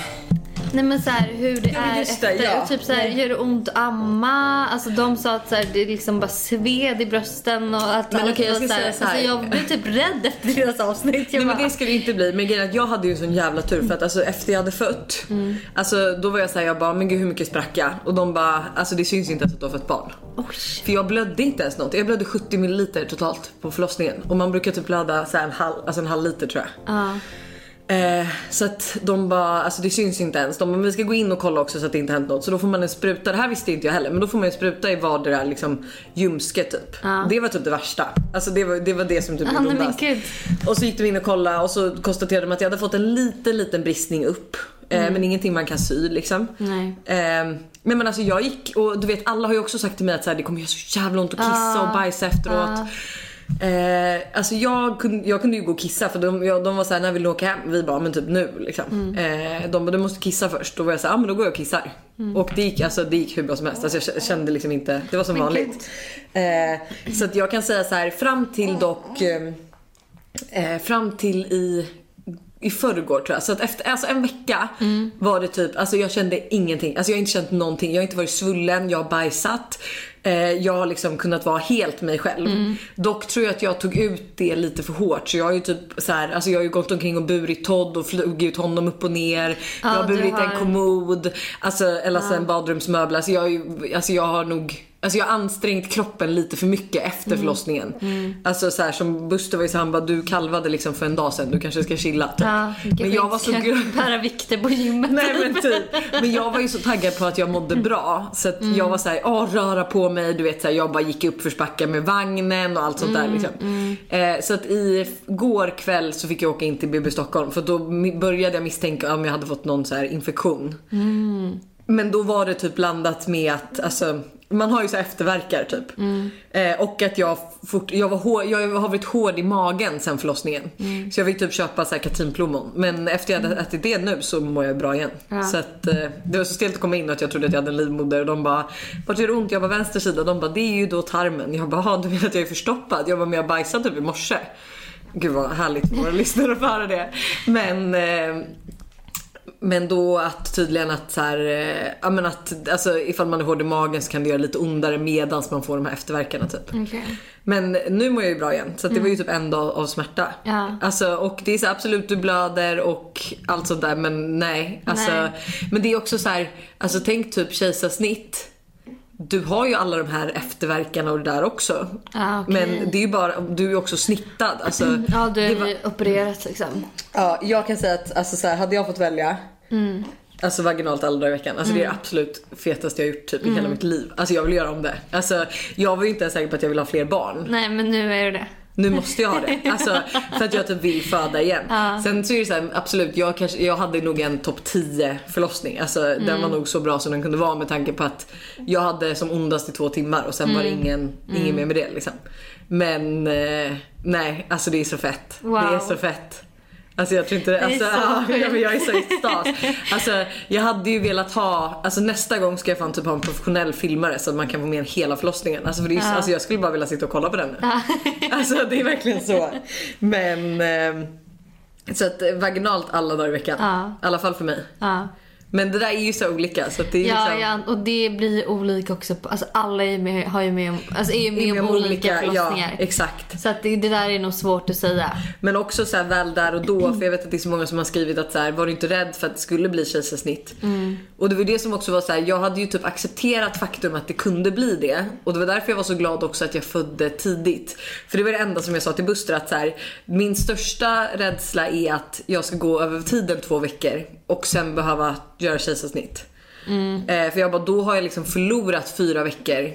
Nej 0.73 0.85
men 0.85 1.03
så 1.03 1.11
här, 1.11 1.29
hur 1.37 1.57
det 1.61 1.73
men 1.73 1.83
är 1.83 1.95
det, 1.95 2.01
efter. 2.01 2.43
ja. 2.43 2.63
Och 2.63 2.69
typ 2.69 2.83
så 2.83 2.93
här, 2.93 3.09
gör 3.09 3.29
det 3.29 3.37
ont 3.37 3.69
att 3.69 3.77
amma? 3.77 4.67
Alltså 4.67 4.91
de 4.91 5.17
sa 5.17 5.35
att 5.35 5.49
så 5.49 5.55
här, 5.55 5.67
det 5.73 5.85
liksom 5.85 6.21
bara 6.21 6.29
sved 6.29 7.03
i 7.03 7.07
brösten 7.07 7.75
och 7.75 7.97
att 7.97 8.13
Men 8.13 8.21
allt 8.21 8.31
okej, 8.31 8.47
jag 8.47 8.57
ska 8.57 8.69
så 8.69 8.75
här, 8.75 8.81
säga 8.81 8.93
så 8.93 9.05
här. 9.05 9.13
Alltså 9.13 9.29
jag 9.29 9.51
blev 9.51 9.69
typ 9.69 9.87
rädd 9.87 10.21
efter 10.27 10.55
deras 10.61 10.81
avsnitt. 10.81 11.33
Jag 11.33 11.39
Nej 11.41 11.47
men 11.47 11.57
bara, 11.57 11.65
det 11.65 11.71
skulle 11.71 11.91
det 11.91 11.97
inte 11.97 12.15
bli. 12.15 12.33
Men 12.33 12.47
grejen 12.47 12.69
att 12.69 12.75
jag 12.75 12.87
hade 12.87 13.07
ju 13.07 13.13
en 13.13 13.19
sån 13.19 13.33
jävla 13.33 13.63
tur 13.63 13.83
för 13.89 13.95
att 13.95 14.03
alltså, 14.03 14.23
efter 14.23 14.53
jag 14.53 14.61
hade 14.61 14.73
fött. 14.73 15.25
Alltså 15.75 16.17
då 16.23 16.31
var 16.31 16.39
jag 16.39 16.51
såhär, 16.51 16.67
jag 16.67 16.79
bara 16.79 16.95
men 16.95 17.09
gud 17.09 17.19
hur 17.19 17.27
mycket 17.27 17.47
sprack 17.47 17.71
jag? 17.75 17.91
Och 18.05 18.15
de 18.15 18.33
bara, 18.35 18.65
alltså 18.77 18.95
det 18.95 19.05
syns 19.05 19.31
inte 19.31 19.43
ens 19.43 19.55
att 19.55 19.61
du 19.61 19.67
har 19.67 19.71
fött 19.73 19.87
barn. 19.87 20.13
Oj. 20.37 20.45
För 20.85 20.93
jag 20.93 21.07
blödde 21.07 21.43
inte 21.43 21.63
ens 21.63 21.79
något. 21.79 21.95
Jag 21.95 22.07
blödde 22.07 22.25
70 22.25 22.59
ml 22.59 22.87
totalt 23.09 23.53
på 23.61 23.71
förlossningen. 23.71 24.23
Och 24.29 24.37
man 24.37 24.51
brukar 24.51 24.73
typ 24.73 24.87
blöda 24.87 25.27
så 25.27 25.37
en, 25.37 25.51
halv, 25.51 25.75
alltså 25.87 26.01
en 26.01 26.07
halv 26.07 26.23
liter 26.25 26.47
tror 26.47 26.65
jag. 26.65 26.95
Ja. 26.95 27.19
Eh, 27.93 28.27
så 28.51 28.65
att 28.65 28.97
de 29.03 29.29
bara, 29.29 29.63
alltså 29.63 29.83
det 29.83 29.91
syns 29.91 30.21
inte 30.21 30.39
ens. 30.39 30.59
De 30.59 30.73
bara, 30.73 30.83
vi 30.83 30.93
ska 30.93 31.03
gå 31.03 31.15
in 31.15 31.33
och 31.33 31.39
kolla 31.39 31.61
också 31.61 31.81
så 31.81 31.87
att 31.87 31.93
det 31.93 31.99
inte 31.99 32.13
hänt 32.13 32.29
något. 32.29 32.45
Så 32.45 32.51
då 32.51 32.59
får 32.59 32.69
man 32.69 32.83
en 32.83 32.89
spruta, 32.89 33.33
det 33.33 33.39
här 33.39 33.49
visste 33.49 33.73
inte 33.73 33.87
jag 33.87 33.95
heller, 33.95 34.11
men 34.11 34.21
då 34.21 34.27
får 34.27 34.39
man 34.39 34.47
en 34.47 34.53
spruta 34.53 34.91
i 34.91 34.97
vardera 34.97 35.45
liksom 35.45 35.87
ljumske 36.15 36.65
typ. 36.65 36.97
Det 37.31 37.41
var 37.41 37.49
typ 37.49 37.65
det 37.65 37.71
värsta. 37.71 38.09
Alltså 38.35 38.51
det 38.51 38.65
var 38.65 38.77
det, 38.77 38.93
var 38.93 39.05
det 39.05 39.23
som 39.23 39.39
typ 39.39 39.49
Ja, 39.53 39.63
gjorde 39.65 39.71
ondast. 39.71 39.99
Och 40.67 40.77
så 40.77 40.85
gick 40.85 40.99
de 40.99 41.05
in 41.05 41.17
och 41.17 41.23
kollade 41.23 41.59
och 41.59 41.71
så 41.71 41.97
konstaterade 42.03 42.47
de 42.47 42.53
att 42.53 42.61
jag 42.61 42.71
hade 42.71 42.81
fått 42.81 42.95
en 42.95 43.15
liten 43.15 43.57
liten 43.57 43.83
bristning 43.83 44.27
upp. 44.27 44.57
Eh, 44.89 45.11
men 45.13 45.25
ingenting 45.25 45.53
man 45.53 45.67
kan 45.67 45.79
sy 45.79 46.09
liksom. 46.09 46.47
Eh, 47.05 47.17
men, 47.83 47.99
men 47.99 48.07
alltså 48.07 48.23
jag 48.23 48.43
gick 48.43 48.73
och 48.77 49.01
du 49.01 49.07
vet 49.07 49.23
alla 49.25 49.49
har 49.49 49.55
ju 49.55 49.61
också 49.61 49.79
sagt 49.79 49.97
till 49.97 50.07
mig 50.07 50.15
att 50.15 50.25
så 50.25 50.31
här, 50.31 50.37
det 50.37 50.43
kommer 50.43 50.61
göra 50.61 50.69
så 50.69 50.99
jävla 50.99 51.21
ont 51.21 51.35
att 51.35 51.41
kissa 51.41 51.83
och 51.83 51.93
bajsa 51.93 52.27
efteråt. 52.27 52.79
Eh, 53.61 54.21
alltså 54.33 54.55
jag 54.55 55.01
kunde, 55.01 55.29
jag 55.29 55.41
kunde 55.41 55.57
ju 55.57 55.62
gå 55.62 55.73
och 55.73 55.79
kissa 55.79 56.09
för 56.09 56.19
de, 56.19 56.45
jag, 56.45 56.65
de 56.65 56.77
var 56.77 56.85
såhär, 56.85 57.01
när 57.01 57.12
vill 57.12 57.23
du 57.23 57.29
åka 57.29 57.47
hem? 57.47 57.59
Vi 57.67 57.83
bara, 57.83 57.99
men 57.99 58.12
typ 58.12 58.29
nu 58.29 58.53
liksom. 58.59 59.15
Eh, 59.19 59.71
de 59.71 59.85
bara, 59.85 59.91
du 59.91 59.99
måste 59.99 60.21
kissa 60.21 60.49
först. 60.49 60.77
Då 60.77 60.83
var 60.83 60.93
jag 60.93 61.01
såhär, 61.01 61.15
ja 61.15 61.19
men 61.19 61.29
då 61.29 61.35
går 61.35 61.45
jag 61.45 61.51
och 61.51 61.57
kissar. 61.57 61.93
Och 62.35 62.51
det 62.57 62.62
gick, 62.62 62.81
alltså, 62.81 63.05
det 63.05 63.17
gick 63.17 63.38
hur 63.38 63.43
bra 63.43 63.57
som 63.57 63.67
helst. 63.67 63.85
Alltså, 63.85 64.12
jag 64.15 64.23
kände 64.23 64.53
liksom 64.53 64.73
inte, 64.73 65.03
det 65.11 65.17
var 65.17 65.25
som 65.25 65.38
vanligt. 65.38 65.91
Eh, 66.33 67.12
så 67.12 67.25
att 67.25 67.37
jag 67.37 67.51
kan 67.51 67.62
säga 67.62 67.85
så 67.85 67.95
här, 67.95 68.11
fram 68.11 68.47
till 68.47 68.79
dock, 68.79 69.21
eh, 69.21 69.53
eh, 70.51 70.79
fram 70.79 71.12
till 71.17 71.47
i 71.47 71.87
i 72.61 72.71
förrgår 72.71 73.21
tror 73.21 73.31
jag. 73.37 73.43
Så 73.43 73.53
att 73.53 73.61
efter 73.61 73.88
alltså 73.88 74.07
en 74.07 74.23
vecka 74.23 74.69
var 75.19 75.41
det 75.41 75.49
typ, 75.49 75.77
alltså 75.77 75.97
jag 75.97 76.11
kände 76.11 76.55
ingenting. 76.55 76.97
Alltså 76.97 77.12
jag 77.12 77.17
har 77.17 77.21
inte 77.21 77.31
känt 77.31 77.51
någonting. 77.51 77.93
Jag 77.93 77.99
har 77.99 78.03
inte 78.03 78.17
varit 78.17 78.31
svullen, 78.31 78.91
jag 78.91 79.03
har 79.03 79.11
bajsat. 79.11 79.79
Eh, 80.25 80.53
jag 80.53 80.73
har 80.73 80.87
liksom 80.87 81.17
kunnat 81.17 81.47
vara 81.47 81.59
helt 81.59 82.01
mig 82.03 82.19
själv. 82.19 82.49
Dock 82.95 83.27
tror 83.27 83.45
jag 83.47 83.55
att 83.55 83.63
jag 83.63 83.81
tog 83.81 83.97
ut 83.97 84.23
det 84.37 84.57
lite 84.57 84.83
för 84.83 84.93
hårt. 84.93 85.29
Så 85.29 85.37
jag 85.37 85.45
har 85.45 85.53
ju 85.53 85.61
typ 85.61 85.79
så 85.99 86.13
här, 86.13 86.33
alltså 86.33 86.51
jag 86.51 86.59
har 86.59 86.65
ju 86.65 86.69
gått 86.71 86.91
omkring 86.91 87.17
och 87.17 87.23
burit 87.23 87.65
Todd 87.65 87.97
och 87.97 88.07
flugit 88.07 88.57
honom 88.57 88.89
upp 88.89 89.05
och 89.05 89.11
ner. 89.11 89.59
jag 89.83 89.89
har 89.89 90.05
burit 90.09 90.33
har- 90.33 90.41
en 90.53 90.59
kommod, 90.59 91.31
alltså, 91.61 91.85
eller 91.85 92.21
alltså 92.21 92.35
en 92.35 92.47
badrumsmöbel. 92.47 93.17
Alltså 93.17 93.31
jag, 93.31 93.61
alltså 93.95 94.13
jag 94.13 94.27
har 94.27 94.45
nog 94.45 94.85
Alltså 95.05 95.19
jag 95.19 95.25
har 95.27 95.33
ansträngt 95.33 95.88
kroppen 95.93 96.35
lite 96.35 96.57
för 96.57 96.67
mycket 96.67 97.03
efter 97.07 97.27
Mm. 97.31 97.38
förlossningen. 97.38 97.95
Alltså 98.45 98.71
så 98.71 98.83
här, 98.83 98.93
som 98.93 99.29
Buster 99.29 99.57
var 99.57 99.62
ju 99.65 99.69
så 99.69 99.79
han 99.79 99.93
bara 99.93 100.05
du 100.07 100.23
kalvade 100.23 100.69
liksom 100.69 100.95
för 100.95 101.07
en 101.07 101.17
dag 101.17 101.33
sedan, 101.35 101.51
du 101.51 101.61
kanske 101.61 101.83
ska 101.83 101.97
chilla. 101.97 102.29
Typ. 102.29 102.41
Ja, 102.41 102.75
Men 103.01 103.12
jag 103.12 103.29
var 103.29 103.38
så 103.38 103.53
bära 103.97 104.19
vikter 104.19 104.57
på 104.57 104.71
gymmet. 104.71 105.11
Nej 105.11 105.35
men 105.41 105.62
typ. 105.62 105.83
Men 106.12 106.33
jag 106.33 106.51
var 106.53 106.61
ju 106.61 106.69
så 106.69 106.79
taggad 106.79 107.19
på 107.19 107.25
att 107.25 107.38
jag 107.38 107.51
mådde 107.51 107.77
bra. 107.77 108.31
Så 108.35 108.49
att 108.49 108.59
jag 108.77 108.88
var 108.88 108.99
såhär, 108.99 109.21
åh 109.25 109.47
röra 109.53 109.85
på 109.85 110.09
mig. 110.11 110.35
Du 110.35 110.43
vet 110.43 110.62
såhär, 110.62 110.75
jag 110.75 110.93
bara 110.93 111.03
gick 111.03 111.25
upp 111.25 111.43
för 111.43 111.87
med 111.87 112.03
vagnen 112.05 112.77
och 112.77 112.83
allt 112.83 112.99
sånt 112.99 113.15
där 113.15 113.29
liksom. 113.29 113.97
Eh, 114.09 114.41
så 114.43 114.55
att 114.55 114.67
i 114.67 115.07
går 115.27 115.79
kväll 115.79 116.12
så 116.12 116.29
fick 116.29 116.43
jag 116.43 116.51
åka 116.51 116.65
in 116.65 116.79
till 116.79 116.88
BB 116.88 117.11
Stockholm. 117.11 117.51
För 117.51 117.62
då 117.62 117.79
började 118.19 118.55
jag 118.55 118.62
misstänka 118.62 119.15
om 119.15 119.25
jag 119.25 119.33
hade 119.33 119.47
fått 119.47 119.65
någon 119.65 119.85
så 119.85 119.95
här 119.95 120.05
infektion. 120.05 120.75
Men 121.87 122.11
då 122.11 122.23
var 122.23 122.47
det 122.47 122.55
typ 122.55 122.75
blandat 122.75 123.27
med 123.29 123.53
att, 123.53 123.81
alltså 123.81 124.21
man 124.53 124.71
har 124.71 124.83
ju 124.83 124.88
så 124.88 124.97
efterverkar 124.97 125.65
typ. 125.65 125.85
Eh, 126.51 126.81
och 126.81 127.03
att 127.03 127.19
jag, 127.19 127.38
fort, 127.67 127.93
jag, 127.93 128.09
var 128.09 128.17
hår, 128.19 128.45
jag 128.45 128.69
har 128.69 128.88
varit 128.88 129.05
hård 129.05 129.38
i 129.38 129.43
magen 129.43 130.01
sen 130.01 130.19
förlossningen. 130.19 130.62
Så 131.12 131.21
jag 131.21 131.27
fick 131.27 131.38
typ 131.38 131.53
köpa 131.53 131.85
så 131.85 131.95
här 131.95 132.03
katrinplommon. 132.03 132.71
Men 132.75 133.09
efter 133.09 133.35
jag 133.35 133.41
hade 133.41 133.57
ätit 133.57 133.83
det 133.83 133.99
nu 133.99 134.23
så 134.23 134.41
mår 134.41 134.65
jag 134.65 134.79
bra 134.79 134.95
igen. 134.95 135.11
Ja. 135.29 135.43
Så 135.43 135.57
att 135.57 135.87
eh, 135.87 135.95
det 136.25 136.38
var 136.38 136.45
så 136.45 136.55
stelt 136.55 136.75
att 136.75 136.81
komma 136.81 136.97
in 136.97 137.11
att 137.11 137.21
jag 137.21 137.31
trodde 137.31 137.47
att 137.47 137.53
jag 137.53 137.61
hade 137.61 137.71
en 137.71 137.77
livmoder. 137.77 138.21
Och 138.21 138.27
de 138.27 138.43
bara, 138.43 138.65
vart 139.07 139.19
gör 139.19 139.27
det 139.27 139.33
ont? 139.33 139.51
Jag 139.53 139.62
bara 139.62 139.69
vänster 139.71 140.01
sida. 140.01 140.25
De 140.25 140.41
bara, 140.41 140.51
det 140.51 140.61
är 140.61 140.75
ju 140.75 140.87
då 140.87 141.03
tarmen. 141.03 141.55
Jag 141.55 141.69
bara, 141.69 141.83
"Ja, 141.85 142.01
du 142.03 142.09
menar 142.09 142.27
att 142.27 142.35
jag 142.35 142.43
är 142.43 142.47
förstoppad? 142.47 143.05
Jag 143.09 143.19
bara, 143.19 143.27
men 143.29 143.37
jag 143.37 143.47
bajsade 143.47 143.85
typ 143.85 143.99
i 143.99 144.01
morse. 144.01 144.37
Gud 145.15 145.33
vad 145.33 145.51
härligt 145.51 145.88
för 145.88 145.97
våra 145.97 146.11
lyssnare 146.23 146.53
att 146.53 146.61
höra 146.61 146.87
det. 146.87 147.09
Men 147.47 147.95
eh, 147.95 148.45
men 149.62 149.88
då 149.88 150.18
att 150.18 150.55
tydligen 150.55 150.90
att 150.90 151.11
så 151.11 151.20
här, 151.20 151.38
eh, 151.38 151.92
ja 152.03 152.11
men 152.11 152.27
att 152.27 152.68
alltså 152.68 152.98
ifall 152.98 153.27
man 153.27 153.40
är 153.40 153.44
hård 153.44 153.61
i 153.61 153.64
magen 153.64 154.03
så 154.03 154.11
kan 154.11 154.22
det 154.22 154.29
göra 154.29 154.38
lite 154.38 154.59
ondare 154.59 154.98
medans 154.98 155.51
man 155.51 155.62
får 155.62 155.77
de 155.77 155.87
här 155.87 155.92
efterverkarna 155.92 156.46
typ. 156.48 156.68
Okej. 156.75 157.05
Men 157.44 157.72
nu 157.72 158.11
mår 158.11 158.22
jag 158.22 158.33
ju 158.33 158.38
bra 158.38 158.53
igen 158.55 158.72
så 158.77 158.88
det 158.88 159.01
var 159.01 159.09
ju 159.09 159.16
typ 159.16 159.29
en 159.29 159.51
dag 159.51 159.70
av 159.77 159.87
smärta. 159.87 160.27
Ja. 160.42 160.79
Alltså 160.83 161.14
och 161.16 161.40
det 161.44 161.53
är 161.55 161.59
så 161.59 161.66
absolut 161.66 162.09
du 162.09 162.16
blöder 162.16 162.81
och 162.81 163.20
allt 163.48 163.66
sånt 163.66 163.81
där 163.81 163.96
men 163.96 164.38
nej. 164.38 164.83
Alltså, 164.87 165.12
Nej. 165.12 165.31
Men 165.70 165.83
det 165.83 165.92
är 165.92 165.96
också 165.96 166.18
så 166.18 166.29
här, 166.29 166.51
alltså 166.79 167.01
tänk 167.05 167.35
typ 167.35 167.53
kejsarsnitt. 167.55 168.48
Du 169.16 169.40
har 169.40 169.66
ju 169.66 169.75
alla 169.75 169.96
de 169.96 170.07
här 170.09 170.33
efterverkarna 170.35 171.12
och 171.12 171.18
det 171.18 171.31
där 171.31 171.44
också. 171.44 171.87
Ja, 172.12 172.40
okej. 172.40 172.55
Men 172.55 172.90
det 172.90 172.98
är 172.98 173.03
ju 173.03 173.09
bara, 173.09 173.40
du 173.40 173.64
är 173.64 173.68
ju 173.68 173.77
också 173.77 173.96
snittad. 173.96 174.59
Alltså, 174.64 174.85
Ja, 175.09 175.31
du 175.35 175.40
är 175.42 175.55
var- 175.55 175.77
opererat 175.87 176.44
liksom. 176.44 176.66
Ja, 177.12 177.38
jag 177.42 177.66
kan 177.66 177.77
säga 177.77 177.94
att 177.94 178.16
alltså, 178.16 178.37
så 178.37 178.46
här, 178.48 178.57
hade 178.57 178.75
jag 178.75 178.87
fått 178.87 178.98
välja 178.98 179.37
Alltså 180.43 180.63
vaginalt 180.63 181.05
alla 181.05 181.17
dagar 181.17 181.29
i 181.29 181.33
veckan. 181.39 181.59
Alltså 181.59 181.75
det 181.75 181.81
är 181.81 181.85
det 181.85 181.91
absolut 182.01 182.47
fetaste 182.57 183.03
jag 183.03 183.15
gjort 183.15 183.27
typ 183.27 183.47
i 183.47 183.55
hela 183.55 183.69
mitt 183.69 183.83
liv. 183.83 184.13
Alltså 184.17 184.35
jag 184.35 184.43
vill 184.43 184.55
göra 184.55 184.71
om 184.71 184.83
det. 184.83 184.95
Alltså 185.11 185.45
jag 185.75 185.97
var 185.97 186.05
ju 186.05 186.11
inte 186.11 186.25
ens 186.25 186.35
säker 186.35 186.49
på 186.49 186.57
att 186.57 186.63
jag 186.63 186.69
vill 186.69 186.79
ha 186.79 186.87
fler 186.87 187.05
barn. 187.05 187.47
Nej, 187.51 187.69
men 187.69 187.91
nu 187.91 188.13
är 188.15 188.25
det 188.25 188.31
det. 188.31 188.47
Nu 188.75 188.91
måste 188.91 189.23
jag 189.23 189.31
ha 189.31 189.41
det. 189.41 189.71
Alltså 189.71 189.99
för 190.39 190.45
att 190.45 190.55
jag 190.55 190.67
typ 190.67 190.83
vill 190.85 191.03
föda 191.03 191.43
igen. 191.43 191.63
Sen 192.03 192.25
så 192.25 192.35
är 192.35 192.39
det 192.39 192.45
så 192.47 192.53
här, 192.55 192.69
absolut 192.75 193.17
jag, 193.17 193.37
kanske, 193.37 193.65
jag 193.65 193.77
hade 193.77 194.01
nog 194.01 194.21
en 194.21 194.39
topp 194.39 194.65
10 194.65 195.19
förlossning. 195.29 195.79
Alltså 195.79 196.01
den 196.01 196.43
var 196.43 196.49
nog 196.49 196.69
så 196.69 196.81
bra 196.81 196.99
som 196.99 197.13
den 197.13 197.23
kunde 197.23 197.37
vara 197.39 197.55
med 197.55 197.69
tanke 197.69 197.93
på 197.93 198.05
att 198.05 198.33
jag 198.67 198.81
hade 198.81 199.15
som 199.15 199.31
ondast 199.31 199.69
i 199.69 199.73
två 199.73 199.89
timmar 199.89 200.25
och 200.25 200.35
sen 200.35 200.55
var 200.55 200.63
det 200.63 200.69
ingen, 200.69 201.13
ingen 201.37 201.57
mer 201.57 201.67
med 201.67 201.77
det 201.77 201.91
liksom. 201.91 202.13
Men 202.69 203.27
eh, 203.27 203.73
nej, 204.05 204.47
alltså 204.51 204.71
det 204.71 204.81
är 204.81 204.85
så 204.85 204.99
fett. 204.99 205.39
Det 205.41 205.47
är 205.49 205.71
Wow. 205.71 205.79
så 205.79 205.97
fett. 205.97 206.43
Alltså 206.97 207.15
jag 207.15 207.29
tror 207.29 207.39
inte 207.39 207.57
är 207.59 207.65
alltså, 207.65 207.79
så 207.85 208.33
ja, 208.33 208.49
men 208.51 208.61
jag 208.61 208.75
är 208.75 208.79
så 208.81 208.97
extas. 208.99 209.47
Alltså 209.93 210.25
jag 210.49 210.63
hade 210.63 210.91
ju 210.91 210.99
velat 210.99 211.33
ha, 211.33 211.81
alltså 211.85 212.01
nästa 212.01 212.39
gång 212.39 212.59
ska 212.59 212.71
jag 212.71 212.79
fan 212.79 212.93
typ 212.93 213.05
ha 213.05 213.13
en 213.13 213.21
professionell 213.21 213.73
filmare 213.73 214.19
så 214.19 214.31
att 214.31 214.37
man 214.37 214.49
kan 214.49 214.61
få 214.61 214.67
med 214.67 214.85
hela 214.85 215.17
förlossningen. 215.17 215.67
Alltså, 215.67 215.83
för 215.83 215.89
det 215.89 215.95
är, 215.95 215.97
ju- 215.97 216.07
alltså 216.17 216.31
jag 216.31 216.41
skulle 216.43 216.59
bara 216.59 216.73
vilja 216.73 216.87
sitta 216.87 217.07
och 217.07 217.13
kolla 217.13 217.31
på 217.31 217.37
den 217.37 217.49
nu. 217.49 217.59
Alltså 218.33 218.55
det 218.71 218.81
är 218.81 218.85
verkligen 218.85 219.21
så. 219.21 219.51
Men 219.99 220.61
eh, 220.61 221.09
så 221.95 222.07
att 222.07 222.23
vaginalt 222.41 222.87
alla 222.91 223.15
dagar 223.17 223.29
i 223.29 223.33
veckan. 223.33 223.57
Ja. 223.61 223.93
I 224.03 224.07
alla 224.07 224.19
fall 224.19 224.35
för 224.35 224.45
mig. 224.45 224.59
Ja. 224.79 225.09
Men 225.55 225.73
det 225.73 225.79
där 225.79 225.87
är 225.91 225.99
ju 226.01 226.12
så 226.12 226.31
olika 226.31 226.71
så 226.71 226.83
det 226.93 226.99
är 226.99 227.09
Ja, 227.09 227.25
liksom, 227.25 227.41
ja, 227.41 227.59
och 227.67 227.79
det 227.79 228.11
blir 228.11 228.49
olika 228.49 228.93
också. 228.93 229.15
på- 229.15 229.29
Alltså 229.29 229.47
alla 229.53 229.85
är 229.85 229.99
med, 229.99 230.25
har 230.27 230.43
ju 230.43 230.53
med 230.53 230.71
om, 230.71 230.79
alltså 230.97 231.12
är 231.15 231.33
med, 231.33 231.43
är 231.43 231.53
med 231.53 231.62
om 231.62 231.71
olika, 231.71 232.19
förlossningar. 232.19 232.75
Ja, 232.79 232.85
exakt. 232.85 233.41
så 233.41 233.49
att 233.49 233.62
det, 233.62 233.77
det 233.77 233.88
där 233.88 234.11
är 234.11 234.19
nog 234.19 234.35
svårt 234.35 234.71
att 234.71 234.77
säga. 234.77 235.17
Men 235.41 235.57
också 235.57 235.85
så 235.87 235.97
här 235.97 236.05
väl 236.05 236.35
där 236.35 236.55
och 236.55 236.67
då, 236.67 236.93
för 236.99 237.03
jag 237.05 237.11
vet 237.11 237.25
att 237.25 237.31
det 237.31 237.37
är 237.37 237.38
så 237.38 237.49
många 237.49 237.67
som 237.67 237.79
har 237.79 237.85
skrivit 237.85 238.19
att 238.19 238.33
så 238.33 238.38
här, 238.38 238.53
var 238.53 238.67
du 238.67 238.73
inte 238.73 238.87
rädd 238.88 239.17
för 239.17 239.27
att 239.27 239.35
det 239.35 239.41
skulle 239.41 239.69
bli 239.69 239.85
kejsarsnitt? 239.85 240.55
Och 241.19 241.29
det 241.29 241.35
var 241.35 241.45
det 241.45 241.59
som 241.59 241.73
också 241.75 241.93
var 241.93 242.01
så 242.01 242.12
här, 242.12 242.25
jag 242.27 242.38
hade 242.38 242.61
ju 242.61 242.67
typ 242.67 242.85
accepterat 242.85 243.57
faktum 243.57 243.95
att 243.95 244.07
det 244.09 244.12
kunde 244.15 244.51
bli 244.51 244.77
det. 244.77 245.05
Och 245.25 245.33
det 245.33 245.38
var 245.38 245.47
därför 245.47 245.69
jag 245.69 245.77
var 245.77 245.83
så 245.83 245.95
glad 245.95 246.25
också 246.25 246.45
att 246.45 246.55
jag 246.55 246.65
födde 246.65 247.11
tidigt. 247.11 247.77
För 248.09 248.19
det 248.19 248.25
var 248.25 248.33
det 248.33 248.38
enda 248.38 248.62
som 248.62 248.75
jag 248.75 248.83
sa 248.83 248.93
till 248.93 249.05
Buster 249.05 249.35
att 249.35 249.49
så 249.49 249.55
här, 249.55 249.75
min 250.05 250.37
största 250.37 251.07
rädsla 251.17 251.69
är 251.69 251.93
att 251.93 252.21
jag 252.27 252.45
ska 252.45 252.57
gå 252.57 252.81
över 252.83 253.01
tiden 253.01 253.41
två 253.41 253.59
veckor 253.59 254.03
och 254.27 254.47
sen 254.47 254.75
behöva 254.75 255.17
göra 255.43 255.59
kejsarsnitt. 255.59 256.25
Eh, 257.09 257.31
för 257.33 257.39
jag 257.41 257.51
bara, 257.53 257.65
då 257.65 257.83
har 257.83 257.95
jag 257.95 258.05
liksom 258.05 258.25
förlorat 258.25 258.95
fyra 258.97 259.25
veckor 259.25 259.71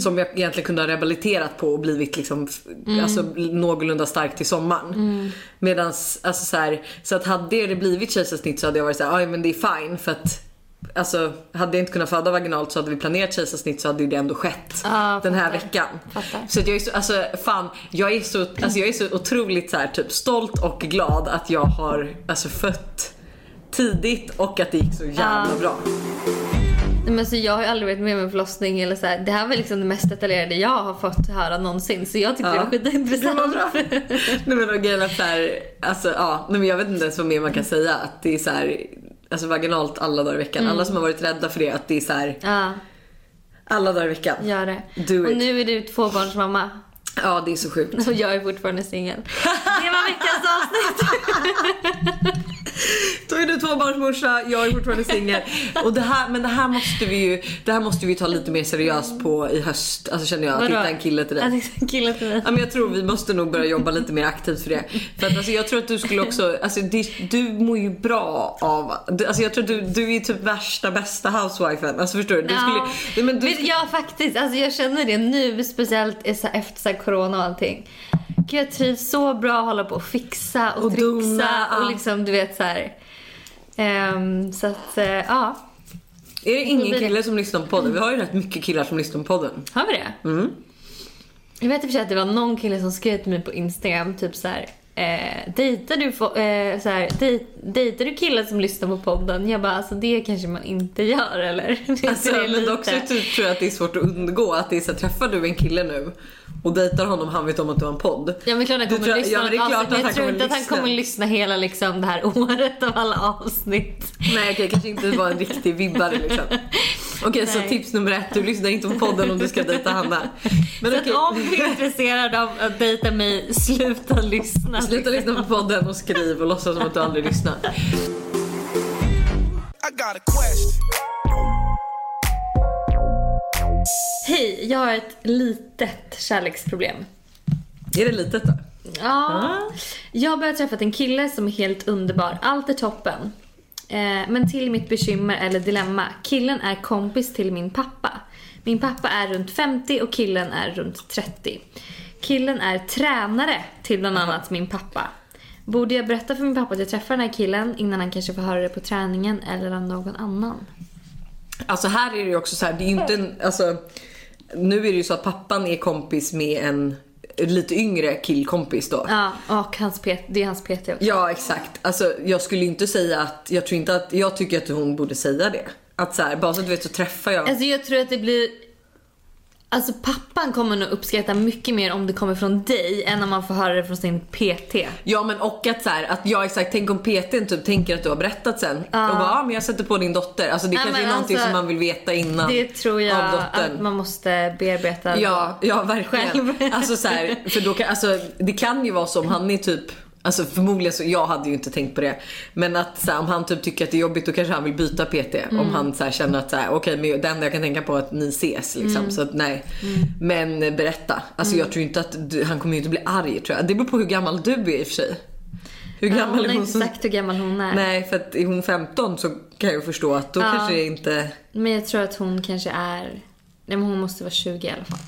som 0.00 0.18
jag 0.18 0.38
egentligen 0.38 0.66
kunde 0.66 0.82
ha 0.82 0.88
rehabiliterat 0.88 1.56
på 1.58 1.68
och 1.68 1.80
blivit 1.80 2.16
liksom 2.16 2.46
f- 2.50 2.60
alltså, 3.02 3.22
någorlunda 3.36 4.06
stark 4.06 4.36
till 4.36 4.46
sommaren. 4.46 5.32
Medans, 5.58 6.18
alltså 6.22 6.44
så 6.44 6.56
här, 6.56 6.82
så 7.02 7.16
att 7.16 7.26
hade 7.26 7.66
det 7.66 7.76
blivit 7.76 8.10
kejsarsnitt 8.10 8.60
så 8.60 8.66
hade 8.66 8.78
jag 8.78 8.84
varit 8.84 8.96
såhär, 8.96 9.26
men 9.26 9.42
det 9.42 9.48
är 9.48 9.78
fine 9.78 9.98
för 9.98 10.12
att 10.12 10.40
Alltså 10.94 11.32
hade 11.52 11.76
jag 11.76 11.82
inte 11.82 11.92
kunnat 11.92 12.10
föda 12.10 12.30
vaginalt 12.30 12.72
så 12.72 12.78
hade 12.78 12.90
vi 12.90 12.96
planerat 12.96 13.34
kejsarsnitt 13.34 13.80
så 13.80 13.88
hade 13.88 14.06
det 14.06 14.16
ändå 14.16 14.34
skett 14.34 14.80
Ja, 14.84 15.20
den 15.22 15.34
här 15.34 15.52
veckan. 15.52 15.86
Fattar. 16.12 16.40
Så 16.48 16.60
jag 16.60 16.68
är 16.68 16.78
så, 16.78 16.90
alltså 16.92 17.24
fan, 17.44 17.68
jag 17.90 18.12
är 18.12 18.20
så, 18.20 18.40
alltså 18.40 18.78
jag 18.78 18.88
är 18.88 18.92
så 18.92 19.06
otroligt 19.16 19.70
så 19.70 19.76
här, 19.76 19.86
typ 19.86 20.12
stolt 20.12 20.64
och 20.64 20.80
glad 20.80 21.28
att 21.28 21.50
jag 21.50 21.64
har 21.64 22.14
alltså 22.28 22.48
fött 22.48 23.14
tidigt 23.70 24.30
och 24.36 24.60
att 24.60 24.70
det 24.72 24.78
gick 24.78 24.94
så 24.94 25.04
jävla 25.04 25.56
bra. 25.60 25.78
Men 27.06 27.26
så 27.26 27.36
jag 27.36 27.56
har 27.56 27.64
aldrig 27.64 27.88
varit 27.96 28.04
med 28.04 28.14
om 28.16 28.20
en 28.24 28.30
förlossning 28.30 28.80
eller 28.80 28.96
så 28.96 29.06
här. 29.06 29.18
Det 29.18 29.32
här 29.32 29.48
var 29.48 29.56
liksom 29.56 29.78
det 29.80 29.84
mest 29.86 30.08
detaljerade 30.08 30.54
jag 30.54 30.68
har 30.68 30.94
fått 30.94 31.28
höra 31.28 31.58
någonsin. 31.58 32.06
Så 32.06 32.18
jag 32.18 32.36
tyckte 32.36 32.52
Ja. 32.56 32.66
det 32.70 32.78
var 32.78 32.90
skitintressant. 32.90 33.36
Det 33.36 33.40
var 33.42 33.48
bra. 33.48 33.70
Nej 34.46 34.56
men 34.56 34.70
och 34.70 34.82
grejen 34.82 35.02
är 35.02 35.06
att 35.06 35.16
så 35.16 35.22
här, 35.22 35.50
alltså 35.82 36.08
ja, 36.12 36.46
nej, 36.50 36.58
men 36.60 36.68
jag 36.68 36.76
vet 36.76 36.88
inte 36.88 37.04
ens 37.04 37.18
vad 37.18 37.26
mer 37.26 37.40
man 37.40 37.52
kan 37.52 37.64
säga 37.64 37.94
att 37.94 38.22
det 38.22 38.34
är 38.34 38.38
så 38.38 38.50
här, 38.50 38.76
alltså 39.30 39.46
vaginalt 39.46 39.98
alla 39.98 40.22
dagar 40.22 40.34
i 40.34 40.38
veckan. 40.38 40.66
Alla 40.68 40.84
som 40.84 40.94
har 40.96 41.02
varit 41.02 41.22
rädda 41.22 41.48
för 41.48 41.58
det 41.58 41.70
att 41.70 41.88
det 41.88 41.96
är 41.96 42.00
så 42.00 42.12
här, 42.12 42.38
Ja, 42.40 42.72
alla 43.64 43.92
dagar 43.92 44.06
i 44.06 44.08
veckan. 44.08 44.36
gör 44.42 44.66
det. 44.66 44.82
Do 44.94 45.24
och 45.24 45.30
it. 45.30 45.36
nu 45.38 45.60
är 45.60 45.64
du 45.64 45.80
tvåbarnsmamma. 45.82 46.70
Ja 47.22 47.42
det 47.46 47.52
är 47.52 47.56
så 47.56 47.70
sjukt. 47.70 47.94
Och 48.08 48.12
jag 48.12 48.34
är 48.34 48.40
fortfarande 48.40 48.82
singel. 48.82 49.20
Det 49.82 49.90
var 49.90 50.06
veckans 50.08 50.44
avsnitt. 50.56 51.10
Tvåbarnsmorsa, 53.68 54.42
jag 54.48 54.66
är 54.66 54.70
fortfarande 54.70 55.04
singel. 55.04 55.42
Och 55.84 55.92
det 55.92 56.00
här, 56.00 56.28
men 56.28 56.42
det 56.42 56.48
här 56.48 56.68
måste 56.68 57.06
vi 57.06 57.16
ju, 57.16 57.42
det 57.64 57.72
här 57.72 57.80
måste 57.80 58.06
vi 58.06 58.14
ta 58.14 58.26
lite 58.26 58.50
mer 58.50 58.64
seriöst 58.64 59.22
på 59.22 59.50
i 59.50 59.60
höst. 59.60 60.08
Alltså 60.08 60.26
känner 60.26 60.46
jag, 60.46 60.62
att 60.62 60.68
hitta 60.68 60.88
en 60.88 60.98
kille 60.98 61.24
till 61.24 61.36
dig. 61.36 61.46
Att 61.46 61.52
hitta 61.52 61.80
en 61.80 61.88
kille 61.88 62.14
till 62.14 62.28
mig. 62.28 62.42
Ja, 62.44 62.50
men 62.50 62.60
jag 62.60 62.70
tror 62.70 62.88
vi 62.88 63.02
måste 63.02 63.34
nog 63.34 63.50
börja 63.50 63.64
jobba 63.64 63.90
lite 63.90 64.12
mer 64.12 64.24
aktivt 64.24 64.62
för 64.62 64.70
det. 64.70 64.84
För 65.18 65.26
att 65.26 65.36
alltså, 65.36 65.52
jag 65.52 65.68
tror 65.68 65.78
att 65.78 65.88
du 65.88 65.98
skulle 65.98 66.20
också, 66.20 66.58
alltså, 66.62 66.80
det, 66.80 67.30
du 67.30 67.42
mår 67.42 67.78
ju 67.78 67.90
bra 67.90 68.58
av, 68.60 68.92
alltså, 69.26 69.42
jag 69.42 69.54
tror 69.54 69.64
att 69.64 69.68
du, 69.68 69.80
du 69.80 70.14
är 70.14 70.20
typ 70.20 70.42
värsta 70.42 70.90
bästa 70.90 71.30
housewifen. 71.30 72.00
Alltså 72.00 72.16
förstår 72.16 72.34
du? 72.34 72.42
du 72.42 72.48
skulle, 72.48 72.82
nej, 73.16 73.24
men 73.24 73.40
du 73.40 73.52
skulle, 73.52 73.68
ja 73.68 73.88
faktiskt, 73.90 74.36
alltså 74.36 74.58
jag 74.58 74.74
känner 74.74 75.04
det 75.04 75.18
nu 75.18 75.64
speciellt 75.64 76.16
efter 76.22 76.80
så 76.80 76.88
här 76.88 76.96
corona 77.04 77.38
och 77.38 77.44
allting. 77.44 77.86
Gud, 78.50 78.60
jag 78.60 78.70
trivs 78.70 79.10
så 79.10 79.34
bra 79.34 79.58
att 79.58 79.64
hålla 79.64 79.84
på 79.84 79.94
och 79.94 80.02
fixa 80.02 80.72
och, 80.72 80.84
Och 80.84 80.90
trixa 80.90 81.06
dona, 81.06 81.66
ja. 81.70 81.78
och 81.78 81.90
liksom 81.90 82.24
du 82.24 82.32
vet 82.32 82.56
så 82.56 82.62
här. 82.62 82.92
Ehm, 83.78 84.52
så 84.52 84.66
att 84.66 84.98
eh, 84.98 85.04
ja, 85.04 85.56
är 86.44 86.54
det 86.54 86.62
ingen 86.62 86.88
blir 86.88 86.98
kille 86.98 87.22
som 87.22 87.36
lyssnar 87.36 87.60
på 87.60 87.66
podden? 87.66 87.92
Vi 87.92 87.98
har 87.98 88.10
ju 88.10 88.16
rätt 88.16 88.32
mycket 88.32 88.64
killar 88.64 88.84
som 88.84 88.98
lyssnar 88.98 89.22
på 89.22 89.26
podden. 89.26 89.50
har 89.72 89.86
vi 89.86 89.92
det? 89.92 90.28
Mm. 90.28 90.50
Jag 91.60 91.68
vet 91.68 91.84
i 91.84 91.86
och 91.86 91.90
för 91.90 91.92
sig 91.92 92.02
att 92.02 92.08
det 92.08 92.14
var 92.14 92.24
någon 92.24 92.56
kille 92.56 92.80
som 92.80 92.92
skrev 92.92 93.18
till 93.18 93.30
mig 93.30 93.42
på 93.42 93.52
Instagram 93.52 94.16
typ 94.16 94.36
så 94.36 94.48
här. 94.48 94.66
Eh, 94.94 95.52
dejtar, 95.56 95.96
du, 95.96 96.06
eh, 96.06 96.80
så 96.80 96.88
här, 96.88 97.08
dej, 97.18 97.46
dejtar 97.62 98.04
du 98.04 98.14
killar 98.14 98.42
som 98.42 98.60
lyssnar 98.60 98.88
på 98.88 98.98
podden? 98.98 99.48
Jag 99.48 99.60
bara, 99.60 99.72
alltså 99.72 99.94
det 99.94 100.20
kanske 100.20 100.48
man 100.48 100.64
inte 100.64 101.02
gör 101.02 101.38
eller? 101.38 101.78
Alltså, 102.08 102.32
men 102.32 102.52
lite? 102.52 102.72
också 102.72 102.90
typ, 103.08 103.34
tror 103.34 103.46
jag 103.46 103.52
att 103.52 103.60
det 103.60 103.66
är 103.66 103.70
svårt 103.70 103.96
att 103.96 104.02
undgå 104.02 104.52
att 104.52 104.70
det 104.70 104.76
är 104.76 104.80
så 104.80 104.92
här, 104.92 104.98
träffar 104.98 105.28
du 105.28 105.44
en 105.44 105.54
kille 105.54 105.82
nu 105.82 106.12
och 106.64 106.74
dejtar 106.74 107.06
honom, 107.06 107.28
han 107.28 107.46
vet 107.46 107.58
om 107.58 107.70
att 107.70 107.78
du 107.78 107.84
har 107.84 107.92
en 107.92 107.98
podd. 107.98 108.34
Ja 108.44 108.54
men 108.56 108.66
klart 108.66 108.78
han 108.78 108.88
kommer 108.88 109.04
tror- 109.06 109.16
lyssna. 109.16 109.32
ja, 109.32 109.42
det 109.50 109.56
är 109.56 109.68
klart 109.68 109.86
jag 109.90 110.00
tror 110.00 110.12
kommer 110.12 110.28
inte 110.32 110.44
att 110.44 110.50
han 110.50 110.58
lyssna. 110.60 110.76
kommer 110.76 110.88
lyssna 110.88 111.26
hela 111.26 111.56
liksom 111.56 112.00
det 112.00 112.06
här 112.06 112.26
året 112.26 112.82
av 112.82 112.92
alla 112.94 113.16
avsnitt. 113.20 114.12
Nej 114.34 114.52
okej, 114.52 114.68
kanske 114.70 114.88
inte 114.88 115.10
var 115.10 115.30
en 115.30 115.38
riktig 115.38 115.74
vibbare 115.74 116.18
liksom. 116.18 116.44
Okej 117.24 117.46
så 117.46 117.60
tips 117.68 117.92
nummer 117.92 118.10
ett, 118.12 118.34
du 118.34 118.42
lyssnar 118.42 118.70
inte 118.70 118.88
på 118.88 118.94
podden 119.06 119.30
om 119.30 119.38
du 119.38 119.48
ska 119.48 119.62
dejta 119.62 119.90
Hanna. 119.90 120.18
Men 120.82 120.92
Så 120.92 120.98
okej, 120.98 121.12
om 121.12 121.46
du 121.50 121.56
är 121.62 121.68
intresserad 121.68 122.34
av 122.34 122.48
att 122.60 122.78
dejta 122.78 123.10
mig, 123.10 123.54
sluta 123.54 124.20
lyssna. 124.20 124.82
sluta 124.82 125.10
lyssna 125.10 125.34
på 125.34 125.44
podden 125.44 125.86
och 125.88 125.96
skriv 125.96 126.40
och 126.40 126.46
låtsas 126.46 126.76
som 126.76 126.86
att 126.86 126.94
du 126.94 127.00
aldrig 127.00 127.24
lyssnar. 127.24 127.54
I 129.88 129.90
got 129.90 130.16
a 130.16 130.20
question. 130.26 130.72
Hej, 134.28 134.66
jag 134.70 134.78
har 134.78 134.94
ett 134.94 135.16
litet 135.22 136.20
kärleksproblem. 136.20 136.96
Är 137.98 138.04
det 138.04 138.12
litet 138.12 138.42
då? 138.42 138.52
Ja. 139.00 139.58
Jag 140.12 140.30
har 140.30 140.36
börjat 140.36 140.56
träffa 140.56 140.76
en 140.76 140.92
kille 140.92 141.28
som 141.28 141.46
är 141.46 141.50
helt 141.50 141.88
underbar. 141.88 142.38
Allt 142.42 142.68
är 142.68 142.74
toppen. 142.74 143.32
Eh, 143.88 144.28
men 144.28 144.50
till 144.50 144.70
mitt 144.70 144.88
bekymmer 144.88 145.36
eller 145.36 145.60
dilemma. 145.60 146.04
Killen 146.22 146.60
är 146.60 146.74
kompis 146.74 147.34
till 147.34 147.52
min 147.52 147.70
pappa. 147.70 148.10
Min 148.64 148.78
pappa 148.78 149.08
är 149.08 149.28
runt 149.28 149.50
50 149.50 150.00
och 150.00 150.12
killen 150.12 150.52
är 150.52 150.70
runt 150.70 151.08
30. 151.08 151.60
Killen 152.20 152.60
är 152.60 152.78
tränare 152.78 153.64
till 153.82 153.98
bland 153.98 154.18
annat 154.18 154.50
min 154.50 154.66
pappa. 154.66 155.08
Borde 155.64 155.94
jag 155.94 156.06
berätta 156.06 156.36
för 156.36 156.42
min 156.44 156.54
pappa 156.54 156.74
att 156.74 156.80
jag 156.80 156.88
träffar 156.88 157.16
den 157.16 157.26
här 157.26 157.32
killen 157.32 157.74
innan 157.78 158.00
han 158.00 158.10
kanske 158.10 158.34
får 158.34 158.42
höra 158.42 158.60
det 158.60 158.68
på 158.68 158.80
träningen 158.80 159.40
eller 159.42 159.70
av 159.70 159.82
någon 159.82 160.16
annan? 160.16 160.66
Alltså 161.66 161.88
här 161.88 162.16
är 162.16 162.24
det 162.24 162.30
ju 162.30 162.36
också 162.36 162.56
så 162.56 162.66
här, 162.66 162.72
det 162.72 162.84
är 162.84 162.88
ju 162.88 163.00
inte 163.00 163.14
en, 163.14 163.34
alltså 163.44 163.76
nu 164.54 164.78
är 164.78 164.82
det 164.82 164.88
ju 164.88 165.02
så 165.02 165.14
att 165.14 165.22
pappan 165.22 165.66
är 165.66 165.76
kompis 165.76 166.32
med 166.32 166.64
en 166.64 166.96
lite 167.36 167.74
yngre 167.74 168.14
killkompis 168.14 168.88
då. 168.90 169.06
Ja, 169.08 169.32
och 169.48 169.76
hans 169.76 170.00
P- 170.00 170.18
det 170.28 170.42
är 170.42 170.46
hans 170.46 170.62
PT 170.62 170.70
också. 170.70 170.94
Ja 170.98 171.30
exakt. 171.30 171.70
Alltså 171.82 172.14
jag 172.24 172.42
skulle 172.42 172.64
inte 172.64 172.86
säga 172.86 173.20
att, 173.20 173.46
jag 173.50 173.66
tror 173.66 173.76
inte 173.80 173.96
att, 173.96 174.12
jag 174.12 174.36
tycker 174.36 174.58
att 174.58 174.68
hon 174.68 174.96
borde 174.96 175.14
säga 175.14 175.50
det. 175.50 175.64
Att 175.96 176.14
så 176.14 176.22
här, 176.22 176.36
bara 176.36 176.54
så 176.54 176.60
att 176.60 176.66
du 176.66 176.70
vet 176.70 176.82
så 176.82 176.88
träffar 176.88 177.32
jag. 177.32 177.48
Alltså 177.48 177.64
jag 177.64 177.84
tror 177.84 177.98
att 178.00 178.10
det 178.10 178.18
blir... 178.18 178.48
Alltså 179.70 179.92
pappan 179.92 180.52
kommer 180.52 180.76
nog 180.76 180.88
uppskatta 180.88 181.34
mycket 181.34 181.74
mer 181.74 181.92
om 181.92 182.06
det 182.06 182.12
kommer 182.12 182.34
från 182.34 182.62
dig 182.62 183.04
än 183.04 183.22
om 183.22 183.30
man 183.30 183.46
får 183.46 183.54
höra 183.54 183.74
det 183.74 183.84
från 183.84 183.96
sin 183.96 184.20
PT. 184.20 184.74
Ja 185.04 185.22
men 185.22 185.40
och 185.40 185.66
att 185.66 185.82
så 185.82 185.88
här, 185.88 186.04
att 186.04 186.20
jag 186.24 186.44
exakt, 186.44 186.72
tänk 186.72 186.90
om 186.90 186.98
PTn 186.98 187.46
typ 187.46 187.64
tänker 187.64 187.94
att 187.94 188.02
du 188.02 188.08
har 188.08 188.16
berättat 188.16 188.60
sen. 188.60 188.76
Och 188.76 188.90
bara, 188.92 189.18
ja 189.18 189.42
men 189.46 189.54
jag 189.54 189.62
sätter 189.62 189.84
på 189.84 189.98
din 189.98 190.12
dotter. 190.12 190.50
Alltså 190.50 190.68
det 190.68 190.74
Nej, 190.74 190.84
kanske 190.84 191.02
är 191.02 191.08
någonting 191.08 191.36
alltså, 191.36 191.50
som 191.50 191.52
man 191.52 191.66
vill 191.66 191.78
veta 191.78 192.14
innan. 192.14 192.48
Det 192.50 192.64
tror 192.64 193.02
jag 193.02 193.16
Av 193.24 193.30
dottern. 193.32 193.74
att 193.74 193.80
man 193.80 193.96
måste 193.96 194.56
bearbeta. 194.58 195.20
Ja, 195.20 195.58
ja 195.62 195.82
verkligen. 195.82 196.28
Själv. 196.28 196.54
Alltså 196.72 196.96
så 196.96 197.08
här, 197.08 197.48
för 197.48 197.60
då 197.60 197.74
kan, 197.74 197.88
alltså, 197.88 198.18
det 198.38 198.52
kan 198.52 198.84
ju 198.84 198.90
vara 198.90 199.06
så 199.06 199.20
om 199.20 199.28
han 199.28 199.50
är 199.50 199.58
typ 199.58 199.84
Alltså 200.22 200.44
förmodligen 200.44 200.92
så, 200.92 201.04
jag 201.04 201.26
hade 201.26 201.48
ju 201.48 201.54
inte 201.54 201.70
tänkt 201.70 201.94
på 201.94 202.00
det. 202.00 202.16
Men 202.54 202.76
att 202.76 203.00
så 203.00 203.10
här, 203.10 203.18
om 203.18 203.26
han 203.26 203.46
typ 203.46 203.62
tycker 203.62 203.84
att 203.84 203.90
det 203.90 203.96
är 203.96 204.00
jobbigt 204.00 204.26
då 204.26 204.32
kanske 204.32 204.54
han 204.54 204.64
vill 204.64 204.74
byta 204.74 205.04
PT. 205.04 205.34
Mm. 205.34 205.60
Om 205.60 205.70
han 205.70 205.94
så 205.94 206.04
här, 206.04 206.10
känner 206.10 206.38
att 206.38 206.50
så 206.50 206.56
här, 206.56 206.70
okej 206.70 206.96
men 206.96 207.20
det 207.20 207.28
enda 207.28 207.42
jag 207.42 207.52
kan 207.52 207.62
tänka 207.62 207.82
på 207.82 207.94
är 207.96 207.98
att 207.98 208.12
ni 208.12 208.28
ses 208.28 208.76
liksom. 208.76 208.96
Mm. 208.96 209.10
Så 209.10 209.22
att 209.22 209.34
nej. 209.34 209.64
Men 210.20 210.62
eh, 210.62 210.74
berätta. 210.74 211.22
Alltså 211.36 211.56
jag 211.56 211.72
tror 211.72 211.82
inte 211.82 212.00
att 212.00 212.30
du, 212.30 212.44
han 212.44 212.58
kommer 212.58 212.74
ju 212.74 212.78
inte 212.78 212.90
bli 212.90 213.00
arg 213.04 213.40
tror 213.40 213.58
jag. 213.58 213.66
Det 213.66 213.74
beror 213.74 213.88
på 213.88 213.98
hur 213.98 214.04
gammal 214.06 214.40
du 214.42 214.52
är 214.52 214.68
i 214.68 214.82
och 214.82 214.86
för 214.86 214.94
sig. 214.94 215.16
Hur 216.00 216.08
Ja, 216.08 216.16
gammal 216.16 216.36
hon 216.36 216.44
är 216.44 216.48
hon 216.48 216.60
inte 216.60 216.72
som... 216.72 216.80
sagt 216.80 217.04
hur 217.04 217.08
gammal 217.08 217.36
hon 217.36 217.60
är. 217.60 217.74
Nej 217.74 218.04
för 218.04 218.16
att 218.16 218.34
är 218.34 218.46
hon 218.46 218.62
15 218.62 219.18
så 219.18 219.30
kan 219.58 219.70
jag 219.70 219.84
förstå 219.84 220.14
att 220.14 220.32
då 220.32 220.40
Ja. 220.40 220.52
kanske 220.56 220.74
det 220.74 220.86
inte... 220.86 221.28
Men 221.52 221.72
jag 221.72 221.86
tror 221.86 222.00
att 222.00 222.16
hon 222.16 222.42
kanske 222.42 222.70
är... 222.70 223.02
Nej 223.66 223.76
men 223.76 223.82
hon 223.82 224.00
måste 224.00 224.24
vara 224.24 224.30
20 224.30 224.66
i 224.66 224.70
alla 224.70 224.84
fall. 224.84 224.98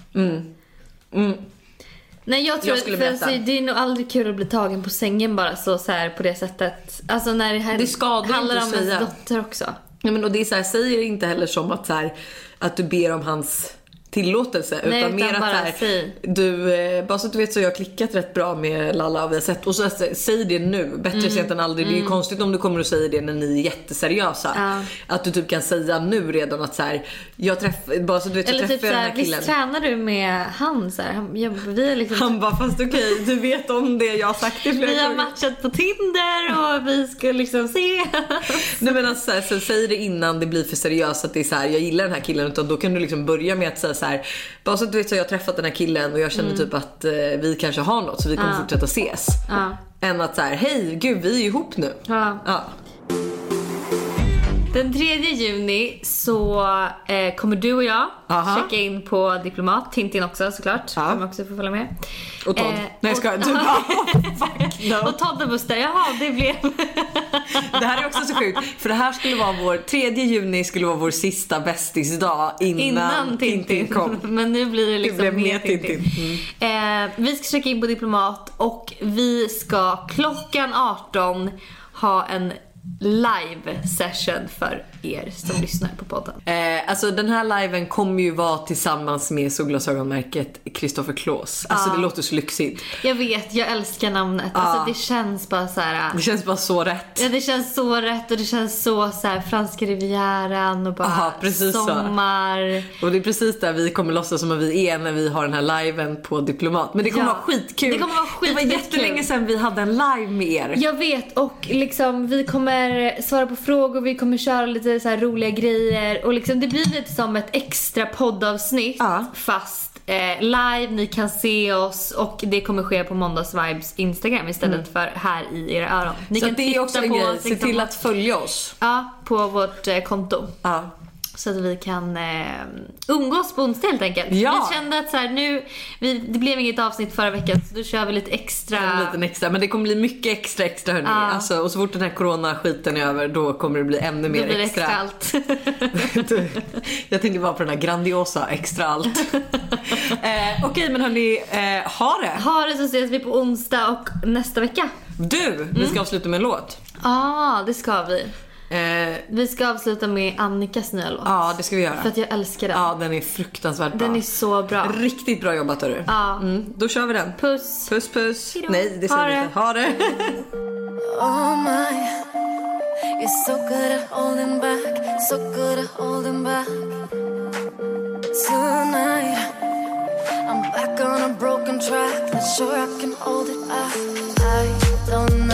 Nej 2.25 2.47
jag 2.47 2.63
tror 2.63 2.69
Jag 2.69 2.75
att 2.75 2.81
skulle 2.81 2.97
för 2.97 3.05
berätta. 3.05 3.27
alltså, 3.27 3.41
det 3.45 3.59
är 3.59 3.63
nog 3.63 3.77
aldrig 3.77 4.11
kul 4.11 4.31
att 4.31 4.37
bli 4.37 4.45
tagen 4.45 4.83
på 4.83 4.91
sängen 4.91 5.37
bara 5.37 5.57
så, 5.57 5.79
så 5.79 5.93
här 5.93 6.11
på 6.11 6.23
det 6.23 6.35
sättet. 6.35 7.01
Alltså 7.09 7.33
när 7.33 7.53
det 7.53 7.59
här 7.59 7.79
Det 7.79 7.87
skadar 7.87 8.33
handlar 8.33 8.55
inte 8.55 8.67
om 8.79 8.83
att 8.83 8.89
ens 8.89 9.01
dotter 9.01 9.41
också. 9.41 9.65
Ja, 10.03 10.11
men 10.13 10.25
och 10.25 10.33
det 10.33 10.41
är 10.41 10.45
så 10.45 10.55
här, 10.55 10.63
säger 10.63 11.03
inte 11.03 11.27
heller 11.27 11.47
som 11.47 11.71
att, 11.73 11.87
så 11.87 11.93
här, 11.93 12.15
att 12.59 12.77
du 12.77 12.83
ber 12.83 13.13
om 13.13 13.23
hans 13.23 13.73
tillåtelse. 14.11 14.81
Nej, 14.87 14.99
utan 15.01 15.15
utan 15.15 15.27
mer 15.27 15.35
att 15.35 15.79
så 15.79 15.85
här, 15.85 16.11
du, 16.23 16.75
eh, 16.75 17.05
bara 17.05 17.19
så 17.19 17.27
att 17.27 17.33
du 17.33 17.39
vet 17.39 17.53
så 17.53 17.59
har 17.61 17.65
jag 17.65 17.77
klickat 17.77 18.15
rätt 18.15 18.35
bra 18.35 18.55
med 18.55 18.97
Lalla 18.97 19.25
och 19.25 19.31
vi 19.31 19.35
har 19.37 19.41
sett. 19.43 19.67
Och 19.67 19.77
så 19.77 19.85
att, 19.85 20.03
säg 20.17 20.45
det 20.45 20.59
nu, 20.59 20.91
bättre 20.97 21.19
Mm. 21.19 21.31
sent 21.31 21.51
än 21.51 21.61
aldrig. 21.61 21.87
Det 21.87 21.93
är 21.95 21.97
ju 21.97 22.05
konstigt 22.07 22.41
om 22.43 22.53
du 22.53 22.59
kommer 22.59 22.81
och 22.81 22.87
säger 22.87 23.09
det 23.09 23.21
när 23.21 23.33
ni 23.33 23.61
är 23.61 23.65
jätteseriösa. 23.65 24.53
Ja. 24.57 24.83
Att 25.15 25.25
du 25.25 25.31
typ 25.31 25.49
kan 25.49 25.63
säga 25.63 25.99
nu 25.99 26.33
redan 26.33 26.63
att 26.63 26.75
så 26.75 26.83
här, 26.83 27.03
jag 27.37 27.61
träffar, 27.61 27.99
bara 28.03 28.21
så 28.21 28.29
du 28.29 28.35
vet 28.35 28.49
så 28.49 28.55
Eller 28.55 28.67
träffar 28.67 28.75
typ 28.75 28.83
jag 28.85 28.93
den 28.93 28.99
såhär, 29.01 29.09
här 29.11 29.17
killen. 29.25 29.39
visst 29.39 29.49
tränar 29.51 29.81
du 29.81 29.97
med 29.97 30.45
han? 30.47 30.91
Så 30.93 31.03
här, 31.03 31.13
han- 31.13 31.37
jag, 31.37 31.51
vi, 31.51 31.93
är 31.93 31.97
liksom, 31.97 32.17
Han 32.21 32.41
bara 32.41 32.57
fast 32.57 32.81
okej 32.81 33.25
du 33.27 33.35
vet 33.41 33.71
om 33.71 33.99
det 33.99 34.05
jag 34.15 34.27
har 34.27 34.35
sagt 34.35 34.57
det 34.65 34.71
vi 34.71 34.99
har 34.99 35.15
matchat 35.15 35.63
på 35.63 35.71
Tinder 35.71 36.59
och 36.59 36.89
vi 36.89 37.07
ska 37.09 37.33
liksom 37.33 37.69
se. 37.69 37.97
Nej 38.79 38.95
men 38.95 39.07
alltså, 39.07 39.25
så 39.25 39.31
här, 39.33 39.41
så 39.41 39.61
säg 39.61 39.87
det 39.89 39.97
innan 39.97 40.41
det 40.41 40.47
blir 40.47 40.65
för 40.65 40.77
seriöst 40.77 41.25
att 41.25 41.35
det 41.35 41.41
är 41.41 41.45
så 41.45 41.55
här, 41.55 41.67
jag 41.69 41.81
gillar 41.81 42.05
den 42.05 42.13
här 42.15 42.21
killen 42.21 42.47
utan 42.47 42.69
då 42.69 42.77
kan 42.77 42.95
du 42.95 43.01
liksom 43.01 43.27
börja 43.27 43.55
med 43.55 43.69
att 43.69 43.79
säga 43.79 43.95
så 44.01 44.07
här, 44.07 44.27
bara 44.65 44.77
så 44.77 44.85
att 44.85 44.93
du 44.93 44.99
vet 44.99 45.09
så 45.09 45.15
jag 45.15 45.25
har 45.25 45.29
träffat 45.29 45.57
den 45.57 45.65
här 45.65 45.73
killen 45.73 46.13
och 46.13 46.21
jag 46.21 46.33
känner 46.33 46.57
typ 46.57 46.75
att 46.75 47.05
eh, 47.05 47.11
vi 47.13 47.57
kanske 47.61 47.81
har 47.81 48.03
något 48.03 48.23
så 48.23 48.29
vi 48.29 48.37
kommer 48.37 48.49
Mm. 48.49 48.57
Ja. 48.61 48.63
fortsätta 48.63 48.85
ses. 48.85 49.27
Ja. 49.49 49.77
Än 50.01 50.21
att 50.21 50.37
så 50.37 50.43
här, 50.43 50.55
hej 50.55 50.95
gud 51.01 51.23
vi 51.23 51.43
är 51.43 51.47
ihop 51.47 51.77
nu. 51.77 51.93
Ja. 52.07 52.39
Den 54.73 54.93
3 54.93 55.05
juni 55.35 56.01
så 56.03 56.63
eh, 57.07 57.35
kommer 57.35 57.57
du 57.57 57.73
och 57.73 57.85
jag 57.85 58.07
Aha. 58.29 58.57
checka 58.63 58.77
in 58.83 59.03
på 59.03 59.41
Diplomat. 59.45 59.93
Tintin 59.93 60.23
också 60.25 60.51
såklart. 60.53 60.93
Ja. 60.97 61.11
Kommer 61.11 61.27
också 61.27 61.45
få 61.45 61.57
följa 61.57 61.71
med. 61.71 61.89
Och 62.47 62.57
Todd. 62.57 62.67
Eh, 62.67 62.73
Nej 62.75 62.91
jag 63.01 63.17
skojar. 63.17 63.39
Du 63.39 63.53
bara, 63.55 65.01
no. 65.03 65.09
Och 65.09 65.19
Todd 65.19 65.43
och 65.43 65.49
Buster, 65.49 65.77
jaha 65.77 66.07
det 66.21 66.31
blev... 66.31 66.55
Det 67.81 67.87
här 67.87 68.03
är 68.03 68.07
också 68.07 68.21
så 68.25 68.35
sjukt 68.35 68.59
för 68.79 68.89
det 68.89 68.95
här 68.95 69.13
skulle 69.13 69.35
vara 69.37 69.53
vår, 69.63 69.77
3 69.77 70.11
juni 70.11 70.65
skulle 70.65 70.87
vara 70.87 70.97
vår 70.97 71.11
sista 71.11 71.61
bästisdag 71.61 72.53
innan, 72.61 72.81
Innan 72.81 73.39
Tintin. 73.39 73.89
kom. 73.89 74.19
Men 74.23 74.53
nu 74.53 74.67
blir 74.67 74.87
det 74.93 74.99
liksom 74.99 75.19
blev 75.19 75.35
med 75.35 75.43
med 75.43 75.63
Tintin. 75.63 76.05
Tintin. 76.05 76.39
Mm. 76.61 77.05
Eh, 77.05 77.11
vi 77.17 77.37
ska 77.37 77.57
checka 77.57 77.69
in 77.69 77.81
på 77.81 77.87
Diplomat 77.87 78.53
och 78.57 78.93
vi 79.01 79.49
ska 79.49 79.97
klockan 79.97 80.75
18 80.75 81.51
ha 81.93 82.27
en 82.27 82.53
live 83.01 83.87
session 83.87 84.49
för 84.49 84.85
er 85.03 85.31
som 85.37 85.61
lyssnar 85.61 85.91
på 85.99 86.05
podden. 86.05 86.35
Eh, 86.45 86.91
alltså 86.91 87.11
den 87.11 87.29
här 87.29 87.45
liven 87.63 87.87
kommer 87.87 88.23
ju 88.23 88.31
vara 88.31 88.59
tillsammans 88.59 89.31
med 89.31 89.53
solglasögonmärket 89.53 90.61
Christopher 90.79 91.13
Kloss. 91.13 91.67
Alltså 91.69 91.91
det 91.91 91.97
låter 91.99 92.23
så 92.23 92.35
lyxigt. 92.35 92.83
Jag 93.03 93.15
vet, 93.15 93.55
jag 93.55 93.69
älskar 93.69 94.11
namnet. 94.11 94.51
Alltså 94.55 94.93
det 94.93 94.99
känns 94.99 95.49
bara 95.49 95.69
så 95.69 95.81
här. 95.81 96.11
Det 96.17 96.23
känns 96.23 96.45
bara 96.45 96.57
så 96.57 96.85
rätt. 96.85 97.21
Ja, 97.23 97.29
det 97.29 97.41
känns 97.41 97.75
så 97.75 97.97
rätt 97.97 98.31
och 98.31 98.37
det 98.37 98.45
känns 98.45 98.83
så, 98.83 99.11
så 99.11 99.29
här, 99.29 99.41
franska 99.41 99.87
rivieran 99.87 100.87
och 100.87 100.95
bara 100.95 101.09
Aha, 101.09 101.33
precis 101.41 101.73
så. 101.73 101.87
sommar. 101.87 102.83
Och 103.03 103.11
det 103.11 103.17
är 103.19 103.23
precis 103.23 103.61
där 103.61 103.73
vi 103.73 103.91
kommer 103.91 104.13
låtsas 104.13 104.41
som 104.41 104.53
att 104.53 104.59
vi 104.59 104.89
är 104.89 104.99
när 104.99 105.13
vi 105.13 105.29
har 105.29 105.43
den 105.43 105.53
här 105.55 105.85
liven 105.85 106.23
på 106.23 106.41
Diplomat. 106.41 106.95
Men 106.95 107.05
det 107.05 107.11
kommer 107.11 107.27
Ja. 107.27 107.33
vara 107.33 107.43
skitkul. 107.43 107.91
Det 107.93 107.99
kommer 107.99 108.15
vara 108.15 108.27
Det 108.41 108.47
var 108.53 108.61
skitkul. 108.61 108.71
jättelänge 108.81 109.25
sedan 109.25 109.47
vi 109.47 109.57
hade 109.57 109.83
en 109.83 109.89
live 109.93 110.27
med 110.31 110.49
er. 110.49 110.75
Jag 110.77 110.93
vet 110.99 111.39
och 111.39 111.67
liksom 111.71 112.27
vi 112.27 112.45
kommer 112.45 113.23
svara 113.23 113.47
på 113.47 113.57
frågor, 113.57 114.01
vi 114.01 114.15
kommer 114.15 114.37
köra 114.37 114.67
lite 114.67 114.90
så 114.99 115.09
här 115.09 115.17
roliga 115.17 115.51
grejer 115.51 116.25
och 116.25 116.33
liksom 116.33 116.61
det 116.61 116.67
blir 116.67 116.85
lite 116.85 117.13
som 117.13 117.37
ett 117.37 117.49
extra 117.53 118.07
poddavsnitt 118.07 118.97
Ja. 118.99 119.25
fast 119.35 120.01
eh, 120.07 120.41
live, 120.41 120.89
ni 120.91 121.07
kan 121.07 121.31
se 121.31 121.73
oss 121.73 122.11
och 122.11 122.41
det 122.43 122.61
kommer 122.61 122.83
ske 122.83 123.05
på 123.05 123.15
Måndagsvibes 123.15 123.93
Instagram 123.97 124.49
istället 124.49 124.93
för 124.93 125.13
här 125.15 125.45
i 125.53 125.75
era 125.75 125.91
öron. 125.91 126.15
Ni 126.29 126.39
Mm. 126.39 126.41
Så 126.41 126.47
kan 126.47 126.55
det 126.67 126.75
är 126.75 126.81
också 126.81 126.99
en 126.99 127.13
grej. 127.13 127.39
Se 127.41 127.57
till 127.57 127.81
att 127.81 127.95
följa 127.95 128.39
oss. 128.39 128.75
Ja, 128.81 129.11
på 129.25 129.47
vårt 129.47 129.89
eh, 129.89 130.01
konto. 130.03 130.47
Ja. 130.63 130.91
Så 131.41 131.51
att 131.51 131.57
vi 131.57 131.77
kan 131.77 132.17
eh, 132.17 132.45
umgås 133.09 133.55
på 133.55 133.63
onsdag 133.63 133.89
helt 133.89 134.03
enkelt. 134.03 134.29
Ja. 134.33 134.69
Vi 134.71 134.75
kände 134.77 134.99
att 134.99 135.11
så 135.11 135.17
här, 135.17 135.29
nu, 135.29 135.65
vi, 136.01 136.19
det 136.19 136.39
blev 136.39 136.61
inget 136.61 136.79
avsnitt 136.79 137.15
förra 137.15 137.31
veckan 137.31 137.57
så 137.69 137.75
då 137.75 137.83
kör 137.83 138.07
vi 138.07 138.13
lite 138.13 138.31
extra. 138.31 138.79
En 138.79 139.05
liten 139.05 139.23
extra. 139.23 139.51
Men 139.51 139.61
det 139.61 139.69
kommer 139.69 139.83
bli 139.85 139.95
mycket 139.97 140.39
extra 140.39 140.65
extra 140.67 140.93
hörni. 140.95 141.07
Ja. 141.09 141.13
Alltså, 141.31 141.59
och 141.59 141.71
så 141.71 141.79
fort 141.79 141.93
den 141.93 142.03
här 142.03 142.11
coronaskiten 142.15 142.97
är 142.97 143.07
över 143.07 143.29
då 143.29 143.53
kommer 143.53 143.79
det 143.79 143.85
bli 143.85 143.99
ännu 143.99 144.23
Då 144.23 144.29
mer 144.29 144.47
blir 144.47 144.59
det 144.59 144.65
extra. 144.65 144.83
extra 144.83 144.97
allt. 145.01 145.35
Jag 147.09 147.23
tänkte 147.23 147.41
bara 147.41 147.53
på 147.53 147.59
den 147.63 147.69
här 147.69 147.77
grandiosa 147.81 148.47
extra 148.47 148.87
allt. 148.87 149.35
eh, 150.23 150.65
Okej 150.65 150.89
men 150.93 151.01
hörni, 151.01 151.43
eh, 151.51 151.91
ha 151.91 152.19
det. 152.23 152.43
ha 152.43 152.67
det 152.67 152.77
så 152.77 152.85
ses 152.85 153.11
vi 153.11 153.19
på 153.19 153.31
onsdag 153.39 153.89
och 153.89 154.29
nästa 154.29 154.61
vecka. 154.61 154.89
Du, 155.19 155.69
vi 155.73 155.81
Mm. 155.81 155.91
ska 155.91 156.01
avsluta 156.01 156.29
med 156.29 156.37
en 156.39 156.43
låt. 156.43 156.79
Ja, 156.95 157.01
ah, 157.03 157.63
det 157.67 157.75
ska 157.75 158.03
vi. 158.03 158.25
Eh, 158.71 159.17
Vi 159.29 159.47
ska 159.49 159.69
avsluta 159.69 160.07
med 160.07 160.35
Annikas 160.39 160.93
nya 160.93 161.11
låt. 161.11 161.21
ja, 161.25 161.55
det 161.57 161.63
ska 161.63 161.77
vi 161.77 161.83
göra. 161.83 162.03
För 162.03 162.09
att 162.09 162.17
jag 162.17 162.33
älskar 162.33 162.69
den. 162.69 162.79
Ja, 162.79 162.97
den 163.01 163.13
är 163.13 163.21
fruktansvärt 163.21 163.95
bra. 163.95 164.07
Den 164.07 164.17
är 164.17 164.21
så 164.21 164.63
bra. 164.63 164.87
Riktigt 164.95 165.41
bra 165.41 165.55
jobbat 165.55 165.83
hörru. 165.83 166.05
Ja. 166.07 166.37
Mm, 166.37 166.65
då 166.77 166.89
kör 166.89 167.07
vi 167.07 167.13
den. 167.13 167.33
Puss. 167.41 167.89
Puss 167.89 168.09
puss. 168.09 168.55
Hejdå. 168.55 168.69
Nej, 168.73 168.99
det 169.01 169.09
säger 169.09 169.27
vi 169.29 169.43
inte. 169.45 169.59
Ha 169.61 169.73
det. 169.73 169.93
Oh 171.21 171.57
my, 171.63 171.97
you're 173.21 173.45
so 173.47 173.53
good 173.53 173.93
at 173.93 174.09
holding 174.11 174.61
back, 174.61 175.21
so 175.29 175.37
good 175.37 175.79
at 175.79 175.87
holding 175.87 176.45
back. 176.45 176.67
Tonight, 178.47 179.39
I'm 180.49 180.63
back 180.73 181.01
on 181.01 181.31
a 181.31 181.37
broken 181.39 181.81
track, 181.81 182.33
not 182.35 182.43
sure 182.57 182.73
I 182.75 182.87
can 183.01 183.13
hold 183.19 183.49
it 183.49 183.69
back. 183.69 183.97
I 184.41 184.67
don't 185.11 185.47